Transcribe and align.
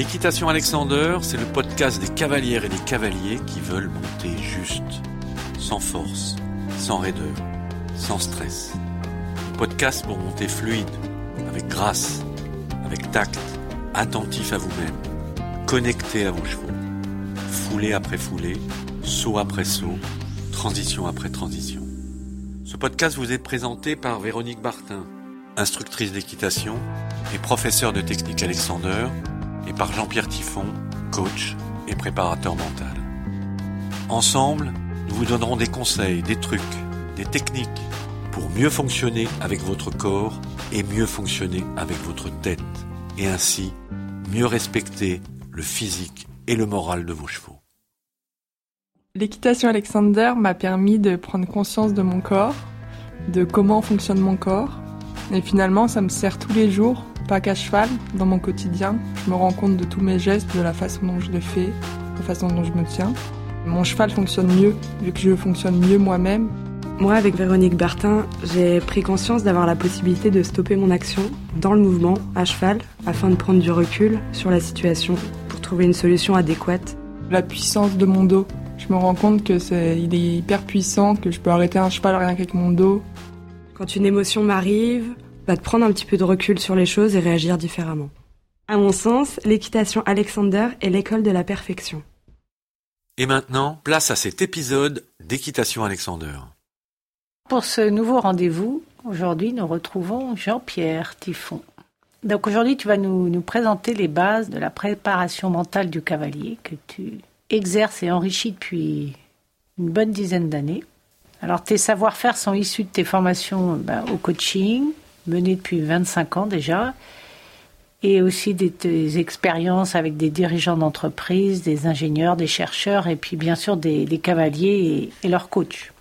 L'équitation 0.00 0.48
Alexander, 0.48 1.18
c'est 1.20 1.36
le 1.36 1.44
podcast 1.44 2.00
des 2.00 2.08
cavalières 2.08 2.64
et 2.64 2.70
des 2.70 2.84
cavaliers 2.86 3.38
qui 3.46 3.60
veulent 3.60 3.90
monter 3.90 4.34
juste, 4.42 5.02
sans 5.58 5.78
force, 5.78 6.36
sans 6.78 6.96
raideur, 6.96 7.34
sans 7.96 8.18
stress. 8.18 8.72
Podcast 9.58 10.06
pour 10.06 10.16
monter 10.16 10.48
fluide, 10.48 10.88
avec 11.50 11.68
grâce, 11.68 12.22
avec 12.86 13.10
tact, 13.10 13.38
attentif 13.92 14.54
à 14.54 14.56
vous-même, 14.56 14.96
connecté 15.66 16.24
à 16.24 16.30
vos 16.30 16.46
chevaux, 16.46 16.72
foulée 17.50 17.92
après 17.92 18.16
foulée, 18.16 18.56
saut 19.02 19.36
après 19.36 19.64
saut, 19.64 19.98
transition 20.50 21.06
après 21.08 21.28
transition. 21.28 21.82
Ce 22.64 22.78
podcast 22.78 23.18
vous 23.18 23.32
est 23.32 23.38
présenté 23.38 23.96
par 23.96 24.18
Véronique 24.18 24.62
Bartin, 24.62 25.04
instructrice 25.58 26.12
d'équitation 26.12 26.78
et 27.34 27.38
professeure 27.38 27.92
de 27.92 28.00
technique 28.00 28.42
Alexander, 28.42 29.08
et 29.66 29.72
par 29.72 29.92
Jean-Pierre 29.92 30.28
Tiffon, 30.28 30.66
coach 31.10 31.56
et 31.88 31.94
préparateur 31.94 32.54
mental. 32.56 32.96
Ensemble, 34.08 34.72
nous 35.08 35.14
vous 35.14 35.24
donnerons 35.24 35.56
des 35.56 35.66
conseils, 35.66 36.22
des 36.22 36.36
trucs, 36.36 36.60
des 37.16 37.24
techniques 37.24 37.68
pour 38.32 38.48
mieux 38.50 38.70
fonctionner 38.70 39.28
avec 39.40 39.60
votre 39.60 39.90
corps 39.90 40.40
et 40.72 40.82
mieux 40.82 41.06
fonctionner 41.06 41.64
avec 41.76 41.96
votre 42.04 42.30
tête, 42.40 42.60
et 43.18 43.26
ainsi 43.26 43.72
mieux 44.32 44.46
respecter 44.46 45.20
le 45.50 45.62
physique 45.62 46.26
et 46.46 46.56
le 46.56 46.66
moral 46.66 47.04
de 47.04 47.12
vos 47.12 47.26
chevaux. 47.26 47.58
L'équitation 49.16 49.68
Alexander 49.68 50.34
m'a 50.36 50.54
permis 50.54 51.00
de 51.00 51.16
prendre 51.16 51.46
conscience 51.46 51.92
de 51.92 52.02
mon 52.02 52.20
corps, 52.20 52.54
de 53.32 53.44
comment 53.44 53.82
fonctionne 53.82 54.20
mon 54.20 54.36
corps, 54.36 54.78
et 55.32 55.42
finalement 55.42 55.88
ça 55.88 56.00
me 56.00 56.08
sert 56.08 56.38
tous 56.38 56.52
les 56.52 56.70
jours, 56.70 57.04
pas 57.30 57.40
qu'à 57.40 57.54
cheval, 57.54 57.88
dans 58.14 58.26
mon 58.26 58.40
quotidien. 58.40 58.96
Je 59.24 59.30
me 59.30 59.36
rends 59.36 59.52
compte 59.52 59.76
de 59.76 59.84
tous 59.84 60.00
mes 60.00 60.18
gestes, 60.18 60.48
de 60.56 60.62
la 60.62 60.72
façon 60.72 61.06
dont 61.06 61.20
je 61.20 61.30
les 61.30 61.40
fais, 61.40 61.66
de 61.66 62.18
la 62.18 62.24
façon 62.24 62.48
dont 62.48 62.64
je 62.64 62.72
me 62.72 62.84
tiens. 62.84 63.12
Mon 63.66 63.84
cheval 63.84 64.10
fonctionne 64.10 64.48
mieux, 64.48 64.74
vu 65.00 65.12
que 65.12 65.20
je 65.20 65.36
fonctionne 65.36 65.78
mieux 65.78 65.96
moi-même. 65.96 66.48
Moi, 66.98 67.14
avec 67.14 67.36
Véronique 67.36 67.76
Bertin, 67.76 68.26
j'ai 68.52 68.80
pris 68.80 69.02
conscience 69.04 69.44
d'avoir 69.44 69.64
la 69.64 69.76
possibilité 69.76 70.32
de 70.32 70.42
stopper 70.42 70.74
mon 70.74 70.90
action 70.90 71.22
dans 71.60 71.72
le 71.72 71.80
mouvement, 71.80 72.14
à 72.34 72.44
cheval, 72.44 72.78
afin 73.06 73.30
de 73.30 73.36
prendre 73.36 73.60
du 73.60 73.70
recul 73.70 74.18
sur 74.32 74.50
la 74.50 74.58
situation 74.58 75.14
pour 75.48 75.60
trouver 75.60 75.84
une 75.84 75.92
solution 75.92 76.34
adéquate. 76.34 76.96
La 77.30 77.42
puissance 77.42 77.96
de 77.96 78.06
mon 78.06 78.24
dos. 78.24 78.44
Je 78.76 78.92
me 78.92 78.98
rends 78.98 79.14
compte 79.14 79.44
que 79.44 79.60
c'est, 79.60 80.00
il 80.00 80.12
est 80.16 80.38
hyper 80.38 80.62
puissant, 80.62 81.14
que 81.14 81.30
je 81.30 81.38
peux 81.38 81.50
arrêter 81.50 81.78
un 81.78 81.90
cheval 81.90 82.16
rien 82.16 82.34
qu'avec 82.34 82.54
mon 82.54 82.72
dos. 82.72 83.02
Quand 83.74 83.94
une 83.94 84.04
émotion 84.04 84.42
m'arrive, 84.42 85.04
te 85.56 85.62
prendre 85.62 85.84
un 85.84 85.92
petit 85.92 86.04
peu 86.04 86.16
de 86.16 86.24
recul 86.24 86.58
sur 86.58 86.74
les 86.74 86.86
choses 86.86 87.16
et 87.16 87.20
réagir 87.20 87.58
différemment. 87.58 88.10
À 88.68 88.76
mon 88.76 88.92
sens, 88.92 89.40
l'équitation 89.44 90.02
Alexander 90.06 90.68
est 90.80 90.90
l'école 90.90 91.22
de 91.22 91.30
la 91.30 91.42
perfection. 91.42 92.02
Et 93.16 93.26
maintenant, 93.26 93.80
place 93.84 94.10
à 94.10 94.16
cet 94.16 94.42
épisode 94.42 95.04
d'équitation 95.22 95.84
Alexander. 95.84 96.38
Pour 97.48 97.64
ce 97.64 97.80
nouveau 97.80 98.20
rendez-vous, 98.20 98.82
aujourd'hui 99.04 99.52
nous 99.52 99.66
retrouvons 99.66 100.36
Jean-Pierre 100.36 101.18
Tiffon. 101.18 101.62
Donc 102.22 102.46
aujourd'hui 102.46 102.76
tu 102.76 102.86
vas 102.86 102.96
nous, 102.96 103.28
nous, 103.28 103.40
présenter 103.40 103.92
les 103.92 104.08
bases 104.08 104.50
de 104.50 104.58
la 104.58 104.70
préparation 104.70 105.50
mentale 105.50 105.90
du 105.90 106.00
cavalier 106.00 106.58
que 106.62 106.76
tu 106.86 107.18
exerces 107.50 108.02
et 108.02 108.10
enrichis 108.10 108.52
depuis 108.52 109.16
une 109.78 109.90
bonne 109.90 110.12
dizaine 110.12 110.48
d'années. 110.48 110.84
Alors 111.42 111.64
tes 111.64 111.76
savoir-faire 111.76 112.36
sont 112.36 112.54
issus 112.54 112.84
de 112.84 112.88
tes 112.88 113.04
formations 113.04 113.74
ben, 113.74 114.04
au 114.12 114.16
coaching, 114.16 114.92
menées 115.26 115.56
depuis 115.56 115.80
25 115.80 116.36
ans 116.36 116.46
déjà, 116.46 116.94
et 118.02 118.22
aussi 118.22 118.54
des, 118.54 119.18
expériences 119.18 119.94
avec 119.94 120.16
des 120.16 120.30
dirigeants 120.30 120.76
d'entreprise, 120.76 121.62
des 121.62 121.86
ingénieurs, 121.86 122.36
des 122.36 122.46
chercheurs, 122.46 123.08
et 123.08 123.16
puis 123.16 123.36
bien 123.36 123.54
sûr 123.54 123.76
des, 123.76 124.06
des 124.06 124.18
cavaliers 124.18 125.10
et, 125.22 125.26
et 125.26 125.30
leurs 125.30 125.48
coachs. 125.48 125.92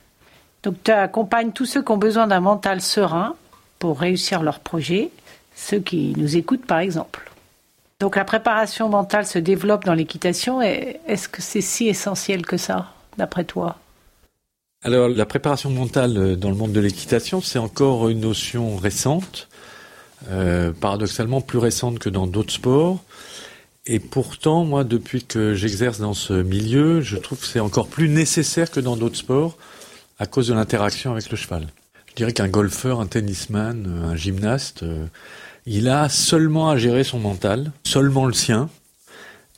Donc 0.63 0.75
tu 0.83 0.91
accompagnes 0.91 1.51
tous 1.51 1.65
ceux 1.65 1.83
qui 1.83 1.91
ont 1.91 1.97
besoin 1.97 2.27
d'un 2.27 2.39
mental 2.39 2.81
serein 2.81 3.35
pour 3.79 3.99
réussir 3.99 4.43
leur 4.43 4.59
projet, 4.59 5.11
ceux 5.55 5.79
qui 5.79 6.13
nous 6.17 6.37
écoutent 6.37 6.65
par 6.65 6.79
exemple. 6.79 7.29
Donc 7.99 8.15
la 8.15 8.23
préparation 8.23 8.87
mentale 8.87 9.25
se 9.25 9.39
développe 9.39 9.83
dans 9.83 9.93
l'équitation. 9.93 10.61
Est-ce 10.61 11.27
que 11.27 11.41
c'est 11.41 11.61
si 11.61 11.87
essentiel 11.87 12.45
que 12.45 12.55
ça, 12.55 12.93
d'après 13.17 13.43
toi? 13.43 13.75
Alors 14.81 15.09
la 15.09 15.25
préparation 15.25 15.69
mentale 15.69 16.37
dans 16.37 16.49
le 16.49 16.55
monde 16.55 16.71
de 16.71 16.79
l'équitation, 16.79 17.41
c'est 17.41 17.59
encore 17.59 18.07
une 18.07 18.21
notion 18.21 18.77
récente, 18.77 19.49
euh, 20.29 20.71
paradoxalement 20.71 21.41
plus 21.41 21.57
récente 21.57 21.99
que 21.99 22.09
dans 22.09 22.27
d'autres 22.27 22.53
sports. 22.53 23.03
Et 23.85 23.99
pourtant, 23.99 24.63
moi, 24.63 24.85
depuis 24.85 25.23
que 25.25 25.53
j'exerce 25.53 25.99
dans 25.99 26.13
ce 26.13 26.33
milieu, 26.33 27.01
je 27.01 27.17
trouve 27.17 27.39
que 27.39 27.45
c'est 27.45 27.59
encore 27.59 27.87
plus 27.87 28.07
nécessaire 28.07 28.71
que 28.71 28.79
dans 28.79 28.95
d'autres 28.95 29.17
sports 29.17 29.57
à 30.17 30.25
cause 30.25 30.47
de 30.47 30.53
l'interaction 30.53 31.11
avec 31.11 31.29
le 31.29 31.35
cheval. 31.35 31.67
Je 32.07 32.13
dirais 32.15 32.31
qu'un 32.31 32.47
golfeur, 32.47 33.01
un 33.01 33.07
tennisman, 33.07 33.85
un 34.05 34.15
gymnaste, 34.15 34.83
euh, 34.83 35.07
il 35.65 35.89
a 35.89 36.07
seulement 36.07 36.69
à 36.69 36.77
gérer 36.77 37.03
son 37.03 37.19
mental, 37.19 37.73
seulement 37.83 38.25
le 38.25 38.33
sien, 38.33 38.69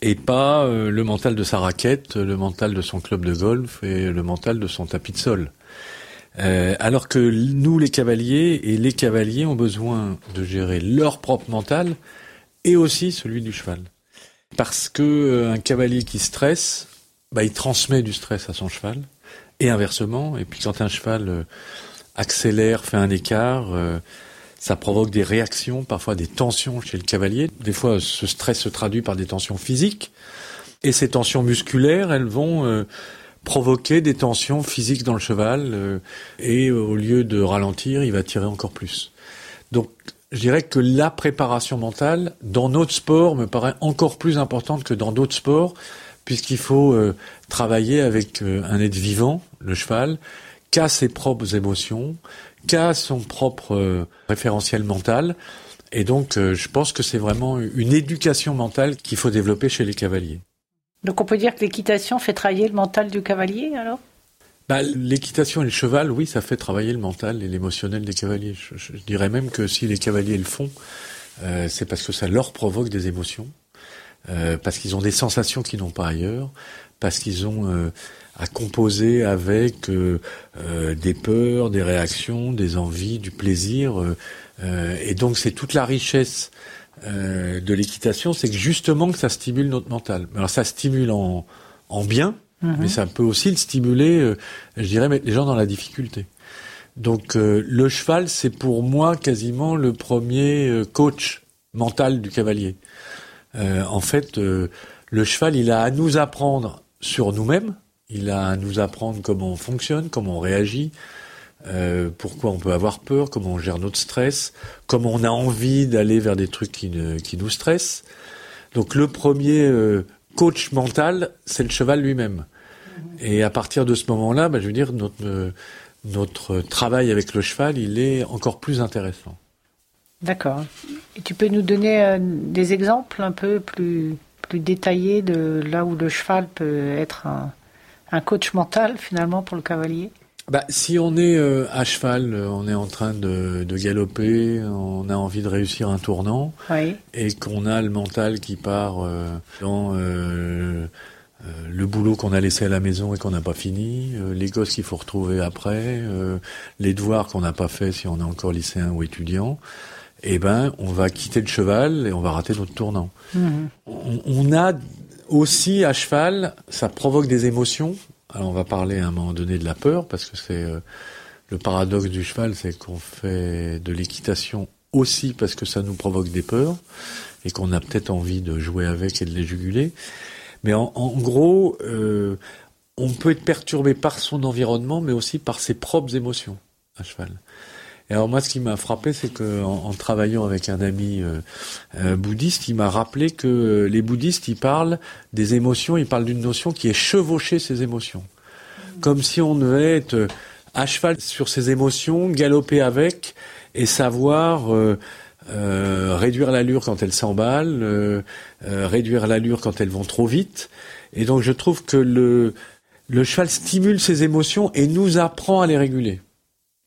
et 0.02 0.16
pas 0.16 0.64
euh, 0.64 0.90
le 0.90 1.04
mental 1.04 1.36
de 1.36 1.44
sa 1.44 1.60
raquette, 1.60 2.16
le 2.16 2.38
mental 2.38 2.74
de 2.74 2.82
son 2.82 3.00
club 3.00 3.26
de 3.26 3.34
golf 3.34 3.84
et 3.84 4.12
le 4.12 4.24
mental 4.24 4.60
de 4.60 4.68
son 4.68 4.86
tapis 4.86 5.12
de 5.12 5.18
sol. 5.18 5.52
Euh, 6.40 6.76
alors 6.80 7.08
que 7.08 7.20
nous, 7.20 7.78
les 7.78 7.90
cavaliers, 7.90 8.60
et 8.64 8.78
les 8.78 8.94
cavaliers 8.94 9.46
ont 9.46 9.56
besoin 9.56 10.18
de 10.34 10.44
gérer 10.44 10.80
leur 10.80 11.20
propre 11.20 11.50
mental 11.50 11.96
et 12.64 12.76
aussi 12.76 13.12
celui 13.12 13.42
du 13.42 13.52
cheval. 13.52 13.82
Parce 14.58 14.90
que 14.90 15.04
euh, 15.04 15.54
un 15.54 15.58
cavalier 15.58 16.04
qui 16.04 16.20
stresse, 16.20 16.88
bah, 17.32 17.44
il 17.44 17.54
transmet 17.54 18.02
du 18.02 18.14
stress 18.14 18.50
à 18.50 18.54
son 18.54 18.68
cheval 18.68 19.02
et 19.60 19.70
inversement. 19.70 20.38
Et 20.38 20.46
puis 20.46 20.60
quand 20.62 20.82
un 20.82 20.88
cheval 20.88 21.30
euh, 21.30 21.44
accélère, 22.16 22.84
fait 22.84 22.98
un 22.98 23.10
écart, 23.10 23.74
euh, 23.74 24.00
ça 24.62 24.76
provoque 24.76 25.10
des 25.10 25.24
réactions, 25.24 25.84
parfois 25.84 26.14
des 26.14 26.28
tensions 26.28 26.82
chez 26.82 26.98
le 26.98 27.04
cavalier. 27.04 27.50
Des 27.62 27.74
fois, 27.74 28.00
ce 28.00 28.28
stress 28.28 28.60
se 28.60 28.70
traduit 28.70 29.02
par 29.02 29.16
des 29.16 29.26
tensions 29.26 29.58
physiques. 29.58 30.12
Et 30.84 30.92
ces 30.92 31.10
tensions 31.10 31.42
musculaires, 31.42 32.12
elles 32.12 32.28
vont 32.28 32.64
euh, 32.64 32.84
provoquer 33.44 34.02
des 34.02 34.14
tensions 34.14 34.62
physiques 34.62 35.02
dans 35.02 35.14
le 35.14 35.20
cheval. 35.20 36.00
et 36.38 36.70
au 36.70 36.96
lieu 36.96 37.24
de 37.24 37.42
ralentir, 37.42 38.04
il 38.04 38.12
va 38.12 38.22
tirer 38.22 38.46
encore 38.46 38.70
plus. 38.70 39.12
Donc, 39.72 39.90
je 40.32 40.40
dirais 40.40 40.62
que 40.62 40.80
la 40.80 41.10
préparation 41.10 41.80
mentale, 41.80 42.36
dans 42.44 42.70
notre 42.70 42.94
sport, 42.94 43.36
me 43.36 43.48
paraît 43.48 43.74
encore 43.82 44.20
plus 44.20 44.38
importante 44.38 44.84
que 44.84 44.94
dans 44.94 45.12
d'autres 45.12 45.36
sports, 45.36 45.74
puisqu'il 46.24 46.60
faut 46.60 46.94
euh, 46.94 47.16
travailler 47.50 48.00
avec 48.00 48.44
euh, 48.44 48.62
un 48.70 48.80
être 48.80 48.96
vivant, 48.96 49.42
le 49.58 49.74
cheval, 49.74 50.20
qui 50.70 50.80
a 50.80 50.88
ses 50.88 51.10
propres 51.10 51.56
émotions, 51.56 52.16
qui 52.68 52.76
a 52.76 52.94
son 52.94 53.20
propre 53.20 53.76
euh, 53.76 54.06
référentiel 54.30 54.84
mental. 54.84 55.36
Et 55.92 56.04
donc, 56.06 56.36
je 56.36 56.68
pense 56.70 56.94
que 56.94 57.04
c'est 57.04 57.18
vraiment 57.18 57.60
une 57.60 57.92
éducation 57.92 58.54
mentale 58.54 58.96
qu'il 58.96 59.18
faut 59.18 59.30
développer 59.30 59.68
chez 59.68 59.84
les 59.84 59.94
cavaliers. 59.94 60.40
Donc, 61.04 61.20
on 61.20 61.26
peut 61.26 61.38
dire 61.38 61.54
que 61.54 61.60
l'équitation 61.60 62.18
fait 62.18 62.32
travailler 62.32 62.68
le 62.70 62.74
mental 62.74 63.10
du 63.10 63.22
cavalier, 63.22 63.74
alors? 63.76 64.00
Bah, 64.70 64.82
L'équitation 64.84 65.62
et 65.62 65.66
le 65.66 65.70
cheval, 65.70 66.12
oui, 66.12 66.26
ça 66.26 66.40
fait 66.40 66.56
travailler 66.56 66.94
le 66.94 67.00
mental 67.00 67.44
et 67.44 67.50
l'émotionnel 67.50 68.06
des 68.06 68.14
cavaliers. 68.14 68.54
Je, 68.54 68.78
je, 68.78 68.94
dirais 69.06 69.28
même 69.28 69.50
que 69.50 69.68
si 69.68 69.86
les 69.86 69.98
cavaliers 69.98 70.38
le 70.38 70.46
font, 70.46 70.70
euh, 71.44 71.68
c'est 71.68 71.86
parce 71.86 72.04
que 72.04 72.14
ça 72.14 72.28
leur 72.28 72.54
provoque 72.54 72.88
des 72.88 73.08
émotions. 73.08 73.48
Euh, 74.30 74.58
parce 74.58 74.78
qu'ils 74.78 74.96
ont 74.96 75.02
des 75.02 75.12
sensations 75.12 75.64
qu'ils 75.64 75.80
n'ont 75.80 75.90
pas 75.90 76.08
ailleurs, 76.08 76.52
parce 77.02 77.20
qu'ils 77.20 77.46
ont 77.46 77.70
euh, 77.70 77.92
à 78.38 78.48
composer 78.48 79.26
avec 79.26 79.90
euh, 79.90 80.20
des 80.96 81.14
peurs, 81.14 81.70
des 81.70 81.84
réactions, 81.84 82.54
des 82.54 82.78
envies, 82.78 83.20
du 83.20 83.32
plaisir. 83.32 84.02
et 84.64 85.16
donc 85.16 85.38
c'est 85.38 85.52
toute 85.52 85.74
la 85.74 85.86
richesse 85.86 86.52
de 87.06 87.74
l'équitation, 87.74 88.32
c'est 88.32 88.48
que 88.48 88.56
justement 88.56 89.12
que 89.12 89.18
ça 89.18 89.28
stimule 89.28 89.68
notre 89.68 89.90
mental. 89.90 90.28
Alors 90.36 90.50
ça 90.50 90.64
stimule 90.64 91.12
en, 91.12 91.46
en 91.90 92.04
bien, 92.06 92.36
mmh. 92.62 92.74
mais 92.80 92.88
ça 92.88 93.06
peut 93.06 93.24
aussi 93.24 93.50
le 93.50 93.58
stimuler, 93.58 94.34
je 94.78 94.88
dirais, 94.88 95.10
mettre 95.10 95.26
les 95.26 95.34
gens 95.34 95.46
dans 95.46 95.56
la 95.56 95.66
difficulté. 95.66 96.26
Donc 96.96 97.36
le 97.36 97.90
cheval, 97.90 98.30
c'est 98.30 98.50
pour 98.50 98.82
moi 98.82 99.18
quasiment 99.18 99.76
le 99.76 99.94
premier 99.94 100.84
coach 100.94 101.42
mental 101.74 102.22
du 102.22 102.30
cavalier. 102.30 102.76
Euh, 103.56 103.84
en 103.86 104.00
fait, 104.00 104.38
euh, 104.38 104.70
le 105.10 105.24
cheval, 105.24 105.56
il 105.56 105.72
a 105.72 105.82
à 105.82 105.92
nous 105.92 106.18
apprendre 106.18 106.84
sur 107.02 107.34
nous-mêmes, 107.34 107.76
il 108.10 108.30
a 108.30 108.48
à 108.48 108.56
nous 108.56 108.80
apprendre 108.80 109.22
comment 109.22 109.52
on 109.52 109.56
fonctionne, 109.56 110.10
comment 110.10 110.38
on 110.38 110.40
réagit, 110.40 110.92
euh, 111.68 112.10
pourquoi 112.16 112.52
on 112.52 112.58
peut 112.58 112.74
avoir 112.74 113.00
peur, 113.00 113.30
comment 113.30 113.54
on 113.54 113.60
gère 113.60 113.80
notre 113.80 113.98
stress, 113.98 114.54
comment 114.88 115.12
on 115.14 115.24
a 115.24 115.30
envie 115.30 115.88
d'aller 115.88 116.20
vers 116.20 116.36
des 116.36 116.48
trucs 116.48 116.72
qui, 116.72 116.90
ne, 116.90 117.18
qui 117.18 117.38
nous 117.38 117.50
stressent. 117.50 118.04
Donc 118.74 118.96
le 118.96 119.08
premier 119.08 119.62
euh, 119.62 120.06
coach 120.36 120.72
mental, 120.72 121.32
c'est 121.46 121.64
le 121.64 121.70
cheval 121.70 122.02
lui-même. 122.02 122.46
Et 123.20 123.44
à 123.44 123.50
partir 123.50 123.86
de 123.86 123.96
ce 123.96 124.06
moment-là, 124.10 124.50
bah, 124.50 124.60
je 124.60 124.68
veux 124.68 124.74
dire, 124.74 124.94
notre, 124.94 125.26
euh, 125.26 125.52
notre 126.06 126.62
travail 126.62 127.12
avec 127.12 127.34
le 127.34 127.42
cheval, 127.42 127.78
il 127.78 128.00
est 128.00 128.24
encore 128.24 128.60
plus 128.60 128.82
intéressant. 128.82 129.38
D'accord. 130.22 130.64
Et 131.16 131.22
tu 131.22 131.34
peux 131.34 131.48
nous 131.48 131.62
donner 131.62 132.04
euh, 132.04 132.18
des 132.20 132.74
exemples 132.74 133.22
un 133.22 133.32
peu 133.32 133.60
plus 133.60 134.18
plus 134.52 134.60
détaillé 134.60 135.22
de 135.22 135.64
là 135.66 135.86
où 135.86 135.96
le 135.96 136.10
cheval 136.10 136.46
peut 136.54 136.92
être 136.98 137.26
un, 137.26 137.54
un 138.12 138.20
coach 138.20 138.54
mental 138.54 138.98
finalement 138.98 139.44
pour 139.44 139.56
le 139.56 139.64
cavalier? 139.64 140.12
Bah, 140.50 140.66
si 140.68 141.00
on 141.00 141.16
est 141.16 141.38
euh, 141.38 141.68
à 141.72 141.86
cheval, 141.86 142.34
euh, 142.34 142.50
on 142.50 142.68
est 142.68 142.74
en 142.74 142.88
train 142.88 143.14
de, 143.14 143.64
de, 143.64 143.78
galoper, 143.78 144.62
on 144.62 145.08
a 145.10 145.16
envie 145.16 145.42
de 145.42 145.48
réussir 145.48 145.88
un 145.88 146.00
tournant, 146.00 146.52
oui. 146.70 146.98
et 147.14 147.34
qu'on 147.34 147.66
a 147.66 147.82
le 147.82 147.90
mental 147.90 148.42
qui 148.42 148.58
part 148.58 148.98
euh, 149.00 149.30
dans 149.62 149.94
euh, 149.96 150.88
le 151.70 151.86
boulot 151.86 152.18
qu'on 152.18 152.34
a 152.34 152.42
laissé 152.42 152.66
à 152.66 152.70
la 152.70 152.82
maison 152.82 153.16
et 153.16 153.18
qu'on 153.18 153.32
n'a 153.32 153.40
pas 153.40 153.54
fini, 153.54 154.16
les 154.34 154.50
gosses 154.50 154.72
qu'il 154.72 154.84
faut 154.84 154.98
retrouver 154.98 155.40
après, 155.40 156.00
les 156.80 156.94
devoirs 156.94 157.26
qu'on 157.28 157.42
n'a 157.42 157.54
pas 157.54 157.68
fait 157.68 157.92
si 157.92 158.08
on 158.08 158.20
est 158.20 158.24
encore 158.24 158.52
lycéen 158.52 158.92
ou 158.92 159.02
étudiant, 159.02 159.58
eh 160.24 160.40
ben, 160.40 160.74
on 160.78 160.92
va 160.92 161.10
quitter 161.10 161.42
le 161.42 161.48
cheval 161.48 162.08
et 162.08 162.14
on 162.14 162.22
va 162.22 162.32
rater 162.32 162.54
notre 162.54 162.74
tournant. 162.74 163.10
On, 163.86 164.54
a 164.54 164.74
aussi 165.30 165.84
à 165.86 165.94
cheval, 165.94 166.56
ça 166.70 166.90
provoque 166.90 167.28
des 167.28 167.46
émotions 167.46 167.96
alors 168.34 168.50
on 168.50 168.54
va 168.54 168.64
parler 168.64 169.00
à 169.00 169.08
un 169.08 169.12
moment 169.12 169.34
donné 169.34 169.58
de 169.58 169.66
la 169.66 169.76
peur, 169.76 170.08
parce 170.08 170.26
que 170.26 170.38
c'est 170.38 170.64
euh, 170.64 170.80
le 171.50 171.58
paradoxe 171.58 172.10
du 172.10 172.24
cheval, 172.24 172.56
c'est 172.56 172.78
qu'on 172.78 172.98
fait 172.98 173.80
de 173.80 173.92
l'équitation 173.92 174.68
aussi 174.94 175.34
parce 175.34 175.56
que 175.56 175.66
ça 175.66 175.82
nous 175.82 175.94
provoque 175.94 176.30
des 176.30 176.42
peurs 176.42 176.76
et 177.44 177.52
qu'on 177.52 177.72
a 177.72 177.80
peut-être 177.80 178.10
envie 178.10 178.42
de 178.42 178.60
jouer 178.60 178.86
avec 178.86 179.22
et 179.22 179.26
de 179.26 179.32
les 179.32 179.44
juguler. 179.44 179.92
Mais 180.64 180.74
en, 180.74 180.92
en 180.96 181.10
gros, 181.18 181.78
euh, 181.82 182.38
on 182.98 183.10
peut 183.10 183.32
être 183.32 183.44
perturbé 183.44 183.94
par 183.94 184.20
son 184.20 184.44
environnement, 184.44 185.02
mais 185.02 185.14
aussi 185.14 185.40
par 185.40 185.60
ses 185.60 185.74
propres 185.74 186.16
émotions 186.16 186.58
à 186.98 187.04
cheval. 187.04 187.32
Et 188.10 188.14
alors 188.14 188.28
moi, 188.28 188.42
ce 188.42 188.50
qui 188.50 188.60
m'a 188.60 188.76
frappé, 188.76 189.14
c'est 189.14 189.32
que 189.32 189.64
en, 189.64 189.94
travaillant 189.94 190.44
avec 190.46 190.70
un 190.70 190.82
ami 190.82 191.22
euh, 191.22 191.40
euh, 191.98 192.16
bouddhiste, 192.16 192.68
il 192.68 192.76
m'a 192.76 192.90
rappelé 192.90 193.32
que 193.32 193.48
euh, 193.48 193.86
les 193.86 194.02
bouddhistes, 194.02 194.48
ils 194.48 194.58
parlent 194.58 195.00
des 195.34 195.56
émotions, 195.56 195.98
ils 195.98 196.06
parlent 196.06 196.26
d'une 196.26 196.42
notion 196.42 196.72
qui 196.72 196.90
est 196.90 196.94
chevaucher 196.94 197.60
ses 197.60 197.84
émotions, 197.84 198.24
comme 199.00 199.22
si 199.22 199.42
on 199.42 199.56
devait 199.56 199.98
être 199.98 200.28
à 200.74 200.86
cheval 200.86 201.20
sur 201.20 201.50
ses 201.50 201.70
émotions, 201.70 202.30
galoper 202.30 202.82
avec 202.82 203.36
et 203.76 203.86
savoir 203.86 204.74
euh, 204.74 204.98
euh, 205.50 206.16
réduire 206.18 206.52
l'allure 206.52 206.84
quand 206.86 207.02
elles 207.04 207.14
s'emballent, 207.14 207.84
euh, 207.84 208.22
réduire 208.64 209.28
l'allure 209.28 209.62
quand 209.62 209.82
elles 209.82 209.90
vont 209.90 210.04
trop 210.04 210.28
vite. 210.28 210.70
Et 211.14 211.26
donc 211.26 211.42
je 211.42 211.52
trouve 211.52 211.84
que 211.84 211.98
le, 211.98 212.54
le 213.10 213.24
cheval 213.24 213.50
stimule 213.50 214.00
ses 214.00 214.24
émotions 214.24 214.72
et 214.74 214.88
nous 214.88 215.18
apprend 215.18 215.62
à 215.62 215.68
les 215.68 215.78
réguler. 215.78 216.22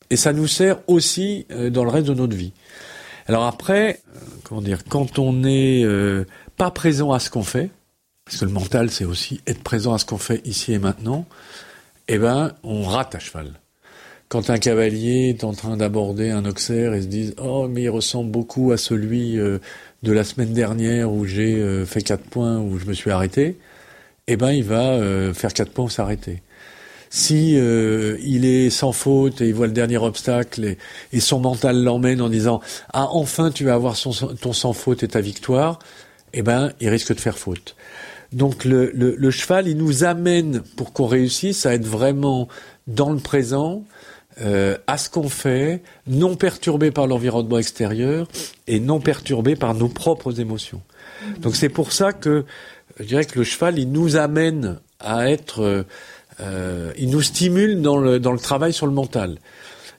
Et 0.09 0.15
ça 0.15 0.33
nous 0.33 0.47
sert 0.47 0.77
aussi 0.87 1.45
euh, 1.51 1.69
dans 1.69 1.83
le 1.83 1.89
reste 1.89 2.07
de 2.07 2.13
notre 2.13 2.35
vie. 2.35 2.53
Alors 3.27 3.45
après, 3.45 4.01
euh, 4.15 4.19
comment 4.43 4.61
dire, 4.61 4.83
quand 4.87 5.17
on 5.19 5.33
n'est 5.33 5.83
euh, 5.83 6.25
pas 6.57 6.71
présent 6.71 7.11
à 7.11 7.19
ce 7.19 7.29
qu'on 7.29 7.43
fait, 7.43 7.69
parce 8.25 8.37
que 8.37 8.45
le 8.45 8.51
mental 8.51 8.89
c'est 8.89 9.05
aussi 9.05 9.41
être 9.47 9.63
présent 9.63 9.93
à 9.93 9.97
ce 9.97 10.05
qu'on 10.05 10.17
fait 10.17 10.45
ici 10.45 10.73
et 10.73 10.79
maintenant, 10.79 11.25
eh 12.07 12.17
ben 12.17 12.53
on 12.63 12.83
rate 12.83 13.15
à 13.15 13.19
cheval. 13.19 13.53
Quand 14.27 14.49
un 14.49 14.57
cavalier 14.57 15.29
est 15.29 15.43
en 15.43 15.53
train 15.53 15.77
d'aborder 15.77 16.31
un 16.31 16.45
auxerre 16.45 16.93
et 16.93 17.01
se 17.01 17.07
dit 17.07 17.33
oh 17.37 17.67
mais 17.67 17.83
il 17.83 17.89
ressemble 17.89 18.31
beaucoup 18.31 18.71
à 18.71 18.77
celui 18.77 19.35
de 19.35 20.11
la 20.11 20.23
semaine 20.23 20.51
dernière 20.51 21.11
où 21.11 21.25
j'ai 21.25 21.85
fait 21.85 22.01
quatre 22.01 22.23
points 22.23 22.59
où 22.59 22.79
je 22.79 22.85
me 22.85 22.93
suis 22.93 23.11
arrêté, 23.11 23.59
eh 24.25 24.35
ben 24.35 24.51
il 24.51 24.63
va 24.63 24.99
faire 25.35 25.53
quatre 25.53 25.71
points 25.71 25.89
s'arrêter 25.89 26.41
si 27.15 27.57
euh, 27.57 28.17
il 28.21 28.43
est 28.43 28.69
sans 28.69 28.91
faute 28.91 29.39
et 29.39 29.47
il 29.47 29.53
voit 29.53 29.67
le 29.67 29.71
dernier 29.71 29.95
obstacle 29.95 30.65
et, 30.65 30.77
et 31.13 31.21
son 31.21 31.39
mental 31.39 31.81
l'emmène 31.81 32.19
en 32.21 32.27
disant 32.27 32.59
ah 32.91 33.07
enfin 33.11 33.51
tu 33.51 33.63
vas 33.63 33.73
avoir 33.73 33.95
son, 33.95 34.11
ton 34.11 34.51
sans 34.51 34.73
faute 34.73 35.01
et 35.01 35.07
ta 35.07 35.21
victoire, 35.21 35.79
eh 36.33 36.41
ben 36.41 36.73
il 36.81 36.89
risque 36.89 37.15
de 37.15 37.19
faire 37.21 37.37
faute. 37.37 37.77
Donc 38.33 38.65
le, 38.65 38.91
le, 38.93 39.15
le 39.17 39.31
cheval 39.31 39.69
il 39.69 39.77
nous 39.77 40.03
amène 40.03 40.61
pour 40.75 40.91
qu'on 40.91 41.05
réussisse 41.05 41.65
à 41.65 41.73
être 41.73 41.85
vraiment 41.85 42.49
dans 42.85 43.13
le 43.13 43.19
présent, 43.19 43.85
euh, 44.41 44.77
à 44.85 44.97
ce 44.97 45.09
qu'on 45.09 45.29
fait, 45.29 45.83
non 46.07 46.35
perturbé 46.35 46.91
par 46.91 47.07
l'environnement 47.07 47.59
extérieur 47.59 48.27
et 48.67 48.81
non 48.81 48.99
perturbé 48.99 49.55
par 49.55 49.73
nos 49.73 49.87
propres 49.87 50.41
émotions. 50.41 50.81
Donc 51.39 51.55
c'est 51.55 51.69
pour 51.69 51.93
ça 51.93 52.11
que 52.11 52.43
je 52.99 53.05
dirais 53.05 53.23
que 53.23 53.39
le 53.39 53.45
cheval 53.45 53.79
il 53.79 53.89
nous 53.89 54.17
amène 54.17 54.79
à 54.99 55.29
être 55.29 55.85
euh, 56.39 56.91
il 56.97 57.09
nous 57.09 57.21
stimule 57.21 57.81
dans 57.81 57.97
le, 57.97 58.19
dans 58.19 58.31
le 58.31 58.39
travail 58.39 58.73
sur 58.73 58.87
le 58.87 58.93
mental. 58.93 59.37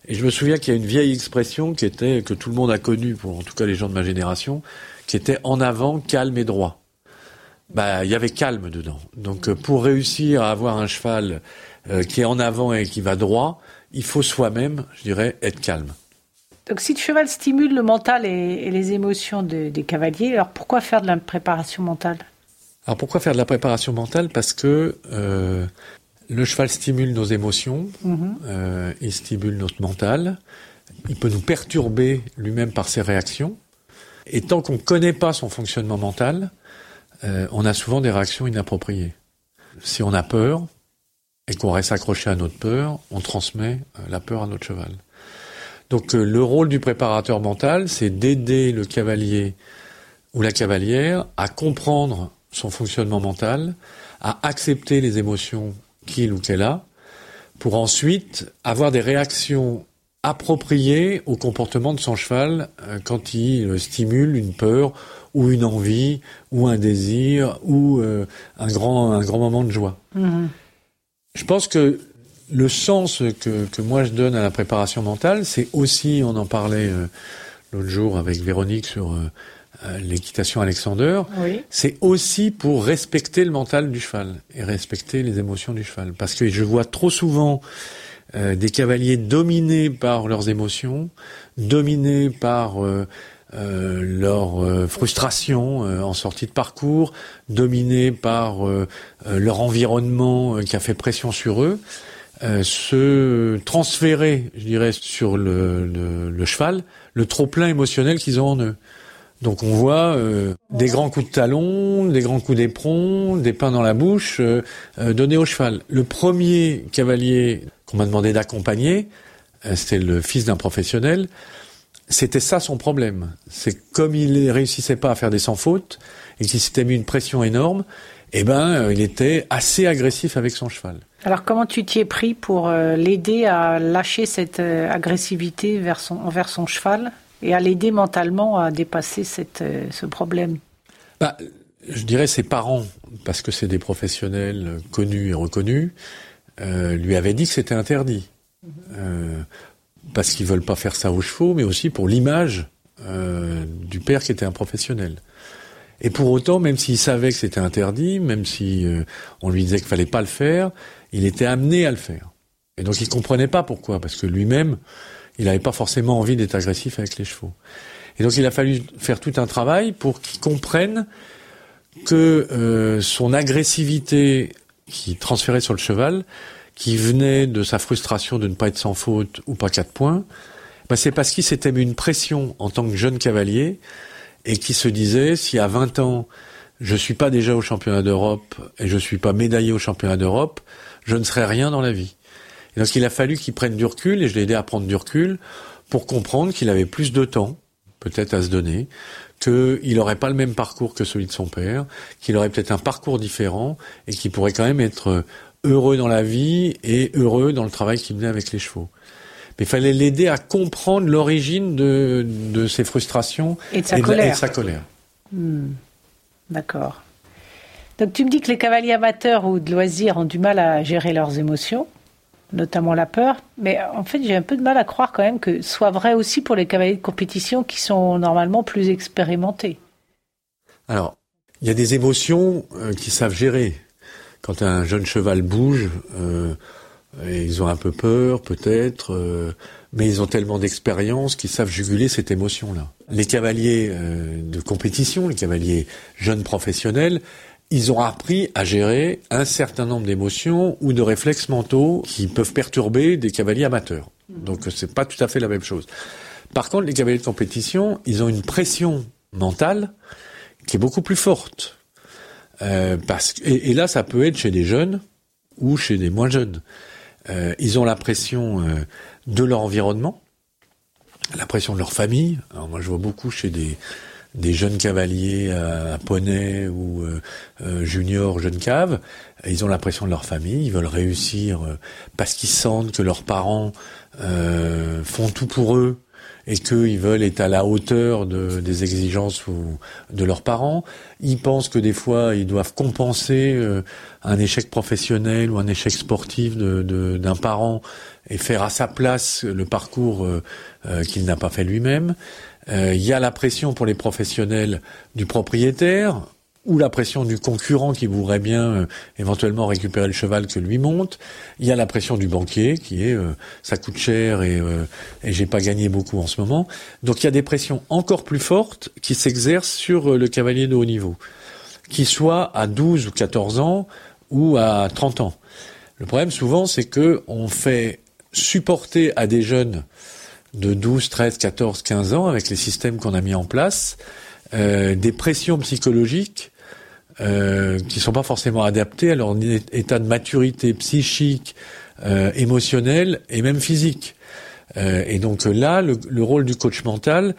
Et 0.08 0.14
je 0.14 0.24
me 0.24 0.30
souviens 0.30 0.58
qu'il 0.58 0.74
y 0.74 0.76
a 0.76 0.80
une 0.80 0.86
vieille 0.86 1.12
expression 1.12 1.74
qui 1.74 1.84
était 1.84 2.22
que 2.22 2.34
tout 2.34 2.50
le 2.50 2.54
monde 2.54 2.70
a 2.70 2.78
connue, 2.78 3.14
pour 3.14 3.38
en 3.38 3.42
tout 3.42 3.54
cas 3.54 3.66
les 3.66 3.74
gens 3.74 3.88
de 3.88 3.94
ma 3.94 4.02
génération, 4.02 4.62
qui 5.06 5.16
était 5.16 5.38
en 5.42 5.60
avant, 5.60 5.98
calme 5.98 6.38
et 6.38 6.44
droit. 6.44 6.82
Bah, 7.74 8.04
il 8.04 8.10
y 8.10 8.14
avait 8.14 8.30
calme 8.30 8.70
dedans. 8.70 9.00
Donc, 9.16 9.48
euh, 9.48 9.56
pour 9.56 9.82
réussir 9.82 10.42
à 10.42 10.52
avoir 10.52 10.78
un 10.78 10.86
cheval 10.86 11.40
euh, 11.90 12.04
qui 12.04 12.20
est 12.20 12.24
en 12.24 12.38
avant 12.38 12.72
et 12.72 12.84
qui 12.84 13.00
va 13.00 13.16
droit, 13.16 13.60
il 13.90 14.04
faut 14.04 14.22
soi-même, 14.22 14.84
je 14.94 15.02
dirais, 15.02 15.36
être 15.42 15.60
calme. 15.60 15.92
Donc, 16.68 16.80
si 16.80 16.94
le 16.94 16.98
cheval 17.00 17.26
stimule 17.28 17.74
le 17.74 17.82
mental 17.82 18.24
et, 18.24 18.28
et 18.28 18.70
les 18.70 18.92
émotions 18.92 19.42
de, 19.42 19.68
des 19.68 19.82
cavaliers, 19.82 20.32
alors 20.34 20.50
pourquoi 20.50 20.80
faire 20.80 21.02
de 21.02 21.08
la 21.08 21.16
préparation 21.16 21.82
mentale? 21.82 22.18
Alors, 22.86 22.96
pourquoi 22.96 23.18
faire 23.18 23.32
de 23.32 23.38
la 23.38 23.44
préparation 23.44 23.92
mentale? 23.92 24.28
Parce 24.28 24.52
que 24.52 24.98
euh, 25.10 25.66
le 26.28 26.44
cheval 26.44 26.68
stimule 26.68 27.12
nos 27.12 27.24
émotions, 27.24 27.88
Mhm. 28.04 28.36
euh, 28.44 28.92
il 29.00 29.12
stimule 29.12 29.56
notre 29.56 29.80
mental, 29.82 30.38
il 31.08 31.16
peut 31.16 31.28
nous 31.28 31.40
perturber 31.40 32.22
lui-même 32.36 32.72
par 32.72 32.88
ses 32.88 33.00
réactions, 33.02 33.56
et 34.26 34.40
tant 34.40 34.60
qu'on 34.62 34.74
ne 34.74 34.78
connaît 34.78 35.12
pas 35.12 35.32
son 35.32 35.48
fonctionnement 35.48 35.98
mental, 35.98 36.50
euh, 37.24 37.46
on 37.52 37.64
a 37.64 37.72
souvent 37.74 38.00
des 38.00 38.10
réactions 38.10 38.46
inappropriées. 38.46 39.14
Si 39.82 40.02
on 40.02 40.12
a 40.12 40.22
peur 40.22 40.66
et 41.48 41.54
qu'on 41.54 41.70
reste 41.70 41.92
accroché 41.92 42.28
à 42.30 42.34
notre 42.34 42.58
peur, 42.58 42.98
on 43.10 43.20
transmet 43.20 43.80
euh, 43.98 44.02
la 44.08 44.20
peur 44.20 44.42
à 44.42 44.46
notre 44.46 44.66
cheval. 44.66 44.90
Donc 45.90 46.14
euh, 46.14 46.24
le 46.24 46.42
rôle 46.42 46.68
du 46.68 46.80
préparateur 46.80 47.40
mental, 47.40 47.88
c'est 47.88 48.10
d'aider 48.10 48.72
le 48.72 48.84
cavalier 48.84 49.54
ou 50.34 50.42
la 50.42 50.50
cavalière 50.50 51.26
à 51.36 51.48
comprendre 51.48 52.32
son 52.50 52.70
fonctionnement 52.70 53.20
mental, 53.20 53.74
à 54.20 54.38
accepter 54.46 55.00
les 55.00 55.18
émotions 55.18 55.74
qu'il 56.06 56.32
ou 56.32 56.38
qu'elle 56.38 56.62
a, 56.62 56.84
pour 57.58 57.74
ensuite 57.74 58.52
avoir 58.64 58.92
des 58.92 59.00
réactions 59.00 59.84
appropriées 60.22 61.22
au 61.26 61.36
comportement 61.36 61.94
de 61.94 62.00
son 62.00 62.16
cheval 62.16 62.68
euh, 62.82 62.98
quand 63.02 63.34
il 63.34 63.68
euh, 63.68 63.78
stimule 63.78 64.36
une 64.36 64.54
peur 64.54 64.92
ou 65.34 65.50
une 65.50 65.64
envie 65.64 66.20
ou 66.50 66.66
un 66.66 66.78
désir 66.78 67.58
ou 67.62 68.00
euh, 68.00 68.26
un 68.58 68.66
grand 68.68 69.12
un 69.12 69.20
grand 69.20 69.38
moment 69.38 69.62
de 69.62 69.70
joie. 69.70 69.98
Mhm. 70.14 70.48
Je 71.34 71.44
pense 71.44 71.68
que 71.68 72.00
le 72.52 72.68
sens 72.68 73.22
que, 73.40 73.66
que 73.66 73.82
moi 73.82 74.04
je 74.04 74.10
donne 74.10 74.34
à 74.34 74.42
la 74.42 74.50
préparation 74.50 75.02
mentale, 75.02 75.44
c'est 75.44 75.68
aussi, 75.72 76.22
on 76.24 76.36
en 76.36 76.46
parlait 76.46 76.88
euh, 76.88 77.06
l'autre 77.72 77.88
jour 77.88 78.18
avec 78.18 78.40
Véronique 78.40 78.86
sur 78.86 79.12
euh, 79.12 79.30
l'équitation 80.00 80.60
Alexander, 80.60 81.22
Oui. 81.38 81.62
c'est 81.70 81.96
aussi 82.00 82.50
pour 82.50 82.84
respecter 82.84 83.44
le 83.44 83.50
mental 83.50 83.90
du 83.90 84.00
cheval 84.00 84.34
et 84.54 84.62
respecter 84.64 85.22
les 85.22 85.38
émotions 85.38 85.72
du 85.72 85.84
cheval. 85.84 86.12
Parce 86.12 86.34
que 86.34 86.48
je 86.48 86.64
vois 86.64 86.84
trop 86.84 87.10
souvent 87.10 87.60
euh, 88.34 88.54
des 88.56 88.70
cavaliers 88.70 89.16
dominés 89.16 89.90
par 89.90 90.28
leurs 90.28 90.48
émotions, 90.48 91.08
dominés 91.56 92.30
par 92.30 92.84
euh, 92.84 93.06
euh, 93.54 94.00
leur 94.02 94.62
euh, 94.64 94.86
frustration 94.88 95.84
euh, 95.84 96.00
en 96.02 96.14
sortie 96.14 96.46
de 96.46 96.50
parcours, 96.50 97.12
dominés 97.48 98.10
par 98.10 98.66
euh, 98.66 98.88
euh, 99.26 99.38
leur 99.38 99.60
environnement 99.60 100.56
euh, 100.56 100.62
qui 100.62 100.74
a 100.76 100.80
fait 100.80 100.94
pression 100.94 101.30
sur 101.32 101.62
eux, 101.62 101.78
euh, 102.42 102.62
se 102.64 103.56
transférer, 103.64 104.50
je 104.56 104.64
dirais, 104.64 104.92
sur 104.92 105.36
le, 105.38 105.86
le, 105.86 106.28
le 106.30 106.44
cheval, 106.44 106.82
le 107.14 107.24
trop-plein 107.26 107.68
émotionnel 107.68 108.18
qu'ils 108.18 108.40
ont 108.40 108.48
en 108.48 108.60
eux. 108.60 108.74
Donc 109.42 109.62
on 109.62 109.74
voit 109.74 110.16
euh, 110.16 110.54
des 110.70 110.86
grands 110.86 111.10
coups 111.10 111.26
de 111.26 111.30
talon, 111.30 112.06
des 112.06 112.20
grands 112.20 112.40
coups 112.40 112.56
d'éperon, 112.56 113.36
des 113.36 113.52
pains 113.52 113.70
dans 113.70 113.82
la 113.82 113.94
bouche 113.94 114.38
euh, 114.40 114.62
euh, 114.98 115.12
donnés 115.12 115.36
au 115.36 115.44
cheval. 115.44 115.82
Le 115.88 116.04
premier 116.04 116.86
cavalier 116.90 117.66
qu'on 117.84 117.98
m'a 117.98 118.06
demandé 118.06 118.32
d'accompagner, 118.32 119.08
euh, 119.66 119.76
c'était 119.76 119.98
le 119.98 120.20
fils 120.22 120.46
d'un 120.46 120.56
professionnel. 120.56 121.28
C'était 122.08 122.40
ça 122.40 122.60
son 122.60 122.78
problème. 122.78 123.32
C'est 123.50 123.90
comme 123.92 124.14
il 124.14 124.50
réussissait 124.50 124.96
pas 124.96 125.10
à 125.10 125.14
faire 125.14 125.30
des 125.30 125.40
sans 125.40 125.56
fautes 125.56 125.98
et 126.40 126.46
qu'il 126.46 126.60
s'était 126.60 126.84
mis 126.84 126.94
une 126.94 127.04
pression 127.04 127.42
énorme, 127.42 127.84
eh 128.32 128.44
ben 128.44 128.90
il 128.90 129.00
était 129.00 129.46
assez 129.50 129.86
agressif 129.86 130.36
avec 130.36 130.52
son 130.52 130.68
cheval. 130.68 131.00
Alors, 131.24 131.44
comment 131.44 131.66
tu 131.66 131.84
t'y 131.84 132.00
es 132.00 132.04
pris 132.04 132.34
pour 132.34 132.70
l'aider 132.70 133.46
à 133.46 133.80
lâcher 133.80 134.26
cette 134.26 134.60
agressivité 134.60 135.78
vers 135.78 136.00
envers 136.10 136.48
son 136.48 136.66
cheval? 136.66 137.12
Et 137.46 137.54
à 137.54 137.60
l'aider 137.60 137.92
mentalement 137.92 138.58
à 138.58 138.72
dépasser 138.72 139.22
cette, 139.22 139.62
euh, 139.62 139.86
ce 139.90 140.04
problème 140.04 140.58
Bah, 141.20 141.36
je 141.88 142.02
dirais 142.04 142.26
ses 142.26 142.42
parents, 142.42 142.84
parce 143.24 143.40
que 143.40 143.52
c'est 143.52 143.68
des 143.68 143.78
professionnels 143.78 144.80
connus 144.90 145.28
et 145.28 145.34
reconnus, 145.34 145.92
euh, 146.60 146.96
lui 146.96 147.14
avaient 147.14 147.34
dit 147.34 147.44
que 147.44 147.52
c'était 147.52 147.74
interdit. 147.74 148.28
Euh, 148.92 149.40
parce 150.12 150.34
qu'ils 150.34 150.46
veulent 150.46 150.64
pas 150.64 150.74
faire 150.74 150.96
ça 150.96 151.12
aux 151.12 151.20
chevaux, 151.20 151.54
mais 151.54 151.62
aussi 151.62 151.88
pour 151.88 152.08
l'image 152.08 152.68
du 153.88 154.00
père 154.00 154.22
qui 154.22 154.32
était 154.32 154.46
un 154.46 154.52
professionnel. 154.52 155.16
Et 156.00 156.10
pour 156.10 156.30
autant, 156.30 156.58
même 156.58 156.78
s'il 156.78 156.96
savait 156.96 157.28
que 157.28 157.36
c'était 157.36 157.60
interdit, 157.60 158.18
même 158.20 158.44
si 158.44 158.86
on 159.42 159.50
lui 159.50 159.62
disait 159.64 159.76
qu'il 159.76 159.86
fallait 159.86 160.06
pas 160.06 160.22
le 160.22 160.26
faire, 160.26 160.70
il 161.12 161.26
était 161.26 161.44
amené 161.44 161.86
à 161.86 161.90
le 161.90 161.98
faire. 161.98 162.30
Et 162.78 162.82
donc 162.82 163.00
il 163.00 163.08
comprenait 163.08 163.48
pas 163.48 163.62
pourquoi, 163.62 164.00
parce 164.00 164.16
que 164.16 164.26
lui-même, 164.26 164.78
il 165.38 165.46
n'avait 165.46 165.58
pas 165.58 165.72
forcément 165.72 166.18
envie 166.18 166.36
d'être 166.36 166.54
agressif 166.54 166.98
avec 166.98 167.16
les 167.18 167.24
chevaux. 167.24 167.52
Et 168.18 168.22
donc 168.22 168.36
il 168.36 168.46
a 168.46 168.50
fallu 168.50 168.82
faire 168.98 169.20
tout 169.20 169.32
un 169.36 169.46
travail 169.46 169.92
pour 169.92 170.20
qu'il 170.20 170.40
comprenne 170.40 171.06
que 172.04 172.46
euh, 172.50 173.00
son 173.00 173.32
agressivité 173.32 174.52
qui 174.86 175.16
transférait 175.16 175.60
sur 175.60 175.74
le 175.74 175.78
cheval, 175.78 176.24
qui 176.74 176.96
venait 176.96 177.46
de 177.46 177.62
sa 177.62 177.78
frustration 177.78 178.38
de 178.38 178.48
ne 178.48 178.54
pas 178.54 178.68
être 178.68 178.78
sans 178.78 178.94
faute 178.94 179.40
ou 179.46 179.54
pas 179.54 179.68
quatre 179.68 179.92
points, 179.92 180.24
ben 180.88 180.96
c'est 180.96 181.10
parce 181.10 181.30
qu'il 181.30 181.42
s'était 181.44 181.72
mis 181.72 181.82
une 181.82 181.94
pression 181.94 182.54
en 182.58 182.70
tant 182.70 182.88
que 182.88 182.96
jeune 182.96 183.18
cavalier 183.18 183.80
et 184.44 184.56
qui 184.56 184.74
se 184.74 184.88
disait 184.88 185.36
si 185.36 185.58
à 185.58 185.66
20 185.66 185.98
ans 185.98 186.28
je 186.80 186.94
suis 186.94 187.14
pas 187.14 187.30
déjà 187.30 187.56
au 187.56 187.62
championnat 187.62 188.02
d'Europe 188.02 188.54
et 188.78 188.86
je 188.86 188.98
suis 188.98 189.18
pas 189.18 189.32
médaillé 189.32 189.72
au 189.72 189.78
championnat 189.78 190.16
d'Europe, 190.16 190.60
je 191.04 191.16
ne 191.16 191.24
serai 191.24 191.46
rien 191.46 191.70
dans 191.70 191.80
la 191.80 191.92
vie. 191.92 192.15
Et 192.76 192.80
donc 192.80 192.94
il 192.94 193.04
a 193.04 193.10
fallu 193.10 193.36
qu'il 193.36 193.54
prenne 193.54 193.76
du 193.76 193.84
recul 193.84 194.22
et 194.22 194.28
je 194.28 194.34
l'ai 194.34 194.42
aidé 194.42 194.54
à 194.54 194.62
prendre 194.62 194.86
du 194.86 194.96
recul 194.96 195.38
pour 195.88 196.06
comprendre 196.06 196.52
qu'il 196.52 196.68
avait 196.68 196.86
plus 196.86 197.12
de 197.12 197.24
temps, 197.24 197.56
peut-être 198.00 198.34
à 198.34 198.42
se 198.42 198.48
donner, 198.48 198.88
qu'il 199.40 199.96
n'aurait 199.96 200.16
pas 200.16 200.28
le 200.28 200.34
même 200.34 200.54
parcours 200.54 200.94
que 200.94 201.04
celui 201.04 201.26
de 201.26 201.32
son 201.32 201.46
père, 201.46 201.86
qu'il 202.20 202.36
aurait 202.36 202.50
peut-être 202.50 202.72
un 202.72 202.78
parcours 202.78 203.18
différent 203.18 203.76
et 204.06 204.12
qu'il 204.12 204.30
pourrait 204.30 204.52
quand 204.52 204.64
même 204.64 204.80
être 204.80 205.24
heureux 205.64 205.96
dans 205.96 206.08
la 206.08 206.22
vie 206.22 206.74
et 206.82 207.12
heureux 207.14 207.52
dans 207.52 207.64
le 207.64 207.70
travail 207.70 207.98
qu'il 207.98 208.16
menait 208.16 208.28
avec 208.28 208.52
les 208.52 208.58
chevaux. 208.58 208.88
Mais 209.58 209.64
il 209.64 209.68
fallait 209.68 209.92
l'aider 209.92 210.28
à 210.28 210.36
comprendre 210.36 211.08
l'origine 211.08 211.76
de, 211.76 212.26
de, 212.28 212.66
ses 212.66 212.84
frustrations 212.84 213.56
et 213.72 213.80
de 213.80 213.86
sa 213.86 214.00
colère. 214.00 214.26
et 214.26 214.30
de 214.30 214.36
sa 214.36 214.48
colère. 214.48 214.82
Hmm. 215.32 215.68
D'accord. 216.50 217.02
Donc 217.98 218.12
tu 218.12 218.24
me 218.24 218.30
dis 218.30 218.40
que 218.40 218.48
les 218.48 218.58
cavaliers 218.58 218.92
amateurs 218.92 219.46
ou 219.46 219.58
de 219.58 219.72
loisirs 219.72 220.18
ont 220.18 220.24
du 220.24 220.38
mal 220.38 220.58
à 220.58 220.82
gérer 220.84 221.12
leurs 221.12 221.38
émotions, 221.38 221.86
notamment 222.52 222.94
la 222.94 223.06
peur, 223.06 223.36
mais 223.58 223.78
en 223.94 224.04
fait 224.04 224.22
j'ai 224.22 224.34
un 224.34 224.42
peu 224.42 224.56
de 224.56 224.62
mal 224.62 224.76
à 224.76 224.84
croire 224.84 225.12
quand 225.12 225.22
même 225.22 225.40
que 225.40 225.62
ce 225.62 225.68
soit 225.68 225.90
vrai 225.90 226.14
aussi 226.14 226.40
pour 226.40 226.56
les 226.56 226.66
cavaliers 226.66 226.96
de 226.96 227.02
compétition 227.02 227.64
qui 227.64 227.80
sont 227.80 228.18
normalement 228.18 228.62
plus 228.62 228.88
expérimentés. 228.88 229.78
Alors, 230.88 231.16
il 231.60 231.68
y 231.68 231.70
a 231.70 231.74
des 231.74 231.94
émotions 231.94 232.64
euh, 232.76 232.92
qui 232.92 233.10
savent 233.10 233.34
gérer. 233.34 233.74
Quand 234.42 234.62
un 234.62 234.84
jeune 234.84 235.06
cheval 235.06 235.42
bouge, 235.42 235.88
euh, 236.14 236.54
ils 237.24 237.62
ont 237.62 237.66
un 237.66 237.76
peu 237.76 237.92
peur, 237.92 238.42
peut-être, 238.42 239.14
euh, 239.14 239.52
mais 239.92 240.06
ils 240.06 240.20
ont 240.20 240.26
tellement 240.26 240.58
d'expérience 240.58 241.34
qu'ils 241.36 241.50
savent 241.50 241.70
juguler 241.70 242.08
cette 242.08 242.30
émotion-là. 242.30 242.92
Les 243.10 243.24
cavaliers 243.24 243.88
euh, 243.90 244.40
de 244.42 244.60
compétition, 244.60 245.28
les 245.28 245.34
cavaliers 245.34 245.86
jeunes 246.16 246.42
professionnels, 246.42 247.20
ils 247.70 247.90
ont 247.92 248.00
appris 248.00 248.50
à 248.54 248.64
gérer 248.64 249.20
un 249.30 249.44
certain 249.44 249.86
nombre 249.86 250.06
d'émotions 250.06 250.76
ou 250.80 250.92
de 250.92 251.02
réflexes 251.02 251.48
mentaux 251.48 252.02
qui 252.06 252.28
peuvent 252.28 252.52
perturber 252.52 253.16
des 253.16 253.30
cavaliers 253.30 253.64
amateurs. 253.64 254.10
Donc 254.28 254.60
c'est 254.70 254.94
pas 254.94 255.04
tout 255.04 255.22
à 255.22 255.28
fait 255.28 255.40
la 255.40 255.48
même 255.48 255.62
chose. 255.62 255.86
Par 256.54 256.70
contre, 256.70 256.84
les 256.84 256.92
cavaliers 256.92 257.18
de 257.18 257.24
compétition, 257.24 258.00
ils 258.06 258.22
ont 258.22 258.28
une 258.28 258.42
pression 258.42 259.04
mentale 259.32 259.92
qui 260.66 260.76
est 260.76 260.80
beaucoup 260.80 261.02
plus 261.02 261.16
forte. 261.16 261.78
Euh, 262.62 262.96
parce 262.96 263.34
et, 263.42 263.70
et, 263.70 263.74
là, 263.74 263.86
ça 263.86 264.02
peut 264.02 264.24
être 264.24 264.36
chez 264.36 264.50
des 264.50 264.64
jeunes 264.64 265.00
ou 265.58 265.76
chez 265.76 265.98
des 265.98 266.10
moins 266.10 266.30
jeunes. 266.30 266.62
Euh, 267.28 267.54
ils 267.58 267.78
ont 267.78 267.84
la 267.84 267.96
pression 267.96 268.60
euh, 268.60 268.86
de 269.26 269.44
leur 269.44 269.60
environnement, 269.60 270.22
la 271.36 271.46
pression 271.46 271.74
de 271.74 271.78
leur 271.78 271.92
famille. 271.92 272.38
Alors 272.52 272.68
moi, 272.68 272.80
je 272.80 272.88
vois 272.88 272.98
beaucoup 272.98 273.30
chez 273.30 273.50
des, 273.50 273.76
des 274.36 274.52
jeunes 274.52 274.78
cavaliers 274.78 275.50
à, 275.50 275.98
poney 275.98 276.68
ou 276.68 277.02
euh, 277.02 277.20
euh, 277.62 277.84
juniors 277.84 278.38
jeunes 278.38 278.58
caves. 278.58 279.00
Ils 279.46 279.64
ont 279.64 279.68
la 279.68 279.78
pression 279.78 280.06
de 280.06 280.10
leur 280.10 280.24
famille, 280.24 280.66
ils 280.66 280.72
veulent 280.72 280.86
réussir 280.86 281.62
euh, 281.64 281.78
parce 282.16 282.34
qu'ils 282.34 282.48
sentent 282.48 282.92
que 282.92 283.02
leurs 283.02 283.22
parents 283.22 283.72
font 285.04 285.28
tout 285.28 285.46
pour 285.46 285.76
eux 285.76 285.98
et 286.46 286.56
qu'ils 286.56 286.98
veulent 286.98 287.22
être 287.22 287.40
à 287.40 287.48
la 287.48 287.64
hauteur 287.64 288.26
de, 288.26 288.60
des 288.60 288.84
exigences 288.84 289.46
ou, 289.46 289.78
de 290.12 290.24
leurs 290.24 290.42
parents. 290.42 290.84
Ils 291.20 291.38
pensent 291.38 291.68
que 291.68 291.78
des 291.78 291.92
fois, 291.92 292.34
ils 292.36 292.46
doivent 292.46 292.72
compenser 292.74 293.54
euh, 293.54 293.82
un 294.22 294.38
échec 294.38 294.70
professionnel 294.70 295.50
ou 295.50 295.58
un 295.58 295.66
échec 295.66 295.92
sportif 295.92 296.56
d'un 296.56 297.36
parent 297.36 297.82
et 298.30 298.38
faire 298.38 298.62
à 298.62 298.70
sa 298.70 298.86
place 298.86 299.44
le 299.44 299.64
parcours 299.64 300.24
euh, 300.24 300.42
euh, 300.86 301.02
qu'il 301.02 301.24
n'a 301.24 301.36
pas 301.36 301.50
fait 301.50 301.64
lui-même. 301.64 302.14
Il 302.68 302.96
y 302.96 303.12
a 303.12 303.20
la 303.20 303.30
pression 303.30 303.72
pour 303.74 303.86
les 303.86 303.94
professionnels 303.94 304.82
du 305.14 305.24
propriétaire, 305.24 306.22
ou 306.66 306.78
la 306.78 306.90
pression 306.90 307.24
du 307.24 307.38
concurrent 307.38 307.92
qui 307.92 308.06
voudrait 308.06 308.40
bien 308.40 308.64
euh, 308.64 308.86
éventuellement 309.18 309.66
récupérer 309.66 310.06
le 310.06 310.12
cheval 310.12 310.46
que 310.46 310.58
lui 310.58 310.78
monte. 310.78 311.18
Il 311.58 311.66
y 311.66 311.72
a 311.72 311.76
la 311.76 311.86
pression 311.86 312.16
du 312.16 312.26
banquier 312.26 312.76
qui 312.76 313.04
est 313.04 313.14
euh, 313.14 313.32
ça 313.62 313.76
coûte 313.76 313.96
cher 313.96 314.42
et, 314.42 314.58
euh, 314.58 314.84
et 315.22 315.32
j'ai 315.32 315.46
pas 315.46 315.60
gagné 315.60 315.88
beaucoup 315.88 316.18
en 316.18 316.26
ce 316.26 316.40
moment. 316.40 316.66
Donc 317.02 317.22
il 317.22 317.24
y 317.24 317.28
a 317.28 317.32
des 317.32 317.42
pressions 317.42 317.82
encore 317.88 318.24
plus 318.24 318.40
fortes 318.40 318.90
qui 319.00 319.14
s'exercent 319.14 319.72
sur 319.72 320.18
le 320.18 320.28
cavalier 320.28 320.66
de 320.66 320.74
haut 320.74 320.84
niveau, 320.84 321.16
qu'il 321.88 322.06
soit 322.06 322.56
à 322.56 322.66
12 322.66 323.06
ou 323.06 323.10
14 323.12 323.60
ans 323.60 323.86
ou 324.30 324.56
à 324.56 324.88
30 324.92 325.20
ans. 325.20 325.34
Le 325.98 326.06
problème 326.06 326.32
souvent 326.32 326.66
c'est 326.66 326.84
que 326.84 327.22
on 327.28 327.48
fait 327.48 328.00
supporter 328.32 329.12
à 329.16 329.26
des 329.26 329.40
jeunes 329.40 329.84
de 330.54 330.74
12, 330.74 331.08
13, 331.08 331.38
14, 331.38 331.82
15 331.82 332.14
ans 332.14 332.26
avec 332.26 332.48
les 332.48 332.56
systèmes 332.56 332.96
qu'on 332.98 333.14
a 333.14 333.20
mis 333.20 333.34
en 333.34 333.44
place 333.44 333.96
euh, 334.54 334.94
des 334.94 335.12
pressions 335.12 335.58
psychologiques 335.58 336.52
euh, 337.20 337.78
qui 337.88 338.00
sont 338.00 338.12
pas 338.12 338.22
forcément 338.22 338.62
adaptés 338.62 339.10
à 339.10 339.14
leur 339.14 339.34
état 339.72 339.98
de 339.98 340.06
maturité 340.06 340.74
psychique, 340.74 341.54
euh, 342.04 342.30
émotionnelle 342.34 343.20
et 343.30 343.42
même 343.42 343.60
physique. 343.60 344.16
Euh, 344.76 345.04
et 345.06 345.18
donc 345.18 345.44
là, 345.44 345.82
le, 345.82 345.98
le, 346.08 346.22
rôle 346.22 346.44
du 346.44 346.56
coach 346.56 346.84
mental, 346.84 347.34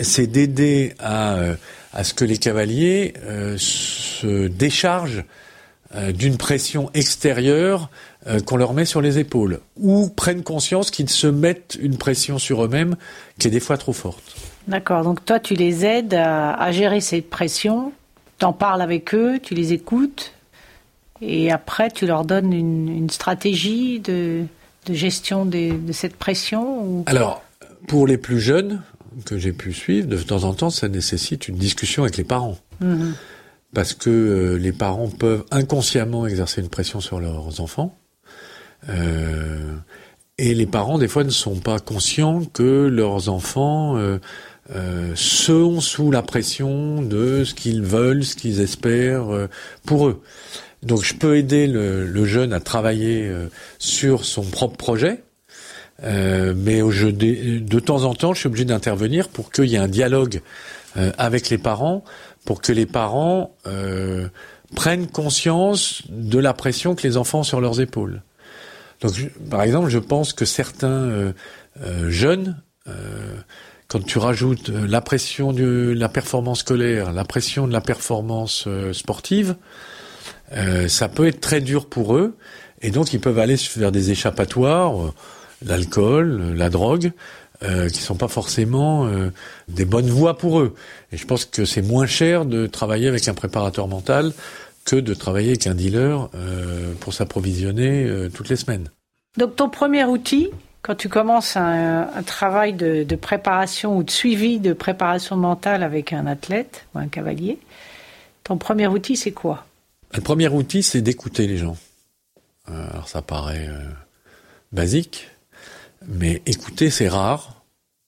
c'est 0.00 0.26
d'aider 0.26 0.94
à, 0.98 1.34
euh, 1.34 1.54
à 1.92 2.04
ce 2.04 2.14
que 2.14 2.24
les 2.24 2.38
cavaliers 2.38 3.14
euh, 3.24 3.56
se 3.58 4.48
déchargent 4.48 5.24
d'une 6.12 6.38
pression 6.38 6.90
extérieure 6.92 7.88
qu'on 8.46 8.56
leur 8.56 8.72
met 8.72 8.84
sur 8.84 9.00
les 9.02 9.18
épaules, 9.18 9.60
ou 9.76 10.08
prennent 10.08 10.42
conscience 10.42 10.90
qu'ils 10.90 11.10
se 11.10 11.26
mettent 11.26 11.76
une 11.80 11.98
pression 11.98 12.38
sur 12.38 12.64
eux-mêmes 12.64 12.96
qui 13.38 13.48
est 13.48 13.50
des 13.50 13.60
fois 13.60 13.76
trop 13.76 13.92
forte. 13.92 14.22
D'accord, 14.66 15.04
donc 15.04 15.24
toi 15.24 15.40
tu 15.40 15.54
les 15.54 15.84
aides 15.84 16.14
à, 16.14 16.54
à 16.54 16.72
gérer 16.72 17.00
cette 17.00 17.28
pression 17.28 17.92
t'en 18.38 18.52
parles 18.52 18.82
avec 18.82 19.14
eux, 19.14 19.38
tu 19.42 19.54
les 19.54 19.72
écoutes, 19.72 20.32
et 21.20 21.50
après 21.50 21.90
tu 21.90 22.06
leur 22.06 22.24
donnes 22.24 22.52
une, 22.52 22.88
une 22.88 23.10
stratégie 23.10 24.00
de, 24.00 24.44
de 24.86 24.94
gestion 24.94 25.46
de, 25.46 25.76
de, 25.76 25.92
cette 25.92 26.16
pression 26.16 26.84
ou... 26.84 27.04
Alors, 27.06 27.42
pour 27.88 28.06
les 28.06 28.18
plus 28.18 28.40
jeunes 28.40 28.82
que 29.24 29.38
j'ai 29.38 29.52
pu 29.52 29.72
suivre, 29.72 30.08
de 30.08 30.16
temps 30.16 30.44
en 30.44 30.54
temps, 30.54 30.70
ça 30.70 30.88
nécessite 30.88 31.48
une 31.48 31.56
discussion 31.56 32.02
avec 32.02 32.16
les 32.16 32.24
parents. 32.24 32.58
Mmh. 32.80 33.12
Parce 33.72 33.94
que 33.94 34.10
euh, 34.10 34.58
les 34.58 34.72
parents 34.72 35.08
peuvent 35.08 35.44
inconsciemment 35.50 36.26
exercer 36.26 36.60
une 36.60 36.68
pression 36.68 37.00
sur 37.00 37.20
leurs 37.20 37.60
enfants. 37.60 37.96
Euh, 38.88 39.76
et 40.38 40.54
les 40.54 40.66
parents, 40.66 40.98
des 40.98 41.08
fois, 41.08 41.24
ne 41.24 41.30
sont 41.30 41.56
pas 41.56 41.78
conscients 41.78 42.42
que 42.44 42.86
leurs 42.86 43.28
enfants 43.28 43.96
euh, 43.96 44.18
euh, 44.74 45.12
sont 45.14 45.80
sous 45.80 46.10
la 46.10 46.22
pression 46.22 47.02
de 47.02 47.44
ce 47.44 47.54
qu'ils 47.54 47.82
veulent, 47.82 48.24
ce 48.24 48.34
qu'ils 48.34 48.60
espèrent 48.60 49.48
pour 49.84 50.08
eux. 50.08 50.22
Donc 50.84 51.02
je 51.02 51.14
peux 51.14 51.36
aider 51.36 51.66
le, 51.66 52.06
le 52.06 52.24
jeune 52.24 52.52
à 52.52 52.60
travailler 52.60 53.26
euh, 53.26 53.48
sur 53.78 54.24
son 54.24 54.42
propre 54.42 54.76
projet, 54.76 55.22
euh, 56.02 56.52
mais 56.56 56.80
de, 56.80 57.58
de, 57.58 57.80
temps 57.80 58.04
en 58.04 58.14
temps, 58.14 58.34
je 58.34 58.40
suis 58.40 58.46
obligé 58.48 58.66
d'intervenir 58.66 59.28
pour 59.28 59.50
qu'il 59.50 59.66
y 59.66 59.76
ait 59.76 59.78
un 59.78 59.88
dialogue 59.88 60.42
euh, 60.96 61.10
avec 61.16 61.48
les 61.48 61.58
parents, 61.58 62.04
pour 62.44 62.60
que 62.60 62.72
les 62.72 62.86
parents 62.86 63.52
prennent 64.76 65.06
conscience 65.06 66.02
de 66.10 66.38
la 66.38 66.52
pression 66.52 66.94
que 66.94 67.06
les 67.06 67.16
enfants 67.16 67.40
ont 67.40 67.44
sur 67.44 67.60
leurs 67.60 67.80
épaules. 67.80 68.22
Donc, 69.04 69.30
par 69.48 69.62
exemple, 69.62 69.88
je 69.90 70.00
pense 70.00 70.32
que 70.32 70.44
certains 70.44 71.32
jeunes 72.08 72.56
quand 73.94 74.04
tu 74.04 74.18
rajoutes 74.18 74.70
euh, 74.70 74.86
la 74.88 75.00
pression 75.00 75.52
de 75.52 75.94
la 75.96 76.08
performance 76.08 76.60
scolaire, 76.60 77.12
la 77.12 77.24
pression 77.24 77.68
de 77.68 77.72
la 77.72 77.80
performance 77.80 78.64
euh, 78.66 78.92
sportive, 78.92 79.54
euh, 80.52 80.88
ça 80.88 81.08
peut 81.08 81.28
être 81.28 81.40
très 81.40 81.60
dur 81.60 81.86
pour 81.88 82.16
eux, 82.16 82.34
et 82.82 82.90
donc 82.90 83.12
ils 83.12 83.20
peuvent 83.20 83.38
aller 83.38 83.56
vers 83.76 83.92
des 83.92 84.10
échappatoires, 84.10 85.00
euh, 85.00 85.12
l'alcool, 85.64 86.54
la 86.56 86.70
drogue, 86.70 87.12
euh, 87.62 87.88
qui 87.88 88.00
sont 88.00 88.16
pas 88.16 88.26
forcément 88.26 89.06
euh, 89.06 89.30
des 89.68 89.84
bonnes 89.84 90.10
voies 90.10 90.36
pour 90.36 90.60
eux. 90.60 90.74
Et 91.12 91.16
je 91.16 91.24
pense 91.24 91.44
que 91.44 91.64
c'est 91.64 91.82
moins 91.82 92.06
cher 92.06 92.46
de 92.46 92.66
travailler 92.66 93.08
avec 93.08 93.28
un 93.28 93.34
préparateur 93.34 93.86
mental 93.86 94.32
que 94.84 94.96
de 94.96 95.14
travailler 95.14 95.50
avec 95.50 95.66
un 95.66 95.74
dealer 95.74 96.28
pour 97.00 97.14
s'approvisionner 97.14 98.28
toutes 98.34 98.50
les 98.50 98.56
semaines. 98.56 98.90
Donc 99.36 99.56
ton 99.56 99.68
premier 99.68 100.04
outil, 100.04 100.50
Quand 100.82 100.94
tu 100.94 101.08
commences 101.08 101.56
un, 101.56 102.22
travail 102.26 102.74
de, 102.74 103.16
préparation 103.16 103.96
ou 103.96 104.02
de 104.02 104.10
suivi 104.10 104.58
de 104.58 104.74
préparation 104.74 105.34
mentale 105.34 105.82
avec 105.82 106.12
un 106.12 106.26
athlète 106.26 106.84
ou 106.94 106.98
un 106.98 107.08
cavalier, 107.08 107.58
ton 108.42 108.58
premier 108.58 108.86
outil, 108.86 109.16
c'est 109.16 109.32
quoi? 109.32 109.64
Le 110.12 110.20
premier 110.20 110.48
outil, 110.48 110.82
c'est 110.82 111.00
d'écouter 111.00 111.46
les 111.46 111.56
gens. 111.56 111.78
Euh, 112.68 112.90
alors 112.90 113.08
ça 113.08 113.22
paraît 113.22 113.66
euh, 113.66 113.80
basique, 114.72 115.30
mais 116.06 116.42
écouter, 116.44 116.90
c'est 116.90 117.08
rare. 117.08 117.62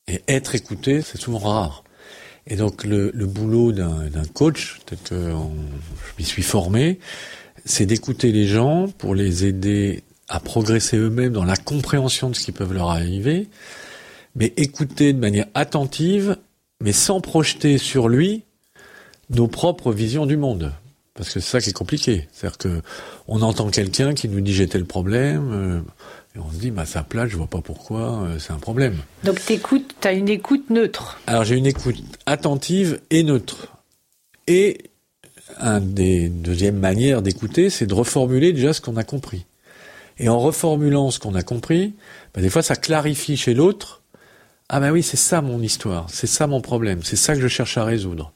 Et 0.06 0.22
être 0.28 0.54
écouté, 0.54 1.00
c'est 1.00 1.18
souvent 1.18 1.38
rare. 1.38 1.82
Et 2.46 2.56
donc 2.56 2.84
le, 2.84 3.10
boulot 3.24 3.72
d'un 3.72 4.24
coach, 4.34 4.80
tel 4.84 4.98
que 4.98 5.30
je 5.32 6.12
m'y 6.18 6.24
suis 6.24 6.42
formé, 6.42 7.00
c'est 7.64 7.86
d'écouter 7.86 8.32
les 8.32 8.46
gens 8.46 8.86
pour 8.98 9.14
les 9.14 9.46
aider 9.46 10.04
à 10.28 10.40
progresser 10.40 10.96
eux-mêmes 10.96 11.32
dans 11.32 11.44
la 11.44 11.56
compréhension 11.56 12.30
de 12.30 12.34
ce 12.34 12.40
qui 12.40 12.52
peut 12.52 12.66
leur 12.70 12.90
arriver, 12.90 13.48
mais 14.34 14.52
écouter 14.56 15.12
de 15.12 15.18
manière 15.18 15.46
attentive, 15.54 16.36
mais 16.82 16.92
sans 16.92 17.20
projeter 17.20 17.78
sur 17.78 18.08
lui 18.08 18.42
nos 19.30 19.48
propres 19.48 19.92
visions 19.92 20.26
du 20.26 20.36
monde. 20.36 20.72
Parce 21.14 21.32
que 21.32 21.40
c'est 21.40 21.50
ça 21.50 21.60
qui 21.60 21.70
est 21.70 21.72
compliqué. 21.72 22.28
C'est-à-dire 22.32 22.58
que 22.58 22.82
on 23.26 23.40
entend 23.40 23.70
quelqu'un 23.70 24.14
qui 24.14 24.28
nous 24.28 24.40
dit 24.40 24.52
j'ai 24.52 24.68
tel 24.68 24.84
problème, 24.84 25.50
euh, 25.52 25.80
et 26.34 26.38
on 26.38 26.50
se 26.50 26.58
dit 26.58 26.70
bah 26.70 26.84
sa 26.84 27.02
place, 27.02 27.30
je 27.30 27.36
vois 27.36 27.46
pas 27.46 27.62
pourquoi 27.62 28.22
euh, 28.22 28.38
c'est 28.38 28.52
un 28.52 28.58
problème. 28.58 28.96
Donc 29.24 29.42
t'écoutes, 29.42 29.94
t'as 30.00 30.12
une 30.12 30.28
écoute 30.28 30.68
neutre. 30.68 31.18
Alors 31.26 31.44
j'ai 31.44 31.56
une 31.56 31.66
écoute 31.66 31.96
attentive 32.26 33.00
et 33.10 33.22
neutre. 33.22 33.68
Et 34.46 34.90
un 35.58 35.80
des 35.80 36.28
deuxièmes 36.28 36.78
manières 36.78 37.22
d'écouter, 37.22 37.70
c'est 37.70 37.86
de 37.86 37.94
reformuler 37.94 38.52
déjà 38.52 38.72
ce 38.72 38.80
qu'on 38.80 38.96
a 38.96 39.04
compris. 39.04 39.46
Et 40.18 40.28
en 40.28 40.38
reformulant 40.38 41.10
ce 41.10 41.18
qu'on 41.18 41.34
a 41.34 41.42
compris, 41.42 41.94
bah, 42.34 42.40
des 42.40 42.50
fois 42.50 42.62
ça 42.62 42.76
clarifie 42.76 43.36
chez 43.36 43.54
l'autre. 43.54 44.02
Ah 44.68 44.80
ben 44.80 44.90
oui, 44.90 45.02
c'est 45.02 45.16
ça 45.16 45.42
mon 45.42 45.60
histoire, 45.62 46.06
c'est 46.10 46.26
ça 46.26 46.46
mon 46.46 46.60
problème, 46.60 47.02
c'est 47.04 47.16
ça 47.16 47.34
que 47.34 47.40
je 47.40 47.48
cherche 47.48 47.78
à 47.78 47.84
résoudre. 47.84 48.32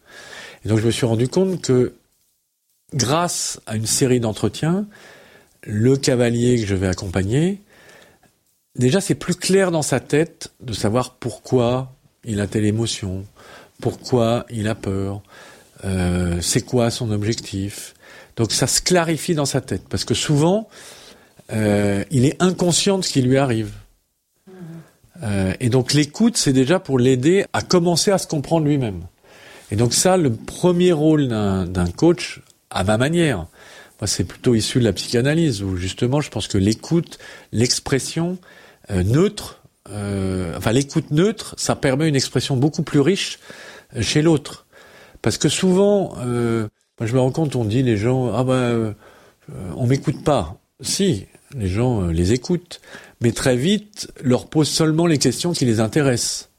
Et 0.64 0.68
donc 0.68 0.78
je 0.78 0.86
me 0.86 0.90
suis 0.90 1.06
rendu 1.06 1.28
compte 1.28 1.60
que 1.62 1.94
grâce 2.94 3.60
à 3.66 3.76
une 3.76 3.86
série 3.86 4.20
d'entretiens, 4.20 4.86
le 5.62 5.96
cavalier 5.96 6.60
que 6.60 6.66
je 6.66 6.74
vais 6.74 6.86
accompagner, 6.86 7.60
déjà 8.76 9.00
c'est 9.00 9.14
plus 9.14 9.34
clair 9.34 9.70
dans 9.70 9.82
sa 9.82 10.00
tête 10.00 10.52
de 10.60 10.72
savoir 10.72 11.14
pourquoi 11.14 11.92
il 12.24 12.40
a 12.40 12.46
telle 12.46 12.64
émotion, 12.64 13.24
pourquoi 13.80 14.46
il 14.50 14.68
a 14.68 14.74
peur, 14.74 15.22
euh, 15.84 16.40
c'est 16.40 16.62
quoi 16.62 16.90
son 16.90 17.10
objectif. 17.10 17.94
Donc 18.36 18.52
ça 18.52 18.66
se 18.66 18.80
clarifie 18.80 19.34
dans 19.34 19.46
sa 19.46 19.60
tête, 19.60 19.82
parce 19.88 20.04
que 20.04 20.14
souvent, 20.14 20.68
euh, 21.52 22.04
il 22.10 22.24
est 22.24 22.40
inconscient 22.40 22.98
de 22.98 23.04
ce 23.04 23.12
qui 23.12 23.22
lui 23.22 23.36
arrive. 23.36 23.72
Euh, 25.22 25.52
et 25.60 25.68
donc 25.68 25.92
l'écoute, 25.92 26.36
c'est 26.36 26.52
déjà 26.52 26.78
pour 26.78 26.98
l'aider 26.98 27.44
à 27.52 27.62
commencer 27.62 28.10
à 28.10 28.18
se 28.18 28.26
comprendre 28.26 28.66
lui-même. 28.66 29.02
Et 29.70 29.76
donc 29.76 29.92
ça, 29.92 30.16
le 30.16 30.32
premier 30.32 30.92
rôle 30.92 31.28
d'un 31.28 31.86
coach, 31.94 32.40
à 32.70 32.84
ma 32.84 32.96
manière, 32.96 33.46
moi 34.00 34.06
c'est 34.06 34.24
plutôt 34.24 34.54
issu 34.54 34.78
de 34.78 34.84
la 34.84 34.92
psychanalyse, 34.92 35.62
où 35.62 35.76
justement 35.76 36.20
je 36.20 36.30
pense 36.30 36.48
que 36.48 36.58
l'écoute, 36.58 37.18
l'expression 37.52 38.38
euh, 38.90 39.02
neutre, 39.02 39.62
enfin 40.56 40.72
l'écoute 40.72 41.10
neutre, 41.10 41.54
ça 41.58 41.74
permet 41.74 42.08
une 42.08 42.14
expression 42.14 42.56
beaucoup 42.56 42.82
plus 42.82 43.00
riche 43.00 43.40
chez 44.00 44.22
l'autre. 44.22 44.66
Parce 45.20 45.36
que 45.36 45.48
souvent, 45.48 46.14
moi 46.16 47.06
je 47.06 47.12
me 47.12 47.20
rends 47.20 47.32
compte, 47.32 47.56
on 47.56 47.64
dit 47.64 47.82
les 47.82 47.96
gens, 47.96 48.32
ah 48.32 48.44
ben, 48.44 48.94
on 49.76 49.86
m'écoute 49.86 50.22
pas. 50.22 50.60
Si, 50.80 51.26
les 51.56 51.68
gens 51.68 52.02
euh, 52.02 52.12
les 52.12 52.32
écoutent, 52.32 52.80
mais 53.20 53.32
très 53.32 53.56
vite 53.56 54.10
leur 54.22 54.46
posent 54.46 54.68
seulement 54.68 55.06
les 55.06 55.18
questions 55.18 55.52
qui 55.52 55.64
les 55.64 55.80
intéressent. 55.80 56.50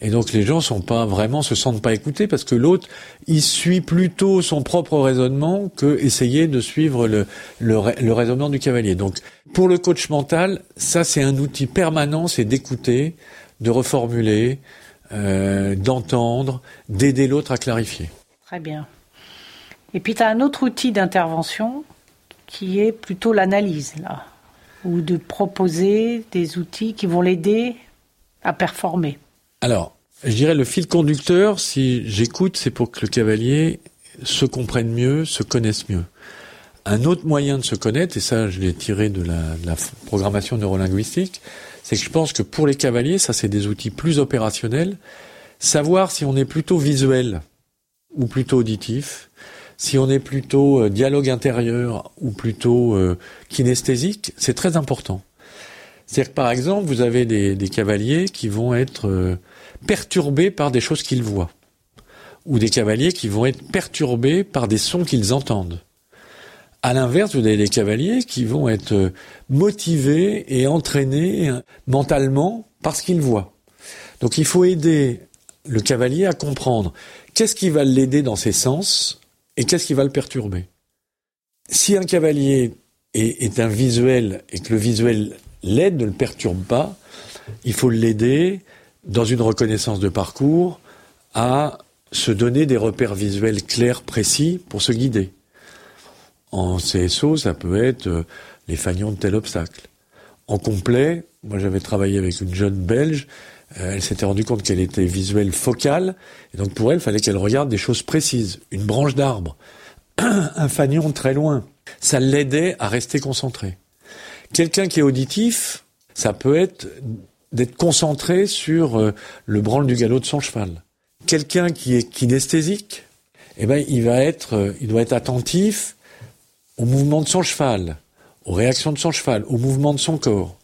Et 0.00 0.10
donc 0.10 0.32
les 0.32 0.42
gens 0.42 0.60
sont 0.60 0.80
pas 0.80 1.06
vraiment 1.06 1.42
se 1.42 1.54
sentent 1.54 1.82
pas 1.82 1.92
écoutés 1.92 2.28
parce 2.28 2.44
que 2.44 2.54
l'autre 2.54 2.88
il 3.26 3.42
suit 3.42 3.80
plutôt 3.80 4.42
son 4.42 4.62
propre 4.62 4.98
raisonnement 4.98 5.68
que 5.68 5.98
essayer 5.98 6.46
de 6.46 6.60
suivre 6.60 7.08
le, 7.08 7.26
le, 7.58 8.12
raisonnement 8.12 8.48
du 8.48 8.60
cavalier. 8.60 8.94
Donc 8.94 9.18
pour 9.54 9.66
le 9.66 9.76
coach 9.76 10.08
mental, 10.08 10.62
ça 10.76 11.02
c'est 11.02 11.22
un 11.22 11.36
outil 11.38 11.66
permanent, 11.66 12.28
c'est 12.28 12.44
d'écouter, 12.44 13.16
de 13.60 13.70
reformuler, 13.70 14.60
euh, 15.10 15.74
d'entendre, 15.74 16.62
d'aider 16.88 17.26
l'autre 17.26 17.50
à 17.50 17.58
clarifier. 17.58 18.08
Très 18.46 18.60
bien. 18.60 18.86
Et 19.94 20.00
puis 20.00 20.14
tu 20.14 20.22
as 20.22 20.28
un 20.28 20.40
autre 20.40 20.62
outil 20.62 20.92
d'intervention 20.92 21.82
qui 22.48 22.80
est 22.80 22.92
plutôt 22.92 23.32
l'analyse, 23.32 23.94
ou 24.84 25.00
de 25.00 25.16
proposer 25.16 26.24
des 26.32 26.58
outils 26.58 26.94
qui 26.94 27.06
vont 27.06 27.20
l'aider 27.20 27.76
à 28.42 28.52
performer. 28.52 29.18
Alors, 29.60 29.96
je 30.24 30.34
dirais 30.34 30.54
le 30.54 30.64
fil 30.64 30.88
conducteur, 30.88 31.60
si 31.60 32.08
j'écoute, 32.08 32.56
c'est 32.56 32.70
pour 32.70 32.90
que 32.90 33.00
le 33.02 33.08
cavalier 33.08 33.78
se 34.24 34.46
comprenne 34.46 34.92
mieux, 34.92 35.24
se 35.24 35.44
connaisse 35.44 35.88
mieux. 35.88 36.04
Un 36.86 37.04
autre 37.04 37.26
moyen 37.26 37.58
de 37.58 37.64
se 37.64 37.76
connaître, 37.76 38.16
et 38.16 38.20
ça 38.20 38.48
je 38.48 38.60
l'ai 38.60 38.72
tiré 38.72 39.10
de 39.10 39.22
la, 39.22 39.54
de 39.56 39.66
la 39.66 39.76
programmation 40.06 40.56
neurolinguistique, 40.56 41.42
c'est 41.82 41.96
que 41.96 42.02
je 42.02 42.10
pense 42.10 42.32
que 42.32 42.42
pour 42.42 42.66
les 42.66 42.74
cavaliers, 42.74 43.18
ça 43.18 43.32
c'est 43.32 43.48
des 43.48 43.66
outils 43.66 43.90
plus 43.90 44.18
opérationnels, 44.18 44.96
savoir 45.58 46.10
si 46.10 46.24
on 46.24 46.34
est 46.34 46.46
plutôt 46.46 46.78
visuel 46.78 47.42
ou 48.14 48.26
plutôt 48.26 48.58
auditif, 48.58 49.27
si 49.78 49.96
on 49.96 50.10
est 50.10 50.18
plutôt 50.18 50.82
euh, 50.82 50.90
dialogue 50.90 51.30
intérieur 51.30 52.10
ou 52.20 52.32
plutôt 52.32 52.94
euh, 52.94 53.16
kinesthésique, 53.48 54.34
c'est 54.36 54.54
très 54.54 54.76
important. 54.76 55.22
C'est-à-dire 56.04 56.32
que 56.32 56.34
par 56.34 56.50
exemple, 56.50 56.86
vous 56.86 57.00
avez 57.00 57.24
des, 57.24 57.68
cavaliers 57.68 58.26
qui 58.26 58.48
vont 58.48 58.74
être 58.74 59.08
euh, 59.08 59.36
perturbés 59.86 60.50
par 60.50 60.72
des 60.72 60.80
choses 60.80 61.02
qu'ils 61.02 61.22
voient, 61.22 61.50
ou 62.44 62.58
des 62.58 62.70
cavaliers 62.70 63.12
qui 63.12 63.28
vont 63.28 63.46
être 63.46 63.62
perturbés 63.70 64.42
par 64.42 64.66
des 64.68 64.78
sons 64.78 65.04
qu'ils 65.04 65.32
entendent. 65.32 65.80
À 66.82 66.92
l'inverse, 66.92 67.34
vous 67.34 67.46
avez 67.46 67.56
des 67.56 67.68
cavaliers 67.68 68.22
qui 68.24 68.44
vont 68.44 68.68
être 68.68 69.12
motivés 69.48 70.44
et 70.60 70.66
entraînés 70.66 71.50
mentalement 71.86 72.68
par 72.82 72.96
ce 72.96 73.02
qu'ils 73.02 73.20
voient. 73.20 73.52
Donc 74.20 74.38
il 74.38 74.44
faut 74.44 74.64
aider 74.64 75.20
le 75.66 75.80
cavalier 75.80 76.24
à 76.26 76.32
comprendre 76.32 76.92
qu'est-ce 77.34 77.54
qui 77.54 77.68
va 77.68 77.84
l'aider 77.84 78.22
dans 78.22 78.36
ses 78.36 78.52
sens 78.52 79.20
et 79.58 79.64
qu'est-ce 79.64 79.86
qui 79.86 79.94
va 79.94 80.04
le 80.04 80.10
perturber? 80.10 80.66
Si 81.68 81.96
un 81.96 82.04
cavalier 82.04 82.74
est, 83.12 83.58
un 83.58 83.66
visuel 83.66 84.44
et 84.50 84.60
que 84.60 84.72
le 84.72 84.78
visuel 84.78 85.36
l'aide, 85.64 86.00
ne 86.00 86.06
le 86.06 86.12
perturbe 86.12 86.62
pas, 86.62 86.96
il 87.64 87.72
faut 87.72 87.90
l'aider 87.90 88.60
dans 89.04 89.24
une 89.24 89.42
reconnaissance 89.42 89.98
de 89.98 90.08
parcours 90.08 90.80
à 91.34 91.78
se 92.12 92.30
donner 92.30 92.66
des 92.66 92.76
repères 92.76 93.16
visuels 93.16 93.64
clairs, 93.64 94.02
précis 94.02 94.60
pour 94.68 94.80
se 94.80 94.92
guider. 94.92 95.32
En 96.52 96.76
CSO, 96.76 97.36
ça 97.36 97.52
peut 97.52 97.82
être 97.82 98.06
euh, 98.06 98.22
les 98.68 98.76
fagnons 98.76 99.10
de 99.10 99.16
tel 99.16 99.34
obstacle. 99.34 99.88
En 100.46 100.58
complet, 100.58 101.24
moi 101.42 101.58
j'avais 101.58 101.80
travaillé 101.80 102.16
avec 102.16 102.40
une 102.40 102.54
jeune 102.54 102.76
Belge, 102.76 103.26
elle 103.76 104.02
s'était 104.02 104.24
rendue 104.24 104.44
compte 104.44 104.62
qu'elle 104.62 104.80
était 104.80 105.04
visuelle 105.04 105.52
focale, 105.52 106.14
et 106.54 106.56
donc 106.56 106.72
pour 106.74 106.90
elle, 106.92 106.98
il 106.98 107.02
fallait 107.02 107.20
qu'elle 107.20 107.36
regarde 107.36 107.68
des 107.68 107.76
choses 107.76 108.02
précises. 108.02 108.60
Une 108.70 108.84
branche 108.84 109.14
d'arbre, 109.14 109.56
un 110.18 110.68
fanion 110.68 111.12
très 111.12 111.34
loin. 111.34 111.64
Ça 112.00 112.20
l'aidait 112.20 112.76
à 112.78 112.88
rester 112.88 113.20
concentré. 113.20 113.78
Quelqu'un 114.52 114.86
qui 114.86 115.00
est 115.00 115.02
auditif, 115.02 115.84
ça 116.14 116.32
peut 116.32 116.56
être 116.56 116.88
d'être 117.52 117.76
concentré 117.76 118.46
sur 118.46 118.98
euh, 118.98 119.14
le 119.46 119.60
branle 119.60 119.86
du 119.86 119.94
galop 119.94 120.20
de 120.20 120.24
son 120.24 120.40
cheval. 120.40 120.82
Quelqu'un 121.26 121.70
qui 121.70 121.94
est 121.94 122.08
kinesthésique, 122.08 123.04
eh 123.56 123.66
ben, 123.66 123.84
il 123.88 124.04
va 124.04 124.22
être, 124.22 124.54
euh, 124.54 124.72
il 124.80 124.88
doit 124.88 125.02
être 125.02 125.12
attentif 125.12 125.96
au 126.76 126.84
mouvement 126.84 127.22
de 127.22 127.28
son 127.28 127.42
cheval, 127.42 127.96
aux 128.44 128.52
réactions 128.52 128.92
de 128.92 128.98
son 128.98 129.10
cheval, 129.10 129.44
au 129.48 129.58
mouvement 129.58 129.94
de 129.94 129.98
son 129.98 130.18
corps. 130.18 130.56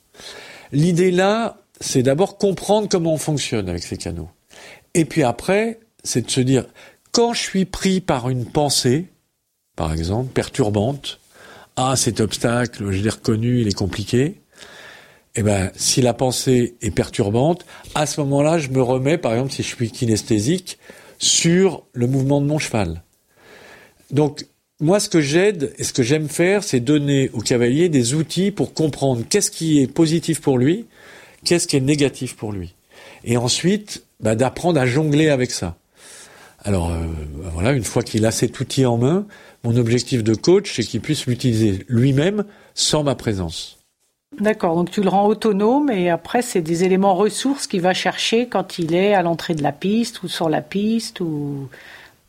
L'idée 0.73 1.11
là, 1.11 1.59
c'est 1.81 2.03
d'abord 2.03 2.39
comprendre 2.39 2.89
comment 2.89 3.15
on 3.15 3.19
fonctionne 3.19 3.69
avec 3.69 3.83
ces 3.83 3.97
canaux. 3.97 4.29
Et 4.95 5.05
puis 5.05 5.23
après, 5.23 5.81
c'est 6.03 6.27
de 6.27 6.31
se 6.31 6.41
dire, 6.41 6.67
quand 7.13 7.33
je 7.33 7.41
suis 7.41 7.65
pris 7.65 8.01
par 8.01 8.29
une 8.29 8.47
pensée, 8.47 9.07
par 9.77 9.93
exemple, 9.93 10.33
perturbante, 10.33 11.19
ah, 11.77 11.97
cet 11.97 12.21
obstacle, 12.21 12.91
je 12.93 13.03
l'ai 13.03 13.11
reconnu, 13.11 13.61
il 13.61 13.69
est 13.69 13.75
compliqué, 13.75 14.41
eh 15.35 15.43
ben, 15.43 15.73
si 15.75 16.01
la 16.01 16.15
pensée 16.15 16.77
est 16.81 16.93
perturbante, 16.93 17.67
à 17.95 18.07
ce 18.07 18.21
moment-là, 18.21 18.59
je 18.59 18.69
me 18.69 18.81
remets, 18.81 19.19
par 19.19 19.33
exemple, 19.33 19.53
si 19.53 19.63
je 19.63 19.75
suis 19.75 19.91
kinesthésique, 19.91 20.79
sur 21.19 21.85
le 21.93 22.07
mouvement 22.07 22.41
de 22.41 22.47
mon 22.47 22.59
cheval. 22.59 23.03
Donc, 24.11 24.47
moi, 24.81 25.01
ce 25.01 25.09
que 25.09 25.21
j'aide 25.21 25.73
et 25.79 25.85
ce 25.85 25.93
que 25.93 26.03
j'aime 26.03 26.29
faire, 26.29 26.63
c'est 26.63 26.81
donner 26.81 27.31
au 27.33 27.41
cavalier 27.41 27.89
des 27.89 28.15
outils 28.15 28.51
pour 28.51 28.75
comprendre 28.75 29.25
qu'est-ce 29.29 29.51
qui 29.51 29.81
est 29.81 29.87
positif 29.87 30.41
pour 30.41 30.59
lui, 30.59 30.87
qu'est-ce 31.45 31.69
qui 31.69 31.77
est 31.77 31.81
négatif 31.81 32.37
pour 32.37 32.53
lui. 32.53 32.75
Et 33.25 33.37
ensuite, 33.37 34.05
bah, 34.21 34.35
d'apprendre 34.35 34.81
à 34.81 34.87
jongler 34.87 35.29
avec 35.29 35.51
ça. 35.51 35.77
Alors 36.65 36.91
euh, 36.91 37.07
voilà, 37.53 37.73
une 37.73 37.85
fois 37.85 38.03
qu'il 38.03 38.25
a 38.25 38.31
cet 38.31 38.59
outil 38.59 38.87
en 38.87 38.97
main, 38.97 39.27
mon 39.65 39.77
objectif 39.77 40.25
de 40.25 40.35
coach, 40.35 40.75
c'est 40.75 40.83
qu'il 40.83 41.01
puisse 41.01 41.27
l'utiliser 41.27 41.85
lui-même 41.89 42.45
sans 42.75 43.03
ma 43.03 43.15
présence. 43.15 43.79
D'accord, 44.41 44.75
donc 44.75 44.91
tu 44.91 45.01
le 45.01 45.09
rends 45.09 45.27
autonome 45.27 45.91
et 45.91 46.11
après 46.11 46.43
c'est 46.43 46.63
des 46.63 46.83
éléments 46.85 47.15
ressources 47.15 47.67
qu'il 47.67 47.83
va 47.83 47.95
chercher 47.95 48.49
quand 48.49 48.79
il 48.79 48.95
est 48.95 49.15
à 49.15 49.23
l'entrée 49.23 49.55
de 49.55 49.63
la 49.63 49.73
piste 49.73 50.23
ou 50.23 50.29
sur 50.29 50.49
la 50.49 50.61
piste 50.61 51.21
ou 51.21 51.69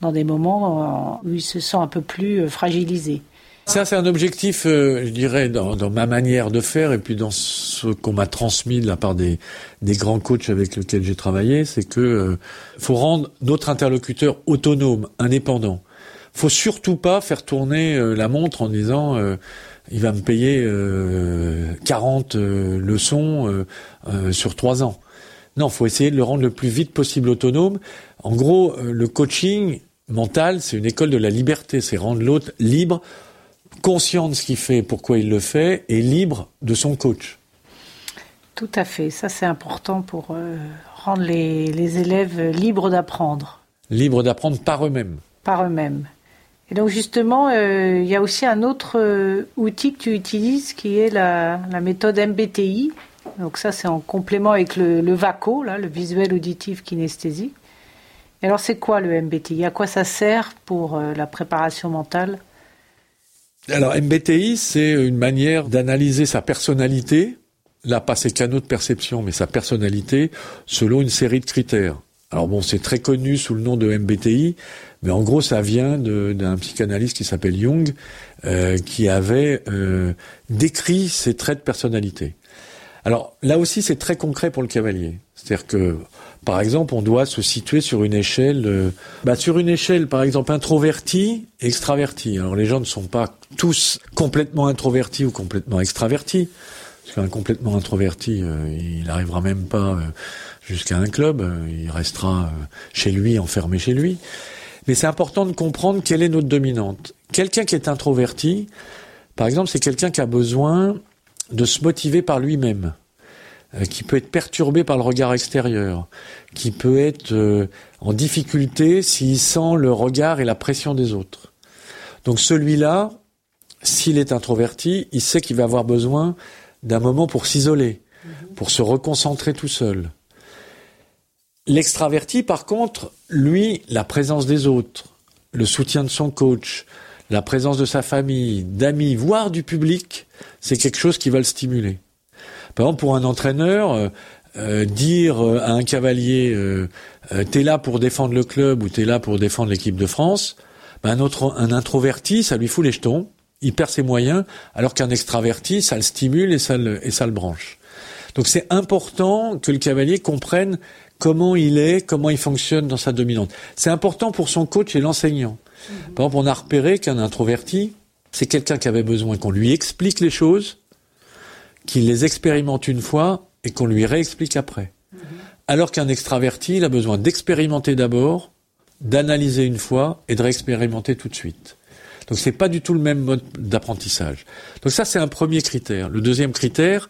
dans 0.02 0.12
des 0.12 0.24
moments 0.24 1.22
où 1.24 1.34
il 1.34 1.42
se 1.42 1.60
sent 1.60 1.78
un 1.78 1.88
peu 1.88 2.02
plus 2.02 2.42
euh, 2.42 2.50
fragilisé. 2.50 3.22
Ça, 3.68 3.84
c'est 3.84 3.96
un 3.96 4.06
objectif, 4.06 4.68
euh, 4.68 5.04
je 5.06 5.10
dirais, 5.10 5.50
dans, 5.50 5.90
ma 5.90 6.06
manière 6.06 6.52
de 6.52 6.62
faire 6.62 6.94
et 6.94 7.00
puis 7.00 7.16
dans 7.16 7.32
ce 7.32 7.88
qu'on 7.88 8.14
m'a 8.14 8.28
transmis 8.28 8.80
de 8.80 8.86
la 8.86 8.96
part 8.96 9.16
des, 9.16 9.40
des 9.82 9.96
grands 9.96 10.20
coachs 10.20 10.50
avec 10.50 10.76
lesquels 10.76 11.04
j'ai 11.04 11.16
travaillé, 11.16 11.66
c'est 11.66 11.84
que 11.84 12.00
euh, 12.00 12.38
faut 12.78 12.94
rendre 12.94 13.32
notre 13.42 13.70
interlocuteur 13.70 14.38
autonome, 14.46 15.08
indépendant. 15.18 15.82
Faut 16.32 16.50
surtout 16.50 16.96
pas 16.96 17.22
faire 17.22 17.44
tourner 17.44 17.98
la 17.98 18.28
montre 18.28 18.62
en 18.62 18.68
disant 18.68 19.18
il 19.90 20.02
va 20.02 20.12
me 20.12 20.20
payer 20.20 20.68
40 21.86 22.36
leçons 22.36 23.66
sur 24.32 24.54
trois 24.58 24.84
ans. 24.84 25.00
Non, 25.56 25.70
faut 25.70 25.86
essayer 25.86 26.12
de 26.12 26.18
le 26.18 26.24
rendre 26.24 26.42
le 26.42 26.50
plus 26.50 26.68
vite 26.68 26.92
possible 26.92 27.30
autonome. 27.30 27.80
En 28.22 28.36
gros, 28.36 28.76
le 28.82 29.08
coaching, 29.08 29.80
mental, 30.10 30.62
c'est 30.62 30.78
une 30.78 30.86
école 30.86 31.10
de 31.10 31.18
la 31.18 31.30
liberté, 31.30 31.82
c'est 31.82 31.98
rendre 31.98 32.22
l'autre 32.22 32.52
libre, 32.60 33.02
conscient 33.82 34.30
de 34.30 34.34
ce 34.34 34.44
qu'il 34.44 34.58
fait, 34.58 34.82
pourquoi 34.82 35.18
il 35.18 35.30
le 35.30 35.40
fait, 35.40 35.86
et 35.90 36.02
libre 36.02 36.50
de 36.62 36.74
son 36.74 36.96
coach. 36.96 37.38
Tout 38.56 38.70
à 38.76 38.86
fait, 38.86 39.10
ça 39.10 39.28
c'est 39.28 39.46
important 39.46 40.02
pour 40.02 40.28
euh, 40.32 40.56
rendre 40.96 41.24
les, 41.24 42.00
élèves 42.00 42.52
libres 42.52 42.90
d'apprendre. 42.90 43.60
Libres 43.90 44.24
d'apprendre 44.24 44.58
par 44.60 44.86
eux-mêmes. 44.86 45.18
Par 45.44 45.66
eux-mêmes. 45.66 46.08
Et 46.72 46.76
donc 46.76 46.88
justement, 46.88 47.50
euh, 47.50 48.00
il 48.00 48.08
y 48.08 48.16
a 48.16 48.22
aussi 48.22 48.46
un 48.46 48.64
autre 48.64 48.98
euh, 48.98 49.44
outil 49.58 49.94
que 49.94 50.00
tu 50.00 50.14
utilises 50.14 50.74
qui 50.74 50.98
est 50.98 51.10
la, 51.10 51.60
méthode 51.82 52.18
MBTI. 52.18 52.92
Donc 53.40 53.58
ça 53.58 53.74
c'est 53.74 53.90
en 53.90 54.00
complément 54.00 54.52
avec 54.52 54.78
le, 54.78 55.02
le 55.02 55.14
VACO, 55.14 55.64
là, 55.64 55.78
le 55.78 55.88
visuel 55.88 56.34
auditif 56.34 56.82
kinesthésique 56.82 57.54
alors 58.44 58.60
c'est 58.60 58.76
quoi 58.76 59.00
le 59.00 59.20
MBTI 59.22 59.66
À 59.66 59.72
quoi 59.72 59.88
ça 59.88 60.04
sert 60.04 60.54
pour 60.66 61.00
la 61.00 61.26
préparation 61.26 61.90
mentale? 61.90 62.38
Alors 63.70 63.96
MBTI, 63.96 64.58
c'est 64.58 64.92
une 64.92 65.18
manière 65.18 65.68
d'analyser 65.70 66.28
sa 66.28 66.44
personnalité, 66.44 67.38
là 67.84 68.00
pas 68.00 68.16
ses 68.16 68.30
canaux 68.30 68.60
de 68.60 68.66
perception, 68.66 69.24
mais 69.24 69.32
sa 69.32 69.48
personnalité, 69.48 70.30
selon 70.68 71.02
une 71.02 71.10
série 71.10 71.40
de 71.40 71.46
critères. 71.46 72.00
Alors 72.30 72.48
bon, 72.48 72.62
c'est 72.62 72.80
très 72.80 73.00
connu 73.00 73.38
sous 73.38 73.56
le 73.56 73.62
nom 73.62 73.76
de 73.76 73.98
MBTI, 73.98 74.56
mais 75.02 75.10
en 75.10 75.24
gros, 75.24 75.42
ça 75.42 75.62
vient 75.62 75.98
d'un 75.98 76.58
psychanalyste 76.58 77.18
qui 77.18 77.24
s'appelle 77.24 77.60
Jung, 77.60 77.94
euh, 78.46 78.78
qui 78.78 79.10
avait 79.10 79.64
euh, 79.68 80.14
décrit 80.50 81.10
ses 81.10 81.36
traits 81.36 81.60
de 81.60 81.64
personnalité. 81.64 82.36
Alors 83.04 83.36
là 83.42 83.58
aussi, 83.58 83.82
c'est 83.82 83.96
très 83.96 84.16
concret 84.16 84.52
pour 84.52 84.62
le 84.62 84.68
cavalier. 84.68 85.20
C'est-à-dire 85.34 85.66
que 85.66 85.98
par 86.46 86.62
exemple, 86.62 86.94
on 86.94 87.02
doit 87.02 87.26
se 87.26 87.42
situer 87.42 87.82
sur 87.82 88.04
une 88.04 88.14
échelle, 88.14 88.64
euh, 88.66 88.90
bah, 89.24 89.36
sur 89.36 89.58
une 89.58 89.68
échelle, 89.68 90.08
par 90.08 90.22
exemple, 90.22 90.52
introverti, 90.52 91.48
extraverti. 91.60 92.38
Alors 92.38 92.56
les 92.56 92.66
gens 92.66 92.80
ne 92.80 92.86
sont 92.86 93.04
pas 93.04 93.36
tous 93.58 94.00
complètement 94.14 94.68
introvertis 94.68 95.26
ou 95.26 95.32
complètement 95.32 95.82
extravertis. 95.82 96.48
Parce 97.04 97.16
qu'un 97.16 97.28
complètement 97.28 97.76
introverti, 97.76 98.42
euh, 98.42 98.68
il 98.70 99.06
n'arrivera 99.06 99.42
même 99.42 99.66
pas 99.66 99.94
euh, 99.94 100.02
jusqu'à 100.62 100.98
un 100.98 101.08
club, 101.08 101.44
il 101.68 101.90
restera 101.90 102.52
chez 102.94 103.12
lui, 103.12 103.38
enfermé 103.40 103.80
chez 103.80 103.94
lui. 103.94 104.18
Mais 104.88 104.94
c'est 104.94 105.08
important 105.08 105.46
de 105.46 105.52
comprendre 105.52 106.02
quelle 106.04 106.22
est 106.22 106.30
notre 106.30 106.48
dominante. 106.48 107.14
Quelqu'un 107.32 107.66
qui 107.66 107.76
est 107.76 107.88
introverti, 107.88 108.68
par 109.36 109.48
exemple, 109.48 109.70
c'est 109.70 109.80
quelqu'un 109.80 110.12
qui 110.12 110.22
a 110.22 110.26
besoin 110.28 110.96
de 111.52 111.66
se 111.66 111.84
motiver 111.84 112.22
par 112.22 112.40
lui-même. 112.40 112.94
Euh, 113.76 113.84
qui 113.84 114.04
peut 114.04 114.16
être 114.16 114.32
perturbé 114.32 114.86
par 114.86 114.96
le 114.96 115.04
regard 115.04 115.34
extérieur, 115.34 116.08
qui 116.54 116.72
peut 116.72 116.98
être 116.98 117.34
euh, 117.34 117.68
en 118.00 118.14
difficulté 118.14 119.02
s'il 119.02 119.38
sent 119.38 119.76
le 119.78 119.92
regard 119.92 120.40
et 120.40 120.46
la 120.46 120.56
pression 120.56 120.96
des 120.96 121.12
autres. 121.14 121.52
Donc 122.24 122.40
celui-là, 122.40 123.12
s'il 123.82 124.18
est 124.18 124.32
introverti, 124.32 125.08
il 125.12 125.20
sait 125.20 125.42
qu'il 125.42 125.58
va 125.58 125.64
avoir 125.64 125.84
besoin 125.84 126.36
d'un 126.84 127.00
moment 127.00 127.28
pour 127.28 127.48
s'isoler, 127.48 128.02
pour 128.56 128.70
se 128.70 128.82
reconcentrer 128.82 129.52
tout 129.52 129.68
seul. 129.68 130.10
L'extraverti, 131.68 132.44
par 132.44 132.66
contre, 132.66 133.12
lui, 133.28 133.82
la 133.90 134.06
présence 134.06 134.46
des 134.46 134.68
autres, 134.68 135.06
le 135.52 135.66
soutien 135.66 136.04
de 136.04 136.10
son 136.10 136.30
coach, 136.30 136.86
la 137.30 137.42
présence 137.42 137.78
de 137.78 137.86
sa 137.86 138.04
famille, 138.04 138.64
d'amis, 138.64 139.16
voire 139.16 139.52
du 139.52 139.64
public, 139.64 140.28
c'est 140.62 140.78
quelque 140.78 140.98
chose 140.98 141.18
qui 141.18 141.30
va 141.30 141.40
le 141.40 141.44
stimuler. 141.44 142.00
Par 142.76 142.88
exemple, 142.88 143.00
pour 143.00 143.16
un 143.16 143.24
entraîneur, 143.24 143.94
euh, 143.94 144.10
euh, 144.58 144.86
dire 144.86 145.44
euh, 145.44 145.60
à 145.60 145.72
un 145.72 145.84
cavalier 145.84 146.54
euh, 146.56 146.88
t'es 147.52 147.62
là 147.62 147.78
pour 147.78 148.00
défendre 148.00 148.34
le 148.34 148.46
club 148.46 148.84
ou 148.84 148.90
t'es 148.90 149.04
là 149.04 149.20
pour 149.20 149.38
défendre 149.38 149.70
l'équipe 149.70 149.98
de 149.98 150.06
France, 150.06 150.56
ben 151.04 151.12
un, 151.12 151.20
autre, 151.20 151.56
un 151.58 151.74
introverti, 151.74 152.42
ça 152.42 152.56
lui 152.56 152.70
fout 152.70 152.86
les 152.86 152.94
jetons, 152.94 153.28
il 153.60 153.74
perd 153.74 153.90
ses 153.90 154.02
moyens, 154.02 154.46
alors 154.74 154.94
qu'un 154.94 155.10
extraverti, 155.10 155.82
ça 155.82 155.98
le 155.98 156.02
stimule 156.04 156.54
et 156.54 156.60
ça 156.60 156.78
le, 156.78 157.06
et 157.06 157.12
ça 157.12 157.26
le 157.26 157.34
branche. 157.34 157.80
Donc 158.36 158.48
c'est 158.48 158.66
important 158.70 159.58
que 159.58 159.74
le 159.74 159.78
cavalier 159.78 160.20
comprenne 160.20 160.80
comment 161.20 161.58
il 161.58 161.78
est, 161.78 162.06
comment 162.06 162.30
il 162.30 162.38
fonctionne 162.38 162.88
dans 162.88 162.98
sa 162.98 163.12
dominante. 163.12 163.52
C'est 163.76 163.90
important 163.90 164.32
pour 164.32 164.48
son 164.48 164.66
coach 164.66 164.96
et 164.96 165.02
l'enseignant. 165.02 165.58
Par 166.16 166.28
exemple, 166.28 166.46
on 166.46 166.48
a 166.48 166.54
repéré 166.54 167.00
qu'un 167.00 167.18
introverti, 167.18 167.92
c'est 168.32 168.46
quelqu'un 168.46 168.78
qui 168.78 168.88
avait 168.88 169.04
besoin 169.04 169.38
qu'on 169.38 169.52
lui 169.52 169.74
explique 169.74 170.22
les 170.22 170.30
choses, 170.30 170.78
qu'il 171.86 172.06
les 172.06 172.26
expérimente 172.26 172.88
une 172.88 173.02
fois 173.02 173.50
et 173.64 173.72
qu'on 173.72 173.86
lui 173.86 174.06
réexplique 174.06 174.56
après. 174.56 174.94
Mhm. 175.14 175.20
Alors 175.68 175.92
qu'un 175.92 176.08
extraverti, 176.08 176.78
il 176.78 176.86
a 176.86 176.90
besoin 176.90 177.18
d'expérimenter 177.18 177.96
d'abord, 177.96 178.52
d'analyser 179.02 179.64
une 179.64 179.78
fois 179.78 180.24
et 180.28 180.36
de 180.36 180.42
réexpérimenter 180.42 181.16
tout 181.16 181.30
de 181.30 181.36
suite. 181.36 181.78
Donc 182.28 182.40
c'est 182.40 182.52
pas 182.52 182.70
du 182.70 182.82
tout 182.82 182.94
le 182.94 183.00
même 183.00 183.20
mode 183.20 183.44
d'apprentissage. 183.58 184.46
Donc 184.82 184.92
ça 184.92 185.06
c'est 185.06 185.20
un 185.20 185.28
premier 185.28 185.62
critère. 185.62 186.10
Le 186.10 186.22
deuxième 186.22 186.52
critère, 186.52 187.10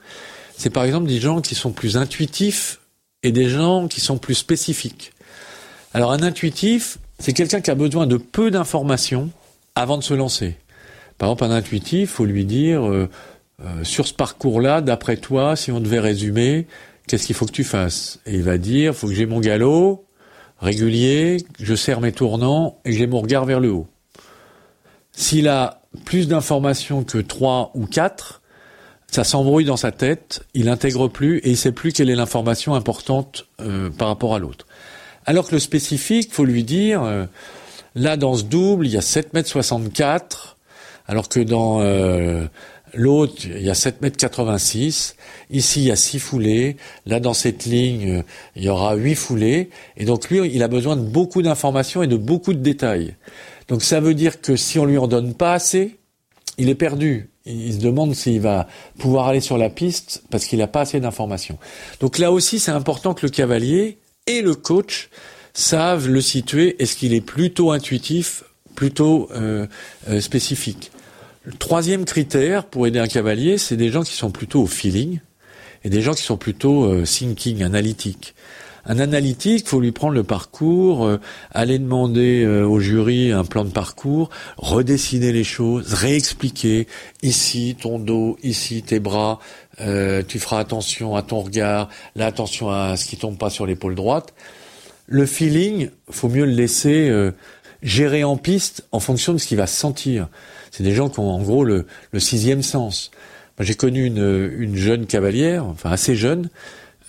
c'est 0.58 0.70
par 0.70 0.84
exemple 0.84 1.08
des 1.08 1.20
gens 1.20 1.42
qui 1.42 1.56
sont 1.56 1.72
plus 1.72 1.98
intuitifs 1.98 2.82
et 3.24 3.32
des 3.32 3.50
gens 3.50 3.88
qui 3.88 4.02
sont 4.02 4.18
plus 4.18 4.36
spécifiques. 4.36 5.14
Alors 5.94 6.12
un 6.12 6.22
intuitif, 6.22 6.98
c'est 7.20 7.34
quelqu'un 7.34 7.62
qui 7.62 7.72
a 7.72 7.76
besoin 7.76 8.08
de 8.08 8.18
peu 8.18 8.52
d'informations 8.52 9.30
avant 9.76 9.98
de 9.98 10.04
se 10.04 10.14
lancer. 10.14 10.58
Par 11.18 11.30
exemple, 11.30 11.46
un 11.46 11.52
intuitif, 11.52 12.12
faut 12.12 12.26
lui 12.26 12.44
dire 12.44 12.86
euh, 12.90 13.10
euh, 13.64 13.84
sur 13.84 14.08
ce 14.08 14.14
parcours-là, 14.14 14.82
d'après 14.82 15.18
toi, 15.18 15.56
si 15.56 15.72
on 15.72 15.80
devait 15.80 16.00
résumer, 16.00 16.68
qu'est-ce 17.08 17.26
qu'il 17.26 17.36
faut 17.36 17.46
que 17.46 17.52
tu 17.52 17.64
fasses? 17.64 18.20
Et 18.26 18.36
il 18.36 18.44
va 18.44 18.58
dire, 18.58 18.94
faut 18.94 19.08
que 19.08 19.14
j'ai 19.14 19.26
mon 19.26 19.40
galop 19.40 20.06
régulier, 20.60 21.38
je 21.60 21.76
serre 21.76 22.02
mes 22.02 22.12
tournants 22.12 22.80
et 22.86 22.92
que 22.92 22.98
j'ai 22.98 23.08
mon 23.08 23.22
regard 23.22 23.46
vers 23.46 23.60
le 23.60 23.72
haut. 23.72 23.88
S'il 25.12 25.48
a 25.48 25.82
plus 26.06 26.28
d'informations 26.28 27.04
que 27.04 27.18
trois 27.18 27.72
ou 27.74 27.86
quatre, 27.86 28.42
ça 29.08 29.24
s'embrouille 29.24 29.66
dans 29.66 29.78
sa 29.78 29.92
tête, 29.92 30.46
il 30.54 30.68
intègre 30.68 31.08
plus 31.08 31.38
et 31.40 31.52
il 31.52 31.58
sait 31.58 31.72
plus 31.72 31.94
quelle 31.94 32.10
est 32.10 32.16
l'information 32.16 32.76
importante 32.76 33.48
euh, 33.62 33.90
par 33.90 34.10
rapport 34.10 34.36
à 34.36 34.40
l'autre. 34.40 34.66
Alors 35.26 35.48
que 35.48 35.56
le 35.56 35.60
spécifique, 35.60 36.34
faut 36.34 36.46
lui 36.46 36.64
dire, 36.64 37.04
euh, 37.04 37.26
là 37.96 38.18
dans 38.18 38.36
ce 38.36 38.44
double, 38.44 38.88
il 38.88 38.94
y 38.94 38.98
a 38.98 39.02
7 39.02 39.34
mètres 39.34 39.50
64, 39.50 40.58
alors 41.08 41.30
que 41.30 41.40
dans 41.40 41.80
L'autre, 42.96 43.46
il 43.46 43.62
y 43.62 43.70
a 43.70 43.74
7 43.74 44.02
mètres 44.02 44.18
86. 44.18 45.16
Ici, 45.52 45.82
il 45.82 45.88
y 45.88 45.92
a 45.92 45.96
6 45.96 46.20
foulées. 46.20 46.78
Là, 47.06 47.20
dans 47.20 47.34
cette 47.34 47.66
ligne, 47.66 48.24
il 48.56 48.64
y 48.64 48.70
aura 48.70 48.96
8 48.96 49.16
foulées. 49.16 49.70
Et 49.98 50.06
donc, 50.06 50.30
lui, 50.30 50.50
il 50.54 50.64
a 50.64 50.68
besoin 50.68 50.96
de 50.96 51.02
beaucoup 51.02 51.42
d'informations 51.42 52.04
et 52.04 52.08
de 52.08 52.18
beaucoup 52.18 52.54
de 52.54 52.60
détails. 52.60 53.16
Donc, 53.68 53.84
ça 53.84 54.00
veut 54.00 54.14
dire 54.14 54.42
que 54.42 54.56
si 54.56 54.80
on 54.80 54.86
lui 54.86 54.98
en 54.98 55.08
donne 55.08 55.34
pas 55.34 55.54
assez, 55.54 55.98
il 56.58 56.70
est 56.70 56.76
perdu. 56.76 57.30
Il 57.46 57.74
se 57.74 57.80
demande 57.80 58.16
s'il 58.16 58.42
va 58.42 58.68
pouvoir 58.98 59.28
aller 59.28 59.40
sur 59.40 59.58
la 59.58 59.70
piste 59.70 60.24
parce 60.32 60.46
qu'il 60.46 60.60
n'a 60.60 60.68
pas 60.68 60.82
assez 60.82 61.00
d'informations. 61.00 61.60
Donc 62.00 62.18
là 62.18 62.32
aussi, 62.32 62.60
c'est 62.60 62.72
important 62.72 63.14
que 63.14 63.26
le 63.26 63.32
cavalier 63.32 64.00
et 64.26 64.42
le 64.42 64.56
coach 64.56 65.10
savent 65.54 66.08
le 66.08 66.22
situer. 66.22 66.82
Est-ce 66.82 66.96
qu'il 66.96 67.14
est 67.14 67.22
plutôt 67.22 67.72
intuitif, 67.72 68.44
plutôt 68.74 69.30
euh, 69.34 69.68
euh, 70.10 70.22
spécifique? 70.22 70.92
Le 71.46 71.54
troisième 71.54 72.06
critère 72.06 72.66
pour 72.66 72.88
aider 72.88 72.98
un 72.98 73.08
cavalier, 73.08 73.60
c'est 73.60 73.78
des 73.78 73.90
gens 73.90 74.02
qui 74.02 74.14
sont 74.14 74.32
plutôt 74.32 74.64
au 74.64 74.68
feeling 74.68 75.20
et 75.84 75.90
des 75.90 76.02
gens 76.02 76.14
qui 76.14 76.24
sont 76.24 76.38
plutôt 76.38 76.86
euh, 76.86 77.04
thinking, 77.04 77.62
analytique. 77.62 78.34
Un 78.88 79.00
analytique, 79.00 79.68
faut 79.68 79.80
lui 79.80 79.92
prendre 79.92 80.16
le 80.16 80.24
parcours, 80.24 81.06
euh, 81.06 81.20
aller 81.52 81.78
demander 81.78 82.44
euh, 82.44 82.68
au 82.68 82.80
jury 82.80 83.32
un 83.32 83.44
plan 83.44 83.64
de 83.64 83.70
parcours, 83.70 84.32
redessiner 84.58 85.32
les 85.32 85.44
choses, 85.44 85.94
réexpliquer 85.94 86.88
ici 87.22 87.78
ton 87.80 88.00
dos, 88.00 88.38
ici 88.42 88.82
tes 88.82 89.00
bras, 89.00 89.40
tu 89.78 90.40
feras 90.40 90.60
attention 90.60 91.16
à 91.16 91.22
ton 91.22 91.42
regard, 91.42 91.90
là 92.16 92.28
attention 92.28 92.72
à 92.72 92.96
ce 92.96 93.06
qui 93.06 93.18
tombe 93.18 93.38
pas 93.38 93.50
sur 93.50 93.68
l'épaule 93.68 93.94
droite. 93.94 94.34
Le 95.06 95.26
feeling, 95.26 95.90
faut 96.10 96.30
mieux 96.30 96.46
le 96.46 96.54
laisser 96.54 97.12
gérer 97.84 98.24
en 98.24 98.38
piste 98.38 98.88
en 98.94 99.02
fonction 99.02 99.34
de 99.34 99.38
ce 99.38 99.48
qu'il 99.48 99.58
va 99.58 99.68
sentir. 99.68 100.30
C'est 100.76 100.84
des 100.84 100.94
gens 100.94 101.08
qui 101.08 101.20
ont 101.20 101.32
en 101.32 101.42
gros 101.42 101.64
le, 101.64 101.86
sixième 102.18 102.62
sens. 102.62 103.12
j'ai 103.62 103.76
connu 103.76 104.04
une, 104.04 104.54
une 104.58 104.76
jeune 104.76 105.06
cavalière, 105.06 105.66
enfin 105.66 105.90
assez 105.92 106.16
jeune, 106.18 106.50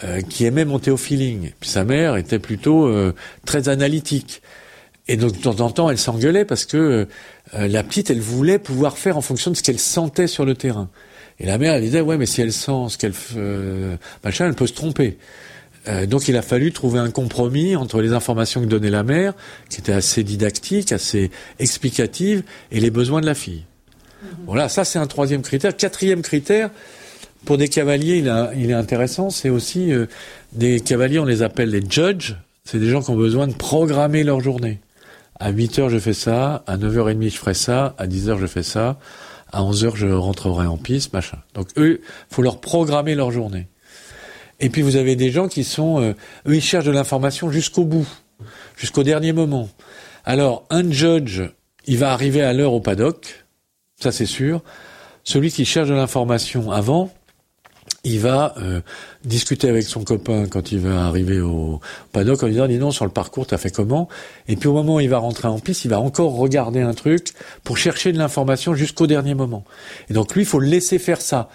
euh, 0.04 0.20
qui 0.20 0.44
aimait 0.44 0.64
monter 0.64 0.92
au 0.92 0.96
feeling. 0.96 1.50
Puis 1.58 1.68
sa 1.68 1.82
mère 1.82 2.16
était 2.16 2.38
plutôt 2.38 2.86
euh, 2.86 3.12
très 3.44 3.68
analytique. 3.68 4.40
Et 5.08 5.16
donc 5.16 5.32
de 5.32 5.38
temps 5.38 5.58
en 5.60 5.70
temps, 5.70 5.90
elle 5.90 5.98
s'engueulait 5.98 6.44
parce 6.44 6.64
que 6.64 7.08
euh, 7.54 7.66
la 7.66 7.82
petite, 7.82 8.08
elle 8.10 8.20
voulait 8.20 8.60
pouvoir 8.60 8.98
faire 8.98 9.16
en 9.16 9.20
fonction 9.20 9.50
de 9.50 9.56
ce 9.56 9.64
qu'elle 9.64 9.80
sentait 9.80 10.28
sur 10.28 10.44
le 10.44 10.54
terrain. 10.54 10.88
Et 11.40 11.46
la 11.46 11.58
mère, 11.58 11.74
elle 11.74 11.82
disait, 11.82 12.02
ouais, 12.02 12.18
mais 12.18 12.26
si 12.26 12.40
elle 12.40 12.52
sent 12.52 12.86
ce 12.90 12.98
qu'elle... 12.98 13.14
machin, 14.22 14.46
elle 14.46 14.54
peut 14.54 14.68
se 14.68 14.74
tromper. 14.74 15.18
Donc 16.06 16.28
il 16.28 16.36
a 16.36 16.42
fallu 16.42 16.72
trouver 16.72 16.98
un 16.98 17.10
compromis 17.10 17.76
entre 17.76 18.00
les 18.00 18.12
informations 18.12 18.60
que 18.60 18.66
donnait 18.66 18.90
la 18.90 19.02
mère, 19.02 19.34
qui 19.70 19.80
étaient 19.80 19.92
assez 19.92 20.24
didactiques, 20.24 20.92
assez 20.92 21.30
explicatives, 21.58 22.42
et 22.72 22.80
les 22.80 22.90
besoins 22.90 23.20
de 23.20 23.26
la 23.26 23.34
fille. 23.34 23.64
Voilà, 24.46 24.68
ça 24.68 24.84
c'est 24.84 24.98
un 24.98 25.06
troisième 25.06 25.42
critère. 25.42 25.76
Quatrième 25.76 26.22
critère, 26.22 26.70
pour 27.44 27.58
des 27.58 27.68
cavaliers, 27.68 28.24
il, 28.56 28.70
est 28.70 28.74
intéressant, 28.74 29.30
c'est 29.30 29.50
aussi 29.50 29.92
euh, 29.92 30.06
des 30.52 30.80
cavaliers, 30.80 31.18
on 31.18 31.24
les 31.24 31.42
appelle 31.42 31.70
les 31.70 31.82
judges, 31.88 32.36
c'est 32.64 32.78
des 32.78 32.88
gens 32.88 33.02
qui 33.02 33.10
ont 33.10 33.16
besoin 33.16 33.46
de 33.46 33.54
programmer 33.54 34.24
leur 34.24 34.40
journée. 34.40 34.80
À 35.38 35.50
8 35.50 35.78
heures, 35.78 35.90
je 35.90 35.98
fais 35.98 36.14
ça, 36.14 36.64
à 36.66 36.76
9h30, 36.76 37.30
je 37.30 37.36
ferai 37.36 37.54
ça, 37.54 37.94
à 37.98 38.06
10 38.06 38.30
heures, 38.30 38.38
je 38.38 38.46
fais 38.46 38.62
ça, 38.62 38.98
à 39.52 39.62
11 39.62 39.84
heures, 39.84 39.96
je 39.96 40.08
rentrerai 40.08 40.66
en 40.66 40.76
piste, 40.76 41.12
machin. 41.12 41.38
Donc 41.54 41.68
eux, 41.76 42.00
faut 42.30 42.42
leur 42.42 42.60
programmer 42.60 43.14
leur 43.14 43.30
journée. 43.30 43.68
Et 44.60 44.70
puis 44.70 44.82
vous 44.82 44.96
avez 44.96 45.16
des 45.16 45.30
gens 45.30 45.48
qui 45.48 45.64
sont, 45.64 46.00
euh, 46.00 46.12
eux, 46.46 46.56
ils 46.56 46.62
cherchent 46.62 46.86
de 46.86 46.90
l'information 46.90 47.50
jusqu'au 47.50 47.84
bout, 47.84 48.08
jusqu'au 48.76 49.02
dernier 49.02 49.32
moment. 49.32 49.68
Alors, 50.24 50.64
un 50.70 50.90
judge, 50.90 51.42
il 51.86 51.98
va 51.98 52.12
arriver 52.12 52.42
à 52.42 52.52
l'heure 52.52 52.72
au 52.72 52.80
paddock, 52.80 53.44
ça 54.00 54.12
c'est 54.12 54.26
sûr. 54.26 54.62
Celui 55.24 55.50
qui 55.50 55.64
cherche 55.64 55.88
de 55.88 55.94
l'information 55.94 56.70
avant, 56.70 57.12
il 58.04 58.20
va 58.20 58.54
euh, 58.58 58.80
discuter 59.24 59.68
avec 59.68 59.82
son 59.84 60.04
copain 60.04 60.46
quand 60.46 60.72
il 60.72 60.78
va 60.78 61.06
arriver 61.06 61.40
au 61.40 61.80
paddock 62.12 62.42
en 62.42 62.46
lui 62.46 62.52
disant 62.54 62.66
dis 62.68 62.78
non 62.78 62.90
sur 62.90 63.04
le 63.04 63.10
parcours 63.10 63.46
t'as 63.46 63.58
fait 63.58 63.70
comment? 63.70 64.08
Et 64.48 64.56
puis 64.56 64.68
au 64.68 64.72
moment 64.72 64.96
où 64.96 65.00
il 65.00 65.08
va 65.08 65.18
rentrer 65.18 65.48
en 65.48 65.58
piste 65.58 65.84
il 65.84 65.88
va 65.88 66.00
encore 66.00 66.36
regarder 66.36 66.80
un 66.80 66.94
truc 66.94 67.32
pour 67.64 67.76
chercher 67.76 68.12
de 68.12 68.18
l'information 68.18 68.74
jusqu'au 68.74 69.06
dernier 69.06 69.34
moment 69.34 69.64
et 70.08 70.14
donc 70.14 70.34
lui 70.34 70.42
il 70.42 70.46
faut 70.46 70.60
le 70.60 70.68
laisser 70.68 70.98
faire 70.98 71.20
ça 71.20 71.48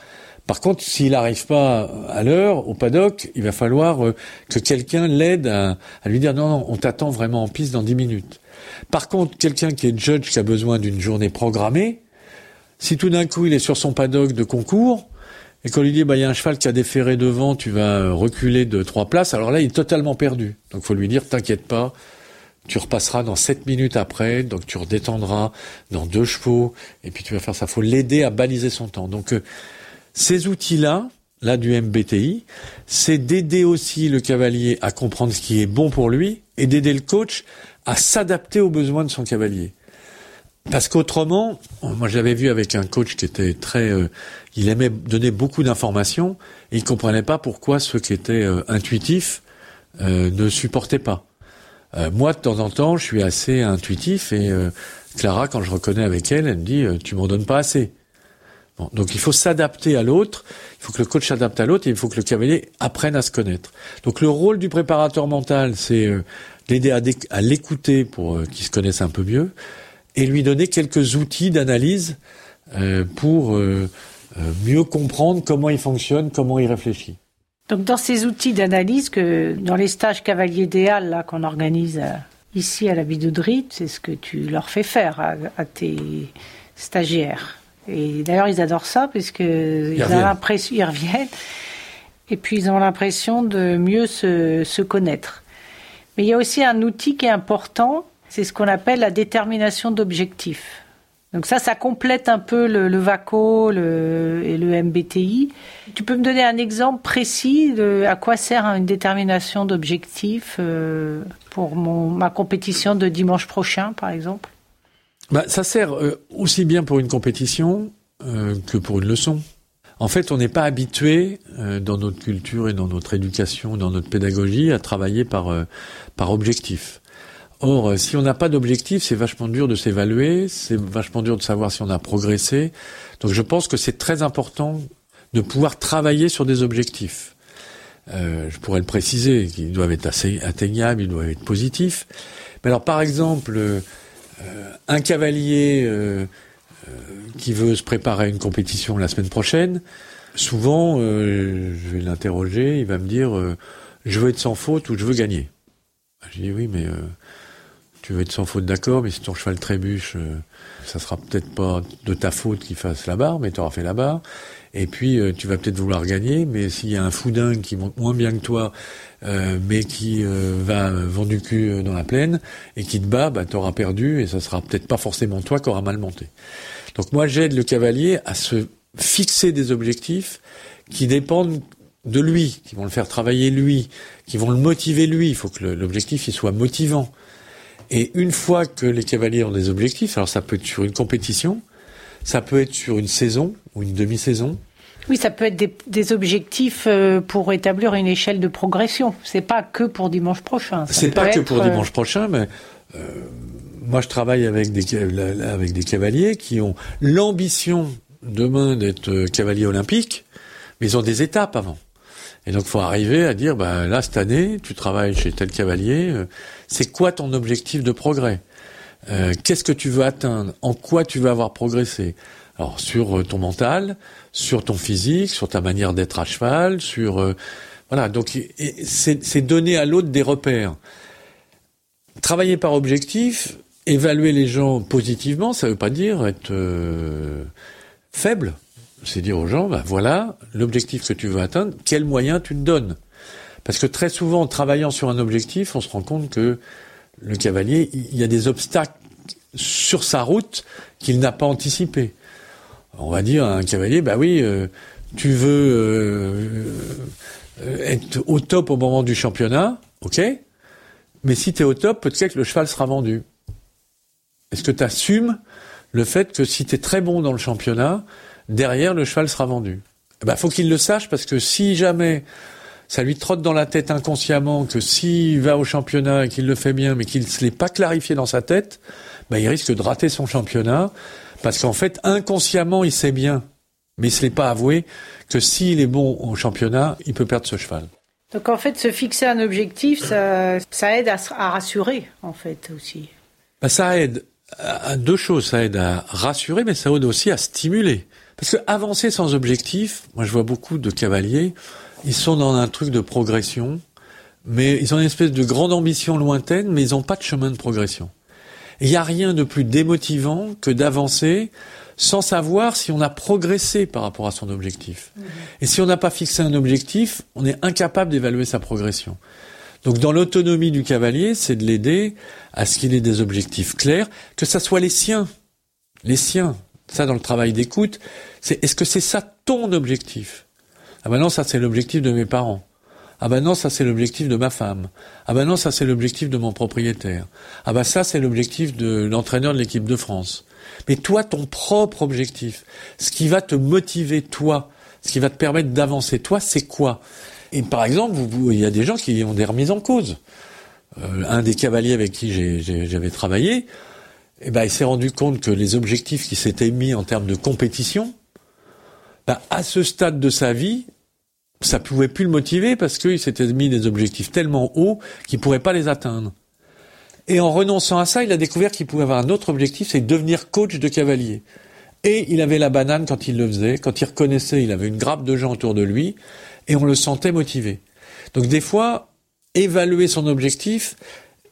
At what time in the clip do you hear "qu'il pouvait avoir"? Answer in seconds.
368.71-369.19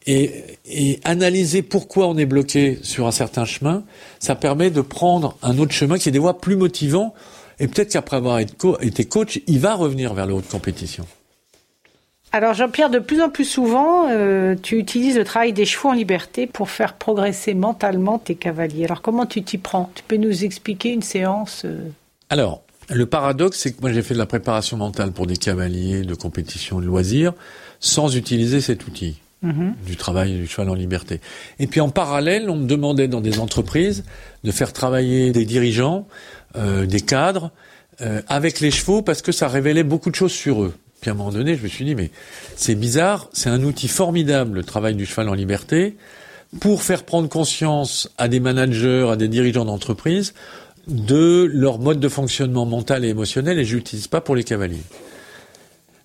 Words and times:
et, 0.06 0.44
et 0.66 1.00
analyser 1.04 1.62
pourquoi 1.62 2.08
on 2.08 2.16
est 2.16 2.26
bloqué 2.26 2.78
sur 2.82 3.06
un 3.06 3.12
certain 3.12 3.44
chemin, 3.44 3.84
ça 4.18 4.34
permet 4.34 4.70
de 4.70 4.80
prendre 4.80 5.36
un 5.42 5.58
autre 5.58 5.72
chemin 5.72 5.98
qui 5.98 6.08
est 6.08 6.12
des 6.12 6.20
fois 6.20 6.38
plus 6.38 6.56
motivant 6.56 7.14
et 7.58 7.68
peut-être 7.68 7.90
qu'après 7.92 8.16
avoir 8.16 8.38
été 8.38 9.04
coach, 9.04 9.40
il 9.46 9.60
va 9.60 9.74
revenir 9.74 10.14
vers 10.14 10.26
le 10.26 10.34
haut 10.34 10.40
de 10.40 10.46
compétition. 10.46 11.06
Alors 12.32 12.54
Jean-Pierre, 12.54 12.90
de 12.90 13.00
plus 13.00 13.20
en 13.20 13.28
plus 13.28 13.44
souvent, 13.44 14.08
euh, 14.08 14.54
tu 14.60 14.78
utilises 14.78 15.16
le 15.16 15.24
travail 15.24 15.52
des 15.52 15.66
chevaux 15.66 15.88
en 15.88 15.92
liberté 15.92 16.46
pour 16.46 16.70
faire 16.70 16.94
progresser 16.94 17.54
mentalement 17.54 18.18
tes 18.18 18.36
cavaliers. 18.36 18.84
Alors 18.84 19.02
comment 19.02 19.26
tu 19.26 19.42
t'y 19.42 19.58
prends? 19.58 19.90
Tu 19.94 20.04
peux 20.04 20.16
nous 20.16 20.44
expliquer 20.44 20.90
une 20.90 21.02
séance 21.02 21.62
euh? 21.64 21.90
Alors, 22.28 22.62
le 22.88 23.06
paradoxe, 23.06 23.58
c'est 23.58 23.72
que 23.72 23.80
moi 23.80 23.92
j'ai 23.92 24.02
fait 24.02 24.14
de 24.14 24.18
la 24.20 24.26
préparation 24.26 24.76
mentale 24.76 25.10
pour 25.10 25.26
des 25.26 25.36
cavaliers 25.36 26.02
de 26.02 26.14
compétition 26.14 26.80
de 26.80 26.86
loisirs 26.86 27.32
sans 27.80 28.14
utiliser 28.14 28.60
cet 28.60 28.86
outil. 28.86 29.18
Mhm. 29.42 29.74
du 29.86 29.96
travail 29.96 30.34
du 30.34 30.46
cheval 30.46 30.68
en 30.68 30.74
liberté. 30.74 31.20
Et 31.58 31.66
puis 31.66 31.80
en 31.80 31.88
parallèle, 31.88 32.50
on 32.50 32.56
me 32.56 32.66
demandait 32.66 33.08
dans 33.08 33.22
des 33.22 33.38
entreprises 33.38 34.04
de 34.44 34.50
faire 34.50 34.74
travailler 34.74 35.32
des 35.32 35.46
dirigeants 35.46 36.06
euh, 36.56 36.84
des 36.84 37.00
cadres 37.00 37.52
euh, 38.00 38.22
avec 38.26 38.60
les 38.60 38.70
chevaux 38.72 39.02
parce 39.02 39.22
que 39.22 39.30
ça 39.30 39.46
révélait 39.46 39.84
beaucoup 39.84 40.10
de 40.10 40.16
choses 40.16 40.32
sur 40.32 40.64
eux. 40.64 40.74
Puis 41.00 41.10
à 41.10 41.14
un 41.14 41.16
moment 41.16 41.30
donné, 41.30 41.56
je 41.56 41.62
me 41.62 41.68
suis 41.68 41.84
dit, 41.84 41.94
mais 41.94 42.10
c'est 42.56 42.74
bizarre, 42.74 43.28
c'est 43.32 43.48
un 43.50 43.62
outil 43.62 43.88
formidable, 43.88 44.56
le 44.56 44.64
travail 44.64 44.94
du 44.94 45.06
cheval 45.06 45.28
en 45.28 45.34
liberté, 45.34 45.96
pour 46.60 46.82
faire 46.82 47.04
prendre 47.04 47.28
conscience 47.28 48.10
à 48.18 48.26
des 48.26 48.40
managers, 48.40 49.06
à 49.10 49.16
des 49.16 49.28
dirigeants 49.28 49.64
d'entreprise, 49.64 50.34
de 50.88 51.48
leur 51.52 51.78
mode 51.78 52.00
de 52.00 52.08
fonctionnement 52.08 52.66
mental 52.66 53.04
et 53.04 53.08
émotionnel, 53.08 53.58
et 53.58 53.64
je 53.64 53.78
pas 54.10 54.20
pour 54.20 54.34
les 54.34 54.44
cavaliers. 54.44 54.82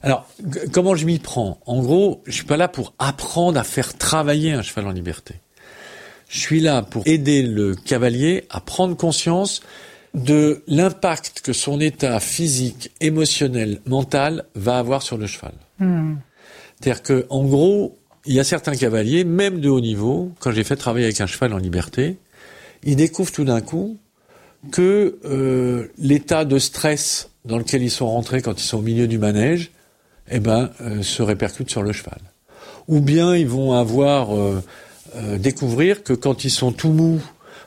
Alors, 0.06 0.28
comment 0.72 0.96
je 0.96 1.08
m'y 1.08 1.18
prends? 1.18 1.60
En 1.66 1.82
gros, 1.82 2.22
je 2.28 2.32
suis 2.32 2.46
pas 2.46 2.58
là 2.58 2.68
pour 2.68 2.94
apprendre 3.00 3.60
à 3.60 3.64
faire 3.64 3.98
travailler 3.98 4.54
un 4.54 4.62
cheval 4.62 4.86
en 4.86 4.92
liberté. 4.92 5.34
Je 6.30 6.40
suis 6.40 6.60
là 6.60 6.84
pour 6.84 7.02
aider 7.08 7.42
le 7.42 7.74
cavalier 7.74 8.46
à 8.52 8.62
prendre 8.62 8.96
conscience 8.96 9.62
de 10.14 10.62
l'impact 10.68 11.42
que 11.42 11.54
son 11.54 11.80
état 11.82 12.20
physique, 12.20 12.92
émotionnel, 13.02 13.82
mental 13.88 14.46
va 14.54 14.78
avoir 14.78 15.02
sur 15.02 15.18
le 15.18 15.26
cheval. 15.26 15.54
Hmm. 15.80 16.18
C'est-à-dire 16.80 17.02
que, 17.02 17.26
en 17.32 17.44
gros, 17.44 17.98
il 18.28 18.34
y 18.34 18.40
a 18.40 18.44
certains 18.44 18.76
cavaliers, 18.76 19.24
même 19.24 19.60
de 19.60 19.70
haut 19.70 19.82
niveau, 19.82 20.32
quand 20.40 20.52
j'ai 20.52 20.64
fait 20.64 20.76
travailler 20.76 21.06
avec 21.06 21.20
un 21.20 21.26
cheval 21.26 21.52
en 21.52 21.58
liberté, 21.58 22.18
ils 22.84 22.96
découvrent 22.96 23.32
tout 23.32 23.44
d'un 23.44 23.62
coup 23.62 23.98
que 24.72 25.18
euh, 25.26 25.88
l'état 25.98 26.46
de 26.46 26.60
stress 26.60 27.32
dans 27.44 27.58
lequel 27.58 27.82
ils 27.82 27.92
sont 27.92 28.08
rentrés 28.08 28.44
quand 28.44 28.62
ils 28.62 28.66
sont 28.66 28.78
au 28.78 28.84
milieu 28.84 29.08
du 29.08 29.18
manège, 29.18 29.72
eh 30.30 30.40
ben, 30.40 30.72
euh, 30.82 31.04
se 31.04 31.22
répercute 31.22 31.70
sur 31.70 31.84
le 31.84 31.92
cheval. 31.92 32.20
Ou 32.88 33.02
bien 33.02 33.36
ils 33.36 33.48
vont 33.48 33.74
avoir 33.74 34.36
euh, 34.36 34.62
découvrir 35.38 36.04
que 36.04 36.14
quand 36.14 36.44
ils 36.44 36.52
sont 36.52 36.72
tout 36.72 36.90
mous 36.92 37.22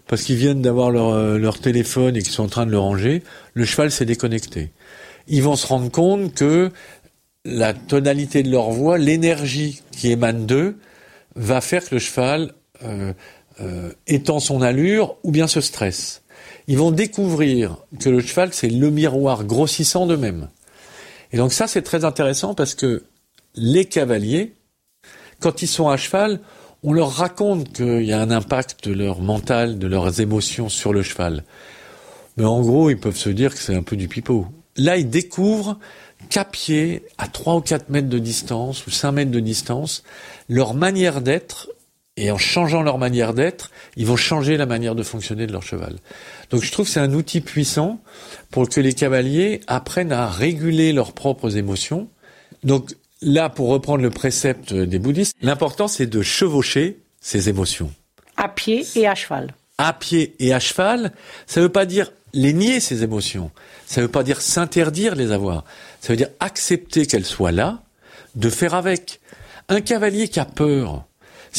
parce 0.09 0.23
qu'ils 0.23 0.37
viennent 0.37 0.63
d'avoir 0.63 0.91
leur, 0.91 1.11
euh, 1.11 1.39
leur 1.39 1.61
téléphone 1.61 2.17
et 2.17 2.23
qu'ils 2.23 2.33
sont 2.33 2.45
en 2.45 2.49
train 2.49 2.67
de 2.67 2.71
le 2.71 2.79
ranger, 2.79 3.23
le 3.55 3.65
cheval 3.65 3.93
s'est 3.93 4.07
déconnecté. 4.07 4.73
Ils 5.29 5.43
vont 5.43 5.55
se 5.55 5.67
rendre 5.67 5.91
compte 5.91 6.35
que 6.35 6.71
la 7.45 7.75
tonalité 7.75 8.43
de 8.43 8.51
leur 8.51 8.71
voix, 8.71 8.99
l'énergie 8.99 9.83
qui 9.93 10.11
émane 10.11 10.47
d'eux, 10.47 10.77
va 11.37 11.61
faire 11.61 11.85
que 11.85 11.95
le 11.95 12.01
cheval 12.01 12.55
euh, 12.83 13.13
euh, 13.61 13.93
étend 14.07 14.41
son 14.41 14.63
allure 14.63 15.17
ou 15.23 15.31
bien 15.31 15.47
se 15.47 15.61
stresse. 15.61 16.23
Ils 16.67 16.79
vont 16.79 16.91
découvrir 16.91 17.77
que 18.01 18.09
le 18.09 18.21
cheval, 18.21 18.53
c'est 18.53 18.69
le 18.69 18.91
miroir 18.91 19.45
grossissant 19.45 20.07
d'eux-mêmes. 20.07 20.49
Et 21.33 21.37
donc 21.37 21.53
ça, 21.53 21.67
c'est 21.67 21.83
très 21.83 22.05
intéressant 22.05 22.55
parce 22.55 22.75
que 22.75 23.05
les 23.55 23.85
cavaliers, 23.85 24.55
quand 25.41 25.63
ils 25.63 25.69
sont 25.69 25.89
à 25.89 25.97
cheval, 25.97 26.41
on 26.83 26.93
leur 26.93 27.11
raconte 27.11 27.73
qu'il 27.73 28.05
y 28.05 28.13
a 28.13 28.21
un 28.21 28.31
impact 28.31 28.89
de 28.89 28.95
leur 28.95 29.21
mental, 29.21 29.79
de 29.79 29.87
leurs 29.87 30.21
émotions 30.21 30.69
sur 30.69 30.93
le 30.93 31.03
cheval. 31.03 31.45
Mais 32.37 32.45
en 32.45 32.61
gros, 32.61 32.89
ils 32.89 32.99
peuvent 32.99 33.17
se 33.17 33.31
dire 33.31 33.53
que 33.53 33.61
c'est 33.61 33.75
un 33.75 33.83
peu 33.83 33.97
du 33.97 34.09
pipeau. 34.09 34.47
Là, 34.77 34.97
ils 34.97 35.11
découvrent 35.11 35.79
qu'à 36.31 36.45
pied, 36.45 37.03
à 37.19 37.27
3 37.27 37.57
ou 37.57 37.61
4 37.61 37.91
mètres 37.91 38.09
de 38.09 38.19
distance, 38.19 38.87
ou 38.87 38.91
5 38.91 39.13
mètres 39.13 39.31
de 39.31 39.41
distance, 39.41 40.05
leur 40.49 40.75
manière 40.75 41.21
d'être 41.21 41.69
et 42.19 42.31
en 42.33 42.39
changeant 42.39 42.83
leur 42.83 42.99
manière 42.99 43.33
d'être, 43.33 43.71
ils 43.97 44.05
vont 44.07 44.17
changer 44.17 44.57
la 44.57 44.67
manière 44.67 44.95
de 44.95 45.03
fonctionner 45.03 45.47
de 45.47 45.53
leur 45.53 45.63
cheval. 45.63 45.97
Donc 46.51 46.63
je 46.63 46.73
trouve 46.73 46.87
que 46.87 46.93
c'est 46.93 47.01
un 47.01 47.15
outil 47.15 47.41
puissant 47.41 48.01
pour 48.51 48.69
que 48.69 48.81
les 48.81 48.93
cavaliers 48.93 49.61
apprennent 49.69 50.13
à 50.13 50.29
réguler 50.29 50.93
leurs 50.93 51.13
propres 51.13 51.57
émotions. 51.57 52.09
Donc 52.65 52.95
là, 53.23 53.49
pour 53.49 53.69
reprendre 53.69 54.03
le 54.03 54.11
précepte 54.11 54.75
des 54.75 54.99
bouddhistes, 54.99 55.37
l'important 55.41 55.87
c'est 55.87 56.07
de 56.07 56.23
chevaucher 56.23 56.99
ses 57.21 57.49
émotions. 57.49 57.93
À 58.37 58.49
pied 58.49 58.85
et 58.97 59.07
à 59.07 59.15
cheval. 59.15 59.55
À 59.79 59.93
pied 59.93 60.35
et 60.41 60.53
à 60.53 60.59
cheval, 60.59 61.13
ça 61.47 61.61
ne 61.61 61.67
veut 61.67 61.73
pas 61.73 61.87
dire 61.87 62.11
les 62.33 62.53
nier 62.53 62.81
ces 62.81 63.05
émotions. 63.05 63.53
Ça 63.87 64.01
ne 64.01 64.07
veut 64.07 64.13
pas 64.13 64.25
dire 64.25 64.41
s'interdire 64.41 65.15
les 65.15 65.31
avoir. 65.31 65.65
Ça 66.01 66.13
veut 66.13 66.17
dire 66.17 66.31
accepter 66.41 67.07
qu'elles 67.07 67.25
soient 67.25 67.53
là, 67.53 67.83
de 68.35 68.51
faire 68.51 68.75
avec. 68.75 69.21
Un 69.71 69.83
cavalier 69.83 70.29
qui 70.29 70.41
a 70.41 70.47
peur, 70.47 71.05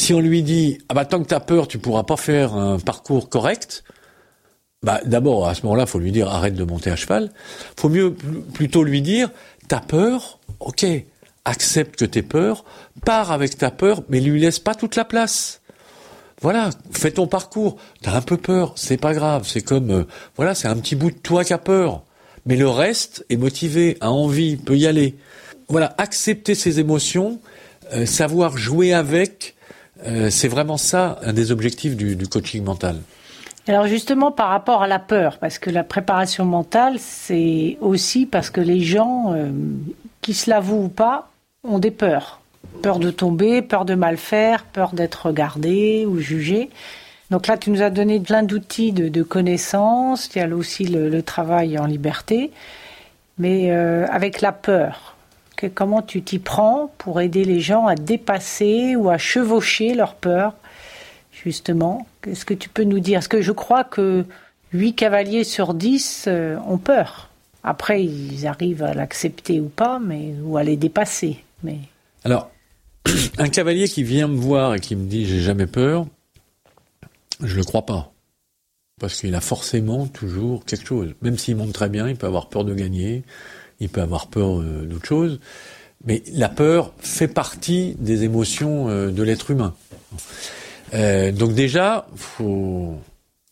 si 0.00 0.14
on 0.14 0.20
lui 0.20 0.42
dit 0.42 0.78
ah 0.88 0.94
bah 0.94 1.04
tant 1.04 1.22
que 1.22 1.28
t'as 1.28 1.40
peur, 1.40 1.68
tu 1.68 1.78
pourras 1.78 2.04
pas 2.04 2.16
faire 2.16 2.54
un 2.54 2.78
parcours 2.78 3.28
correct, 3.28 3.84
bah 4.82 5.00
d'abord 5.04 5.46
à 5.46 5.54
ce 5.54 5.62
moment-là, 5.64 5.84
faut 5.84 5.98
lui 5.98 6.10
dire 6.10 6.28
arrête 6.28 6.54
de 6.54 6.64
monter 6.64 6.90
à 6.90 6.96
cheval. 6.96 7.30
Faut 7.78 7.90
mieux 7.90 8.14
plutôt 8.54 8.82
lui 8.82 9.02
dire 9.02 9.30
t'as 9.68 9.80
peur, 9.80 10.40
ok, 10.58 10.86
accepte 11.44 11.98
que 11.98 12.06
t'es 12.06 12.22
peur, 12.22 12.64
pars 13.04 13.30
avec 13.30 13.58
ta 13.58 13.70
peur, 13.70 14.02
mais 14.08 14.20
lui 14.20 14.40
laisse 14.40 14.58
pas 14.58 14.74
toute 14.74 14.96
la 14.96 15.04
place. 15.04 15.60
Voilà, 16.40 16.70
fais 16.92 17.10
ton 17.10 17.26
parcours. 17.26 17.76
T'as 18.00 18.16
un 18.16 18.22
peu 18.22 18.38
peur, 18.38 18.72
c'est 18.76 18.96
pas 18.96 19.12
grave. 19.12 19.46
C'est 19.46 19.60
comme 19.60 19.90
euh, 19.90 20.04
voilà, 20.36 20.54
c'est 20.54 20.68
un 20.68 20.76
petit 20.76 20.96
bout 20.96 21.10
de 21.10 21.18
toi 21.18 21.44
qui 21.44 21.52
a 21.52 21.58
peur, 21.58 22.04
mais 22.46 22.56
le 22.56 22.68
reste 22.68 23.26
est 23.28 23.36
motivé, 23.36 23.98
a 24.00 24.10
envie, 24.10 24.56
peut 24.56 24.78
y 24.78 24.86
aller. 24.86 25.16
Voilà, 25.68 25.94
accepter 25.98 26.54
ses 26.54 26.80
émotions, 26.80 27.38
euh, 27.92 28.06
savoir 28.06 28.56
jouer 28.56 28.94
avec, 28.94 29.56
euh, 30.06 30.30
c'est 30.30 30.48
vraiment 30.48 30.76
ça 30.76 31.18
un 31.22 31.32
des 31.32 31.52
objectifs 31.52 31.96
du, 31.96 32.16
coaching 32.28 32.64
mental. 32.64 32.96
Alors 33.68 33.86
justement 33.86 34.32
par 34.32 34.48
rapport 34.48 34.82
à 34.82 34.88
la 34.88 34.98
peur, 34.98 35.38
parce 35.38 35.58
que 35.58 35.70
la 35.70 35.84
préparation 35.84 36.44
mentale, 36.44 36.96
c'est 36.98 37.76
aussi 37.80 38.26
parce 38.26 38.50
que 38.50 38.60
les 38.60 38.80
gens, 38.80 39.32
euh, 39.34 39.50
qui 40.22 40.34
se 40.34 40.50
l'avouent 40.50 40.84
ou 40.84 40.88
pas, 40.88 41.30
ont 41.62 41.78
des 41.78 41.90
peurs. 41.90 42.40
Peur 42.82 42.98
de 42.98 43.10
tomber, 43.10 43.62
peur 43.62 43.84
de 43.84 43.94
mal 43.94 44.16
faire, 44.16 44.64
peur 44.64 44.92
d'être 44.92 45.26
regardé 45.26 46.06
ou 46.06 46.18
jugé. 46.18 46.70
Donc 47.30 47.46
là, 47.46 47.56
tu 47.56 47.70
nous 47.70 47.82
as 47.82 47.90
donné 47.90 48.18
plein 48.18 48.42
d'outils 48.42 48.92
de, 48.92 49.22
connaissances, 49.22 50.28
il 50.34 50.38
y 50.38 50.42
a 50.42 50.48
aussi 50.48 50.84
le, 50.84 51.22
travail 51.22 51.78
en 51.78 51.86
liberté, 51.86 52.50
mais 53.38 53.70
euh, 53.70 54.06
avec 54.10 54.40
la 54.40 54.52
peur 54.52 55.14
comment 55.66 56.02
tu 56.02 56.22
t'y 56.22 56.38
prends 56.38 56.92
pour 56.98 57.20
aider 57.20 57.44
les 57.44 57.60
gens 57.60 57.86
à 57.86 57.94
dépasser 57.94 58.96
ou 58.96 59.10
à 59.10 59.18
chevaucher 59.18 59.94
leur 59.94 60.14
peur, 60.14 60.54
justement? 61.32 62.06
Qu'est-ce 62.22 62.44
que 62.44 62.54
tu 62.54 62.68
peux 62.68 62.84
nous 62.84 63.00
dire? 63.00 63.18
Parce 63.18 63.28
que 63.28 63.42
je 63.42 63.52
crois 63.52 63.84
que 63.84 64.24
8 64.72 64.94
cavaliers 64.94 65.44
sur 65.44 65.74
10 65.74 66.24
euh, 66.26 66.56
ont 66.66 66.78
peur? 66.78 67.30
Après, 67.62 68.04
ils 68.04 68.46
arrivent 68.46 68.82
à 68.82 68.94
l'accepter 68.94 69.60
ou 69.60 69.68
pas, 69.68 69.98
mais 69.98 70.34
ou 70.42 70.56
à 70.56 70.62
les 70.62 70.76
dépasser. 70.76 71.44
Mais 71.62 71.78
alors, 72.24 72.50
un 73.38 73.48
cavalier 73.48 73.88
qui 73.88 74.02
vient 74.02 74.28
me 74.28 74.36
voir 74.36 74.74
et 74.74 74.80
qui 74.80 74.96
me 74.96 75.06
dit 75.06 75.26
j'ai 75.26 75.40
jamais 75.40 75.66
peur, 75.66 76.06
je 77.42 77.56
le 77.56 77.64
crois 77.64 77.84
pas, 77.84 78.12
parce 79.00 79.20
qu'il 79.20 79.34
a 79.34 79.40
forcément 79.40 80.06
toujours 80.06 80.64
quelque 80.64 80.86
chose. 80.86 81.14
Même 81.22 81.38
s'il 81.38 81.56
monte 81.56 81.72
très 81.72 81.88
bien, 81.88 82.08
il 82.08 82.16
peut 82.16 82.26
avoir 82.26 82.48
peur 82.48 82.64
de 82.64 82.74
gagner, 82.74 83.24
il 83.80 83.88
peut 83.88 84.02
avoir 84.02 84.28
peur 84.28 84.60
euh, 84.60 84.84
d'autre 84.84 85.06
chose, 85.06 85.40
mais 86.04 86.22
la 86.32 86.48
peur 86.48 86.92
fait 86.98 87.28
partie 87.28 87.96
des 87.98 88.24
émotions 88.24 88.88
euh, 88.88 89.10
de 89.10 89.22
l'être 89.22 89.50
humain. 89.50 89.74
Euh, 90.94 91.32
donc 91.32 91.54
déjà, 91.54 92.06
faut 92.16 92.96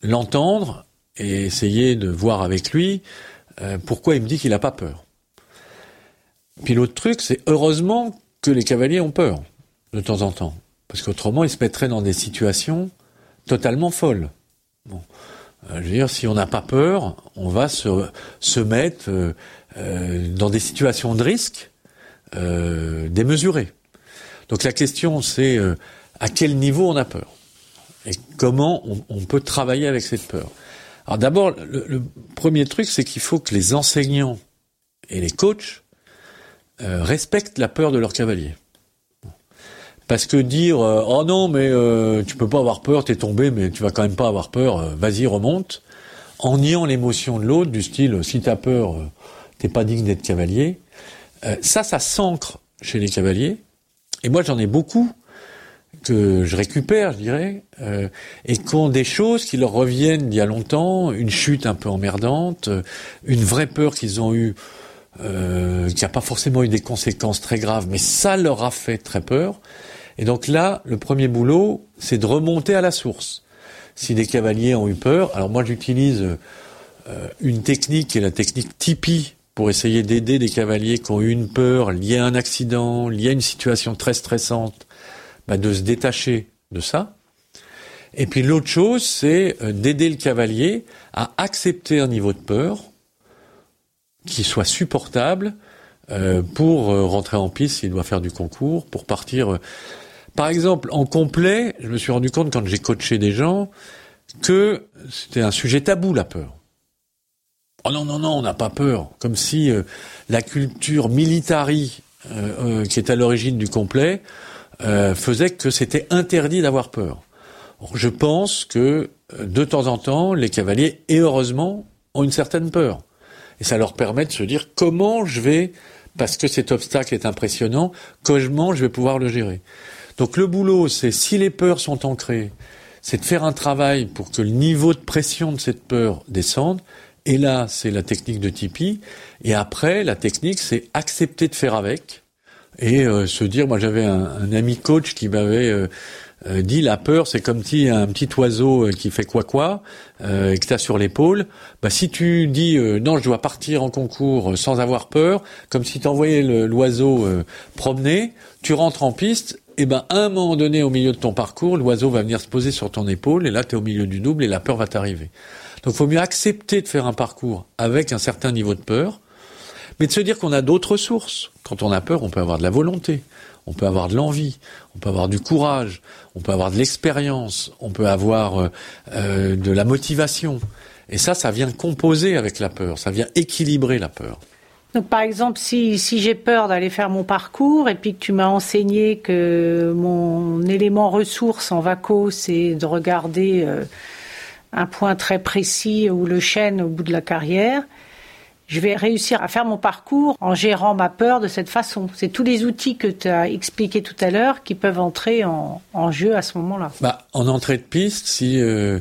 l'entendre 0.01 0.85
et 1.17 1.45
essayer 1.45 1.95
de 1.95 2.09
voir 2.09 2.41
avec 2.41 2.71
lui 2.71 3.01
pourquoi 3.85 4.15
il 4.15 4.21
me 4.21 4.27
dit 4.27 4.39
qu'il 4.39 4.51
n'a 4.51 4.59
pas 4.59 4.71
peur. 4.71 5.03
Puis 6.63 6.75
l'autre 6.75 6.93
truc, 6.93 7.19
c'est 7.19 7.41
heureusement 7.45 8.17
que 8.41 8.51
les 8.51 8.63
cavaliers 8.63 9.01
ont 9.01 9.11
peur 9.11 9.43
de 9.91 9.99
temps 9.99 10.21
en 10.21 10.31
temps, 10.31 10.53
parce 10.87 11.01
qu'autrement 11.01 11.43
ils 11.43 11.49
se 11.49 11.57
mettraient 11.59 11.89
dans 11.89 12.01
des 12.01 12.13
situations 12.13 12.89
totalement 13.47 13.91
folles. 13.91 14.29
Je 15.69 15.75
veux 15.75 15.81
dire, 15.81 16.09
si 16.09 16.25
on 16.25 16.35
n'a 16.35 16.47
pas 16.47 16.61
peur, 16.61 17.17
on 17.35 17.49
va 17.49 17.67
se, 17.67 18.59
mettre 18.61 19.35
dans 19.75 20.49
des 20.49 20.59
situations 20.59 21.15
de 21.15 21.23
risque 21.23 21.69
euh, 22.35 23.09
démesurées. 23.09 23.71
Donc 24.49 24.63
la 24.63 24.71
question 24.71 25.19
c'est 25.23 25.57
euh, 25.57 25.73
à 26.19 26.29
quel 26.29 26.57
niveau 26.57 26.87
on 26.87 26.95
a 26.95 27.03
peur 27.03 27.27
et 28.05 28.11
comment 28.37 28.83
on, 29.09 29.21
peut 29.21 29.39
travailler 29.39 29.87
avec 29.87 30.03
cette 30.03 30.27
peur? 30.27 30.47
Alors 31.07 31.17
d'abord, 31.17 31.55
le, 31.59 32.03
premier 32.35 32.65
truc, 32.65 32.85
c'est 32.85 33.03
qu'il 33.03 33.21
faut 33.21 33.39
que 33.39 33.55
les 33.55 33.73
enseignants 33.73 34.37
et 35.09 35.21
les 35.21 35.31
coachs 35.31 35.83
respectent 36.79 37.57
la 37.57 37.67
peur 37.67 37.91
de 37.91 37.97
leur 37.97 38.13
cavalier. 38.13 38.55
Parce 40.07 40.27
que 40.27 40.37
dire 40.37 40.79
oh 40.79 41.23
non 41.25 41.49
mais 41.49 41.69
tu 42.25 42.37
peux 42.37 42.47
pas 42.47 42.59
avoir 42.59 42.81
peur, 42.81 43.03
t'es 43.03 43.17
tombé 43.17 43.51
mais 43.51 43.69
tu 43.69 43.83
vas 43.83 43.91
quand 43.91 44.03
même 44.03 44.15
pas 44.15 44.27
avoir 44.27 44.49
peur, 44.49 44.95
vas-y 44.95 45.25
remonte, 45.25 45.81
en 46.37 46.57
niant 46.57 46.85
l'émotion 46.85 47.39
de 47.39 47.45
l'autre 47.45 47.71
du 47.71 47.83
style 47.83 48.23
si 48.23 48.39
t'as 48.39 48.55
peur, 48.55 48.95
t'es 49.59 49.69
pas 49.69 49.83
digne 49.83 50.05
d'être 50.05 50.23
cavalier. 50.23 50.79
Euh, 51.45 51.55
ça, 51.61 51.83
ça 51.83 51.99
s'ancre 51.99 52.59
chez 52.81 52.99
les 52.99 53.09
cavaliers. 53.09 53.57
Et 54.23 54.29
moi, 54.29 54.41
j'en 54.41 54.57
ai 54.57 54.67
beaucoup 54.67 55.11
que 56.03 56.43
je 56.45 56.55
récupère, 56.55 57.13
je 57.13 57.17
dirais, 57.17 57.63
euh, 57.81 58.07
et 58.45 58.57
qui 58.57 58.75
ont 58.75 58.89
des 58.89 59.03
choses 59.03 59.45
qui 59.45 59.57
leur 59.57 59.71
reviennent 59.71 60.29
d'il 60.29 60.37
y 60.37 60.41
a 60.41 60.45
longtemps, 60.45 61.11
une 61.11 61.29
chute 61.29 61.65
un 61.65 61.75
peu 61.75 61.89
emmerdante, 61.89 62.67
euh, 62.67 62.81
une 63.25 63.43
vraie 63.43 63.67
peur 63.67 63.95
qu'ils 63.95 64.21
ont 64.21 64.33
eue, 64.33 64.55
euh, 65.21 65.89
qui 65.89 66.03
n'a 66.03 66.09
pas 66.09 66.21
forcément 66.21 66.63
eu 66.63 66.67
des 66.67 66.79
conséquences 66.79 67.41
très 67.41 67.59
graves, 67.59 67.87
mais 67.89 67.97
ça 67.97 68.37
leur 68.37 68.63
a 68.63 68.71
fait 68.71 68.97
très 68.97 69.21
peur. 69.21 69.59
Et 70.17 70.25
donc 70.25 70.47
là, 70.47 70.81
le 70.85 70.97
premier 70.97 71.27
boulot, 71.27 71.85
c'est 71.97 72.17
de 72.17 72.25
remonter 72.25 72.75
à 72.75 72.81
la 72.81 72.91
source. 72.91 73.43
Si 73.95 74.15
des 74.15 74.25
cavaliers 74.25 74.75
ont 74.75 74.87
eu 74.87 74.95
peur, 74.95 75.35
alors 75.35 75.49
moi 75.49 75.65
j'utilise 75.65 76.37
euh, 77.09 77.27
une 77.41 77.63
technique 77.63 78.09
qui 78.09 78.17
est 78.19 78.21
la 78.21 78.31
technique 78.31 78.77
Tipeee 78.77 79.35
pour 79.59 79.69
essayer 79.69 80.03
d'aider 80.03 80.39
des 80.39 80.47
cavaliers 80.47 80.99
qui 80.99 81.11
ont 81.11 81.19
eu 81.19 81.31
une 81.31 81.49
peur 81.49 81.91
liée 81.91 82.15
à 82.15 82.23
un 82.23 82.33
accident, 82.33 83.09
liée 83.09 83.27
à 83.27 83.31
une 83.33 83.41
situation 83.41 83.93
très 83.93 84.13
stressante, 84.13 84.87
bah, 85.49 85.57
de 85.57 85.73
se 85.73 85.81
détacher 85.81 86.47
de 86.71 86.79
ça. 86.79 87.17
Et 88.13 88.25
puis 88.25 88.41
l'autre 88.41 88.67
chose, 88.67 89.03
c'est 89.03 89.57
euh, 89.61 89.73
d'aider 89.73 90.07
le 90.09 90.15
cavalier 90.15 90.85
à 91.11 91.33
accepter 91.35 91.99
un 91.99 92.07
niveau 92.07 92.31
de 92.31 92.37
peur 92.37 92.85
qui 94.25 94.45
soit 94.45 94.63
supportable 94.63 95.55
euh, 96.09 96.41
pour 96.41 96.93
euh, 96.93 97.03
rentrer 97.03 97.35
en 97.35 97.49
piste 97.49 97.79
s'il 97.79 97.89
doit 97.89 98.03
faire 98.03 98.21
du 98.21 98.31
concours, 98.31 98.85
pour 98.85 99.03
partir. 99.03 99.59
Par 100.37 100.47
exemple, 100.47 100.87
en 100.93 101.05
complet, 101.05 101.75
je 101.81 101.89
me 101.89 101.97
suis 101.97 102.13
rendu 102.13 102.31
compte 102.31 102.53
quand 102.53 102.65
j'ai 102.65 102.79
coaché 102.79 103.17
des 103.17 103.33
gens 103.33 103.69
que 104.41 104.87
c'était 105.11 105.41
un 105.41 105.51
sujet 105.51 105.81
tabou 105.81 106.13
la 106.13 106.23
peur. 106.23 106.58
Oh 107.89 107.91
non, 107.91 108.05
non, 108.05 108.19
non, 108.19 108.33
on 108.33 108.41
n'a 108.43 108.53
pas 108.53 108.69
peur. 108.69 109.09
Comme 109.17 109.35
si 109.35 109.71
euh, 109.71 109.81
la 110.29 110.43
culture 110.43 111.09
militari 111.09 112.03
euh, 112.29 112.81
euh, 112.83 112.85
qui 112.85 112.99
est 112.99 113.09
à 113.09 113.15
l'origine 113.15 113.57
du 113.57 113.67
complet 113.67 114.21
faisait 114.79 115.49
que 115.49 115.71
c'était 115.71 116.07
interdit 116.09 116.61
d'avoir 116.61 116.89
peur. 116.89 117.23
je 117.95 118.07
pense 118.07 118.63
que 118.63 119.09
de 119.37 119.65
temps 119.65 119.87
en 119.87 119.97
temps, 119.97 120.33
les 120.33 120.49
cavaliers, 120.49 121.03
et 121.09 121.17
heureusement, 121.17 121.85
ont 122.13 122.23
une 122.23 122.31
certaine 122.31 122.71
peur. 122.71 122.99
Et 123.59 123.65
ça 123.65 123.77
leur 123.77 123.91
permet 123.91 124.25
de 124.25 124.31
se 124.31 124.43
dire 124.43 124.69
comment 124.75 125.25
je 125.25 125.41
vais, 125.41 125.73
parce 126.17 126.37
que 126.37 126.47
cet 126.47 126.71
obstacle 126.71 127.13
est 127.13 127.25
impressionnant, 127.25 127.91
comment 128.23 128.73
je 128.73 128.85
vais 128.85 128.89
pouvoir 128.89 129.19
le 129.19 129.27
gérer. 129.27 129.61
Donc 130.17 130.37
le 130.37 130.47
boulot, 130.47 130.87
c'est 130.87 131.11
si 131.11 131.37
les 131.37 131.49
peurs 131.49 131.81
sont 131.81 132.05
ancrées, 132.05 132.53
c'est 133.01 133.17
de 133.17 133.25
faire 133.25 133.43
un 133.43 133.53
travail 133.53 134.05
pour 134.05 134.31
que 134.31 134.41
le 134.41 134.49
niveau 134.49 134.93
de 134.93 134.99
pression 134.99 135.51
de 135.51 135.59
cette 135.59 135.83
peur 135.83 136.23
descende, 136.29 136.79
et 137.29 137.37
là, 137.37 137.67
c'est 137.69 137.91
la 137.91 138.01
technique 138.01 138.39
de 138.39 138.49
Tipeee. 138.49 139.01
Et 139.43 139.53
après, 139.53 140.03
la 140.03 140.15
technique, 140.15 140.57
c'est 140.57 140.85
accepter 140.95 141.47
de 141.47 141.53
faire 141.53 141.75
avec 141.75 142.23
et 142.79 143.05
euh, 143.05 143.27
se 143.27 143.43
dire. 143.43 143.67
Moi, 143.67 143.77
j'avais 143.77 144.03
un, 144.03 144.51
ami 144.51 144.77
coach 144.77 145.13
qui 145.13 145.29
m'avait 145.29 145.69
euh, 145.69 145.87
euh, 146.47 146.63
dit 146.63 146.81
la 146.81 146.97
peur, 146.97 147.27
c'est 147.27 147.39
comme 147.39 147.63
si 147.63 147.87
un 147.87 148.07
petit 148.07 148.27
oiseau 148.35 148.89
qui 148.89 149.11
fait 149.11 149.25
quoi 149.25 149.43
quoi 149.43 149.83
et 150.21 150.57
que 150.57 150.65
t'as 150.65 150.79
sur 150.79 150.97
l'épaule. 150.97 151.45
Bah, 151.83 151.91
si 151.91 152.09
tu 152.09 152.47
dis 152.47 152.79
non, 152.79 153.19
je 153.19 153.23
dois 153.25 153.41
partir 153.43 153.83
en 153.83 153.91
concours 153.91 154.57
sans 154.57 154.79
avoir 154.79 155.07
peur, 155.07 155.43
comme 155.69 155.83
si 155.83 155.99
t'envoyais 155.99 156.41
l'oiseau 156.41 157.27
promener, 157.75 158.33
tu 158.63 158.73
rentres 158.73 159.03
en 159.03 159.11
piste 159.11 159.59
et 159.77 159.85
ben 159.85 160.03
à 160.09 160.17
un 160.17 160.29
moment 160.29 160.57
donné 160.57 160.83
au 160.83 160.89
milieu 160.89 161.13
de 161.13 161.17
ton 161.17 161.31
parcours, 161.31 161.77
l'oiseau 161.77 162.09
va 162.09 162.21
venir 162.21 162.41
se 162.41 162.49
poser 162.49 162.71
sur 162.71 162.91
ton 162.91 163.07
épaule 163.07 163.47
et 163.47 163.51
là 163.51 163.63
tu 163.63 163.75
es 163.75 163.77
au 163.77 163.81
milieu 163.81 164.07
du 164.07 164.19
double 164.19 164.43
et 164.43 164.47
la 164.47 164.59
peur 164.59 164.75
va 164.75 164.87
t'arriver. 164.87 165.29
Donc 165.83 165.93
il 165.93 165.97
faut 165.97 166.07
mieux 166.07 166.19
accepter 166.19 166.81
de 166.81 166.87
faire 166.87 167.05
un 167.05 167.13
parcours 167.13 167.65
avec 167.77 168.11
un 168.11 168.17
certain 168.17 168.51
niveau 168.51 168.75
de 168.75 168.81
peur, 168.81 169.21
mais 169.99 170.07
de 170.07 170.11
se 170.11 170.19
dire 170.19 170.37
qu'on 170.37 170.51
a 170.51 170.61
d'autres 170.61 170.97
sources. 170.97 171.51
Quand 171.63 171.83
on 171.83 171.91
a 171.91 172.01
peur, 172.01 172.23
on 172.23 172.29
peut 172.29 172.39
avoir 172.39 172.57
de 172.57 172.63
la 172.63 172.69
volonté, 172.69 173.21
on 173.67 173.73
peut 173.73 173.85
avoir 173.85 174.07
de 174.07 174.15
l'envie, 174.15 174.57
on 174.95 174.99
peut 174.99 175.09
avoir 175.09 175.29
du 175.29 175.39
courage, 175.39 176.01
on 176.35 176.39
peut 176.39 176.51
avoir 176.51 176.71
de 176.71 176.77
l'expérience, 176.77 177.71
on 177.79 177.91
peut 177.91 178.07
avoir 178.07 178.59
euh, 178.59 178.69
euh, 179.13 179.55
de 179.55 179.71
la 179.71 179.85
motivation. 179.85 180.59
Et 181.09 181.17
ça, 181.17 181.33
ça 181.33 181.51
vient 181.51 181.71
composer 181.71 182.37
avec 182.37 182.59
la 182.59 182.69
peur, 182.69 182.97
ça 182.97 183.11
vient 183.11 183.27
équilibrer 183.35 183.99
la 183.99 184.09
peur. 184.09 184.39
Donc 184.95 185.07
par 185.07 185.21
exemple, 185.21 185.59
si, 185.59 185.99
si 185.99 186.19
j'ai 186.19 186.33
peur 186.33 186.67
d'aller 186.67 186.89
faire 186.89 187.11
mon 187.11 187.23
parcours 187.23 187.89
et 187.89 187.95
puis 187.95 188.15
que 188.15 188.19
tu 188.19 188.31
m'as 188.31 188.47
enseigné 188.47 189.19
que 189.19 189.93
mon 189.95 190.63
élément 190.63 191.11
ressource 191.11 191.71
en 191.71 191.79
vaco, 191.79 192.31
c'est 192.31 192.73
de 192.73 192.85
regarder 192.87 193.63
euh, 193.65 193.83
un 194.73 194.85
point 194.85 195.15
très 195.15 195.39
précis 195.39 196.09
ou 196.09 196.25
le 196.25 196.39
chêne 196.39 196.81
au 196.81 196.87
bout 196.87 197.03
de 197.03 197.11
la 197.11 197.21
carrière, 197.21 197.83
je 198.69 198.79
vais 198.79 198.95
réussir 198.95 199.41
à 199.41 199.47
faire 199.47 199.65
mon 199.65 199.77
parcours 199.77 200.37
en 200.39 200.53
gérant 200.53 200.93
ma 200.93 201.09
peur 201.09 201.39
de 201.39 201.47
cette 201.47 201.69
façon. 201.69 202.07
C'est 202.15 202.29
tous 202.29 202.43
les 202.43 202.65
outils 202.65 202.97
que 202.97 203.07
tu 203.07 203.27
as 203.27 203.49
expliqués 203.49 204.03
tout 204.03 204.15
à 204.19 204.29
l'heure 204.29 204.63
qui 204.63 204.75
peuvent 204.75 204.99
entrer 204.99 205.43
en, 205.43 206.11
jeu 206.11 206.35
à 206.35 206.43
ce 206.43 206.57
moment-là. 206.59 206.91
Bah, 207.01 207.27
en 207.33 207.47
entrée 207.47 207.77
de 207.77 207.83
piste, 207.83 208.27
si 208.27 208.61
euh, 208.61 208.99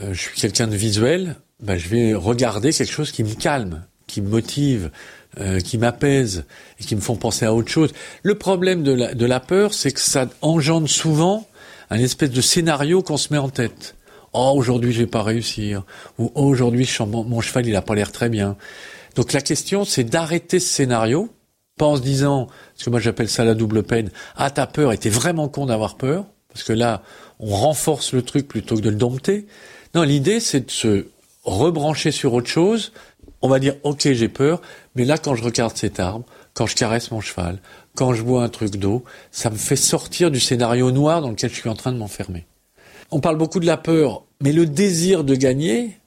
euh, 0.00 0.14
je 0.14 0.18
suis 0.18 0.40
quelqu'un 0.40 0.66
de 0.66 0.74
visuel, 0.74 1.36
bah, 1.60 1.76
je 1.76 1.88
vais 1.88 2.14
regarder 2.14 2.72
quelque 2.72 2.90
chose 2.90 3.12
qui 3.12 3.22
me 3.22 3.34
calme, 3.34 3.82
qui 4.06 4.22
me 4.22 4.30
motive, 4.30 4.90
euh, 5.38 5.60
qui 5.60 5.76
m'apaise 5.76 6.44
et 6.80 6.84
qui 6.84 6.96
me 6.96 7.02
font 7.02 7.16
penser 7.16 7.44
à 7.44 7.52
autre 7.52 7.70
chose. 7.70 7.92
Le 8.22 8.34
problème 8.36 8.82
de 8.82 9.26
la 9.26 9.40
peur, 9.40 9.74
c'est 9.74 9.92
que 9.92 10.00
ça 10.00 10.26
engendre 10.40 10.88
souvent 10.88 11.46
un 11.90 11.98
espèce 11.98 12.30
de 12.30 12.40
scénario 12.40 13.02
qu'on 13.02 13.18
se 13.18 13.30
met 13.30 13.38
en 13.38 13.50
tête. 13.50 13.94
Oh, 14.34 14.52
aujourd'hui, 14.56 14.92
je 14.92 15.00
vais 15.00 15.06
pas 15.06 15.22
réussir. 15.22 15.84
Ou 16.18 16.32
oh, 16.34 16.44
aujourd'hui, 16.44 16.88
mon, 17.06 17.40
cheval, 17.40 17.66
il 17.66 17.76
a 17.76 17.82
pas 17.82 17.94
l'air 17.94 18.12
très 18.12 18.28
bien. 18.28 18.56
Donc 19.14 19.32
la 19.32 19.42
question, 19.42 19.84
c'est 19.84 20.04
d'arrêter 20.04 20.58
ce 20.58 20.68
scénario, 20.68 21.28
pas 21.78 21.86
en 21.86 21.96
se 21.96 22.02
disant, 22.02 22.48
ce 22.74 22.86
que 22.86 22.90
moi 22.90 22.98
j'appelle 22.98 23.28
ça 23.28 23.44
la 23.44 23.54
double 23.54 23.82
peine, 23.82 24.10
ah 24.36 24.50
t'as 24.50 24.66
peur 24.66 24.92
et 24.92 24.98
t'es 24.98 25.10
vraiment 25.10 25.48
con 25.48 25.66
d'avoir 25.66 25.96
peur, 25.96 26.24
parce 26.48 26.62
que 26.62 26.72
là, 26.72 27.02
on 27.40 27.54
renforce 27.54 28.14
le 28.14 28.22
truc 28.22 28.48
plutôt 28.48 28.76
que 28.76 28.80
de 28.80 28.88
le 28.88 28.96
dompter. 28.96 29.46
Non, 29.94 30.02
l'idée, 30.02 30.40
c'est 30.40 30.66
de 30.66 30.70
se 30.70 31.06
rebrancher 31.44 32.10
sur 32.10 32.32
autre 32.32 32.48
chose. 32.48 32.92
On 33.42 33.48
va 33.48 33.58
dire, 33.58 33.74
ok, 33.82 34.12
j'ai 34.12 34.28
peur, 34.28 34.62
mais 34.94 35.04
là, 35.04 35.18
quand 35.18 35.34
je 35.34 35.44
regarde 35.44 35.76
cet 35.76 36.00
arbre, 36.00 36.24
quand 36.54 36.66
je 36.66 36.76
caresse 36.76 37.10
mon 37.10 37.20
cheval, 37.20 37.58
quand 37.94 38.14
je 38.14 38.22
bois 38.22 38.44
un 38.44 38.48
truc 38.48 38.76
d'eau, 38.76 39.04
ça 39.30 39.50
me 39.50 39.56
fait 39.56 39.76
sortir 39.76 40.30
du 40.30 40.40
scénario 40.40 40.90
noir 40.90 41.20
dans 41.20 41.30
lequel 41.30 41.50
je 41.50 41.56
suis 41.56 41.68
en 41.68 41.74
train 41.74 41.92
de 41.92 41.98
m'enfermer. 41.98 42.46
On 43.12 43.20
parle 43.20 43.36
beaucoup 43.36 43.60
de 43.60 43.66
la 43.66 43.76
peur, 43.76 44.24
mais 44.42 44.52
le 44.52 44.64
désir 44.64 45.22
de 45.22 45.34
gagner 45.34 45.98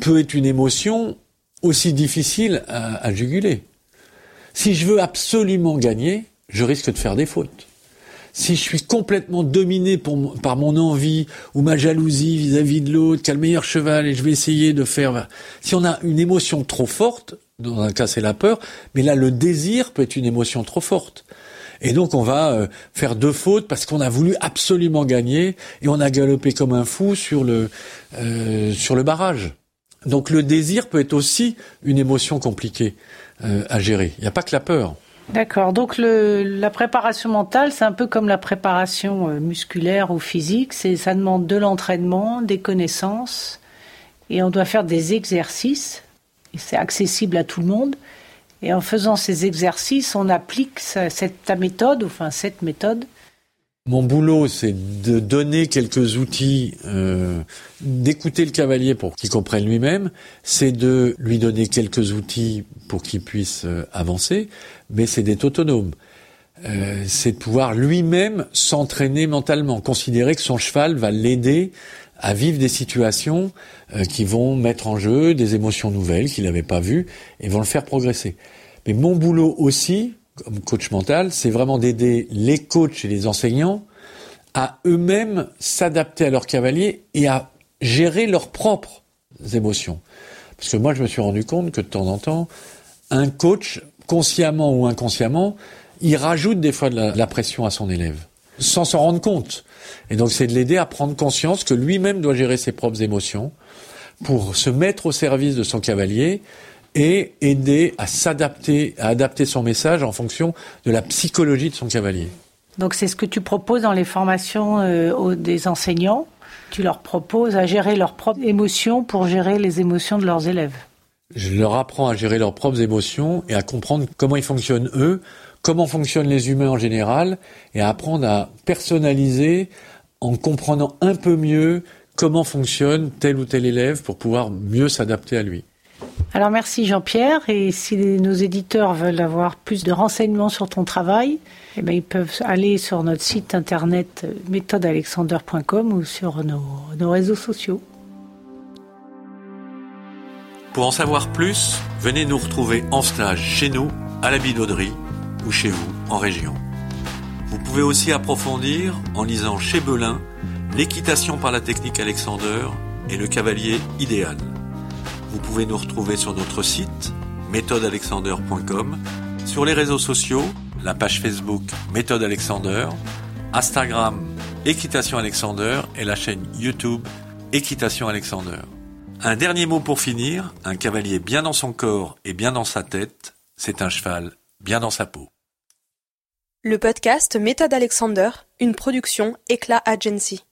peut 0.00 0.20
être 0.20 0.34
une 0.34 0.46
émotion 0.46 1.16
aussi 1.62 1.92
difficile 1.92 2.62
à, 2.68 3.12
juguler. 3.12 3.64
Si 4.54 4.74
je 4.74 4.86
veux 4.86 5.02
absolument 5.02 5.76
gagner, 5.78 6.24
je 6.48 6.62
risque 6.62 6.92
de 6.92 6.96
faire 6.96 7.16
des 7.16 7.26
fautes. 7.26 7.66
Si 8.32 8.54
je 8.54 8.60
suis 8.60 8.82
complètement 8.82 9.42
dominé 9.42 9.98
par 10.42 10.56
mon 10.56 10.76
envie 10.76 11.26
ou 11.54 11.62
ma 11.62 11.76
jalousie 11.76 12.36
vis-à-vis 12.38 12.82
de 12.82 12.92
l'autre, 12.92 13.22
qui 13.22 13.32
a 13.32 13.34
le 13.34 13.40
meilleur 13.40 13.64
cheval, 13.64 14.06
et 14.06 14.14
je 14.14 14.22
vais 14.22 14.30
essayer 14.30 14.74
de 14.74 14.84
faire... 14.84 15.28
Si 15.60 15.74
on 15.74 15.84
a 15.84 15.98
une 16.02 16.20
émotion 16.20 16.62
trop 16.62 16.86
forte, 16.86 17.34
dans 17.58 17.80
un 17.80 17.90
cas 17.90 18.06
c'est 18.06 18.20
la 18.20 18.34
peur, 18.34 18.60
mais 18.94 19.02
là 19.02 19.16
le 19.16 19.32
désir 19.32 19.90
peut 19.90 20.02
être 20.02 20.14
une 20.14 20.26
émotion 20.26 20.62
trop 20.62 20.80
forte. 20.80 21.24
Et 21.86 21.92
donc 21.92 22.14
on 22.14 22.22
va 22.22 22.50
euh, 22.50 22.66
faire 22.94 23.14
deux 23.14 23.30
fautes 23.30 23.68
parce 23.68 23.86
qu'on 23.86 24.00
a 24.00 24.08
voulu 24.08 24.34
absolument 24.40 25.04
gagner 25.04 25.54
et 25.82 25.88
on 25.88 26.00
a 26.00 26.10
galopé 26.10 26.50
comme 26.50 26.72
un 26.72 26.84
fou 26.84 27.14
sur 27.14 27.44
le 27.44 27.70
euh, 28.18 28.72
sur 28.72 28.96
le 28.96 29.04
barrage. 29.04 29.54
Donc 30.04 30.30
le 30.30 30.42
désir 30.42 30.88
peut 30.88 30.98
être 30.98 31.12
aussi 31.12 31.56
une 31.84 31.98
émotion 31.98 32.40
compliquée 32.40 32.96
euh, 33.44 33.62
à 33.70 33.78
gérer. 33.78 34.12
Il 34.18 34.22
n'y 34.22 34.26
a 34.26 34.32
pas 34.32 34.42
que 34.42 34.50
la 34.50 34.58
peur. 34.58 34.96
D'accord. 35.28 35.72
Donc 35.72 35.94
la 35.98 36.70
préparation 36.70 37.30
mentale, 37.30 37.70
c'est 37.70 37.84
un 37.84 37.92
peu 37.92 38.08
comme 38.08 38.26
la 38.26 38.38
préparation 38.38 39.28
musculaire 39.40 40.10
ou 40.10 40.18
physique. 40.18 40.72
C'est 40.72 40.96
ça 40.96 41.14
demande 41.14 41.46
de 41.46 41.56
l'entraînement, 41.56 42.42
des 42.42 42.58
connaissances, 42.58 43.60
et 44.28 44.42
on 44.42 44.50
doit 44.50 44.64
faire 44.64 44.84
des 44.84 45.14
exercices. 45.14 46.02
Et 46.54 46.58
c'est 46.58 46.76
accessible 46.76 47.36
à 47.36 47.44
tout 47.44 47.60
le 47.60 47.66
monde. 47.66 47.96
Et 48.62 48.72
en 48.72 48.80
faisant 48.80 49.16
ces 49.16 49.44
exercices, 49.44 50.14
on 50.14 50.28
applique 50.28 50.80
cette 50.80 51.44
ta 51.44 51.56
méthode, 51.56 52.04
enfin 52.04 52.30
cette 52.30 52.62
méthode, 52.62 53.06
mon 53.88 54.02
boulot, 54.02 54.48
c'est 54.48 54.74
de 55.02 55.20
donner 55.20 55.68
quelques 55.68 56.16
outils, 56.16 56.74
euh, 56.86 57.40
d'écouter 57.80 58.44
le 58.44 58.50
cavalier 58.50 58.96
pour 58.96 59.14
qu'il 59.14 59.30
comprenne 59.30 59.64
lui-même, 59.64 60.10
c'est 60.42 60.72
de 60.72 61.14
lui 61.20 61.38
donner 61.38 61.68
quelques 61.68 62.10
outils 62.10 62.64
pour 62.88 63.00
qu'il 63.00 63.20
puisse 63.20 63.62
euh, 63.64 63.84
avancer, 63.92 64.48
mais 64.90 65.06
c'est 65.06 65.22
d'être 65.22 65.44
autonome. 65.44 65.92
Euh, 66.64 67.04
c'est 67.06 67.32
de 67.32 67.36
pouvoir 67.36 67.74
lui-même 67.74 68.46
s'entraîner 68.52 69.28
mentalement, 69.28 69.80
considérer 69.80 70.34
que 70.34 70.42
son 70.42 70.58
cheval 70.58 70.96
va 70.96 71.12
l'aider 71.12 71.70
à 72.18 72.34
vivre 72.34 72.58
des 72.58 72.68
situations 72.68 73.52
qui 74.08 74.24
vont 74.24 74.56
mettre 74.56 74.86
en 74.86 74.98
jeu 74.98 75.34
des 75.34 75.54
émotions 75.54 75.90
nouvelles 75.90 76.30
qu'il 76.30 76.44
n'avait 76.44 76.62
pas 76.62 76.80
vues 76.80 77.06
et 77.40 77.48
vont 77.48 77.58
le 77.58 77.64
faire 77.64 77.84
progresser. 77.84 78.36
Mais 78.86 78.94
mon 78.94 79.16
boulot 79.16 79.54
aussi, 79.58 80.14
comme 80.36 80.60
coach 80.60 80.90
mental, 80.90 81.32
c'est 81.32 81.50
vraiment 81.50 81.78
d'aider 81.78 82.28
les 82.30 82.58
coachs 82.58 83.04
et 83.04 83.08
les 83.08 83.26
enseignants 83.26 83.84
à 84.54 84.78
eux-mêmes 84.86 85.48
s'adapter 85.58 86.24
à 86.24 86.30
leur 86.30 86.46
cavalier 86.46 87.04
et 87.12 87.28
à 87.28 87.50
gérer 87.82 88.26
leurs 88.26 88.48
propres 88.48 89.02
émotions. 89.52 90.00
Parce 90.56 90.70
que 90.70 90.78
moi, 90.78 90.94
je 90.94 91.02
me 91.02 91.06
suis 91.06 91.20
rendu 91.20 91.44
compte 91.44 91.72
que 91.72 91.82
de 91.82 91.86
temps 91.86 92.06
en 92.06 92.16
temps, 92.16 92.48
un 93.10 93.28
coach, 93.28 93.82
consciemment 94.06 94.74
ou 94.74 94.86
inconsciemment, 94.86 95.56
il 96.00 96.16
rajoute 96.16 96.60
des 96.60 96.72
fois 96.72 96.88
de 96.88 96.96
la, 96.96 97.12
de 97.12 97.18
la 97.18 97.26
pression 97.26 97.66
à 97.66 97.70
son 97.70 97.90
élève, 97.90 98.18
sans 98.58 98.86
s'en 98.86 99.00
rendre 99.00 99.20
compte. 99.20 99.65
Et 100.10 100.16
donc, 100.16 100.30
c'est 100.30 100.46
de 100.46 100.52
l'aider 100.52 100.76
à 100.76 100.86
prendre 100.86 101.16
conscience 101.16 101.64
que 101.64 101.74
lui-même 101.74 102.20
doit 102.20 102.34
gérer 102.34 102.56
ses 102.56 102.72
propres 102.72 103.02
émotions 103.02 103.52
pour 104.24 104.56
se 104.56 104.70
mettre 104.70 105.06
au 105.06 105.12
service 105.12 105.56
de 105.56 105.62
son 105.62 105.80
cavalier 105.80 106.42
et 106.94 107.34
aider 107.42 107.94
à 107.98 108.06
s'adapter, 108.06 108.94
à 108.98 109.08
adapter 109.08 109.44
son 109.44 109.62
message 109.62 110.02
en 110.02 110.12
fonction 110.12 110.54
de 110.84 110.90
la 110.90 111.02
psychologie 111.02 111.70
de 111.70 111.74
son 111.74 111.88
cavalier. 111.88 112.28
Donc 112.78 112.94
c'est 112.94 113.06
ce 113.06 113.16
que 113.16 113.26
tu 113.26 113.40
proposes 113.40 113.82
dans 113.82 113.92
les 113.92 114.04
formations 114.04 114.80
euh, 114.80 115.34
des 115.34 115.68
enseignants. 115.68 116.26
Tu 116.70 116.82
leur 116.82 117.00
proposes 117.00 117.56
à 117.56 117.66
gérer 117.66 117.96
leurs 117.96 118.14
propres 118.14 118.42
émotions 118.42 119.04
pour 119.04 119.26
gérer 119.26 119.58
les 119.58 119.80
émotions 119.80 120.18
de 120.18 120.26
leurs 120.26 120.48
élèves. 120.48 120.74
Je 121.34 121.54
leur 121.54 121.74
apprends 121.74 122.08
à 122.08 122.16
gérer 122.16 122.38
leurs 122.38 122.54
propres 122.54 122.80
émotions 122.80 123.44
et 123.48 123.54
à 123.54 123.62
comprendre 123.62 124.06
comment 124.16 124.36
ils 124.36 124.42
fonctionnent 124.42 124.90
eux, 124.94 125.20
comment 125.66 125.88
fonctionnent 125.88 126.28
les 126.28 126.48
humains 126.48 126.70
en 126.70 126.78
général, 126.78 127.38
et 127.74 127.80
à 127.80 127.88
apprendre 127.88 128.24
à 128.24 128.50
personnaliser 128.66 129.68
en 130.20 130.36
comprenant 130.36 130.94
un 131.00 131.16
peu 131.16 131.34
mieux 131.34 131.82
comment 132.14 132.44
fonctionne 132.44 133.10
tel 133.10 133.36
ou 133.36 133.46
tel 133.46 133.66
élève 133.66 134.00
pour 134.04 134.16
pouvoir 134.16 134.48
mieux 134.48 134.88
s'adapter 134.88 135.36
à 135.36 135.42
lui. 135.42 135.64
Alors 136.34 136.50
merci 136.50 136.86
Jean-Pierre 136.86 137.40
et 137.48 137.72
si 137.72 137.96
nos 137.96 138.32
éditeurs 138.32 138.94
veulent 138.94 139.20
avoir 139.20 139.56
plus 139.56 139.82
de 139.82 139.90
renseignements 139.90 140.50
sur 140.50 140.68
ton 140.68 140.84
travail, 140.84 141.38
eh 141.76 141.82
bien, 141.82 141.94
ils 141.94 142.02
peuvent 142.02 142.40
aller 142.44 142.78
sur 142.78 143.02
notre 143.02 143.22
site 143.22 143.52
internet 143.52 144.24
méthodealexander.com 144.48 145.92
ou 145.92 146.04
sur 146.04 146.44
nos, 146.44 146.62
nos 146.96 147.10
réseaux 147.10 147.34
sociaux. 147.34 147.82
Pour 150.74 150.86
en 150.86 150.92
savoir 150.92 151.32
plus, 151.32 151.80
venez 152.00 152.24
nous 152.24 152.38
retrouver 152.38 152.84
en 152.92 153.02
stage 153.02 153.40
chez 153.40 153.68
nous, 153.68 153.88
à 154.22 154.30
la 154.30 154.38
Bidauderie 154.38 154.92
ou 155.46 155.52
chez 155.52 155.70
vous 155.70 155.92
en 156.10 156.18
région. 156.18 156.54
Vous 157.46 157.58
pouvez 157.58 157.82
aussi 157.82 158.12
approfondir 158.12 158.94
en 159.14 159.22
lisant 159.22 159.58
chez 159.58 159.80
Belin 159.80 160.20
l'équitation 160.76 161.38
par 161.38 161.52
la 161.52 161.60
technique 161.60 162.00
Alexander 162.00 162.66
et 163.08 163.16
le 163.16 163.26
cavalier 163.26 163.80
idéal. 164.00 164.36
Vous 165.30 165.38
pouvez 165.38 165.66
nous 165.66 165.76
retrouver 165.76 166.16
sur 166.16 166.34
notre 166.34 166.62
site 166.62 167.12
méthodealexander.com, 167.52 168.98
sur 169.44 169.64
les 169.64 169.72
réseaux 169.72 169.98
sociaux, 169.98 170.44
la 170.82 170.94
page 170.94 171.20
Facebook 171.20 171.62
Méthode 171.92 172.22
Alexander, 172.22 172.88
Instagram 173.52 174.26
Équitation 174.64 175.18
Alexander 175.18 175.82
et 175.96 176.04
la 176.04 176.16
chaîne 176.16 176.44
YouTube 176.58 177.06
Équitation 177.52 178.08
Alexander. 178.08 178.58
Un 179.22 179.36
dernier 179.36 179.64
mot 179.66 179.80
pour 179.80 180.00
finir, 180.00 180.52
un 180.64 180.76
cavalier 180.76 181.20
bien 181.20 181.42
dans 181.42 181.52
son 181.52 181.72
corps 181.72 182.18
et 182.24 182.32
bien 182.32 182.52
dans 182.52 182.64
sa 182.64 182.82
tête, 182.82 183.34
c'est 183.56 183.80
un 183.80 183.88
cheval 183.88 184.32
bien 184.60 184.80
dans 184.80 184.90
sa 184.90 185.06
peau. 185.06 185.30
Le 186.62 186.78
podcast 186.78 187.36
Méthode 187.36 187.74
Alexander, 187.74 188.30
une 188.60 188.74
production 188.74 189.36
Éclat 189.48 189.82
Agency. 189.84 190.45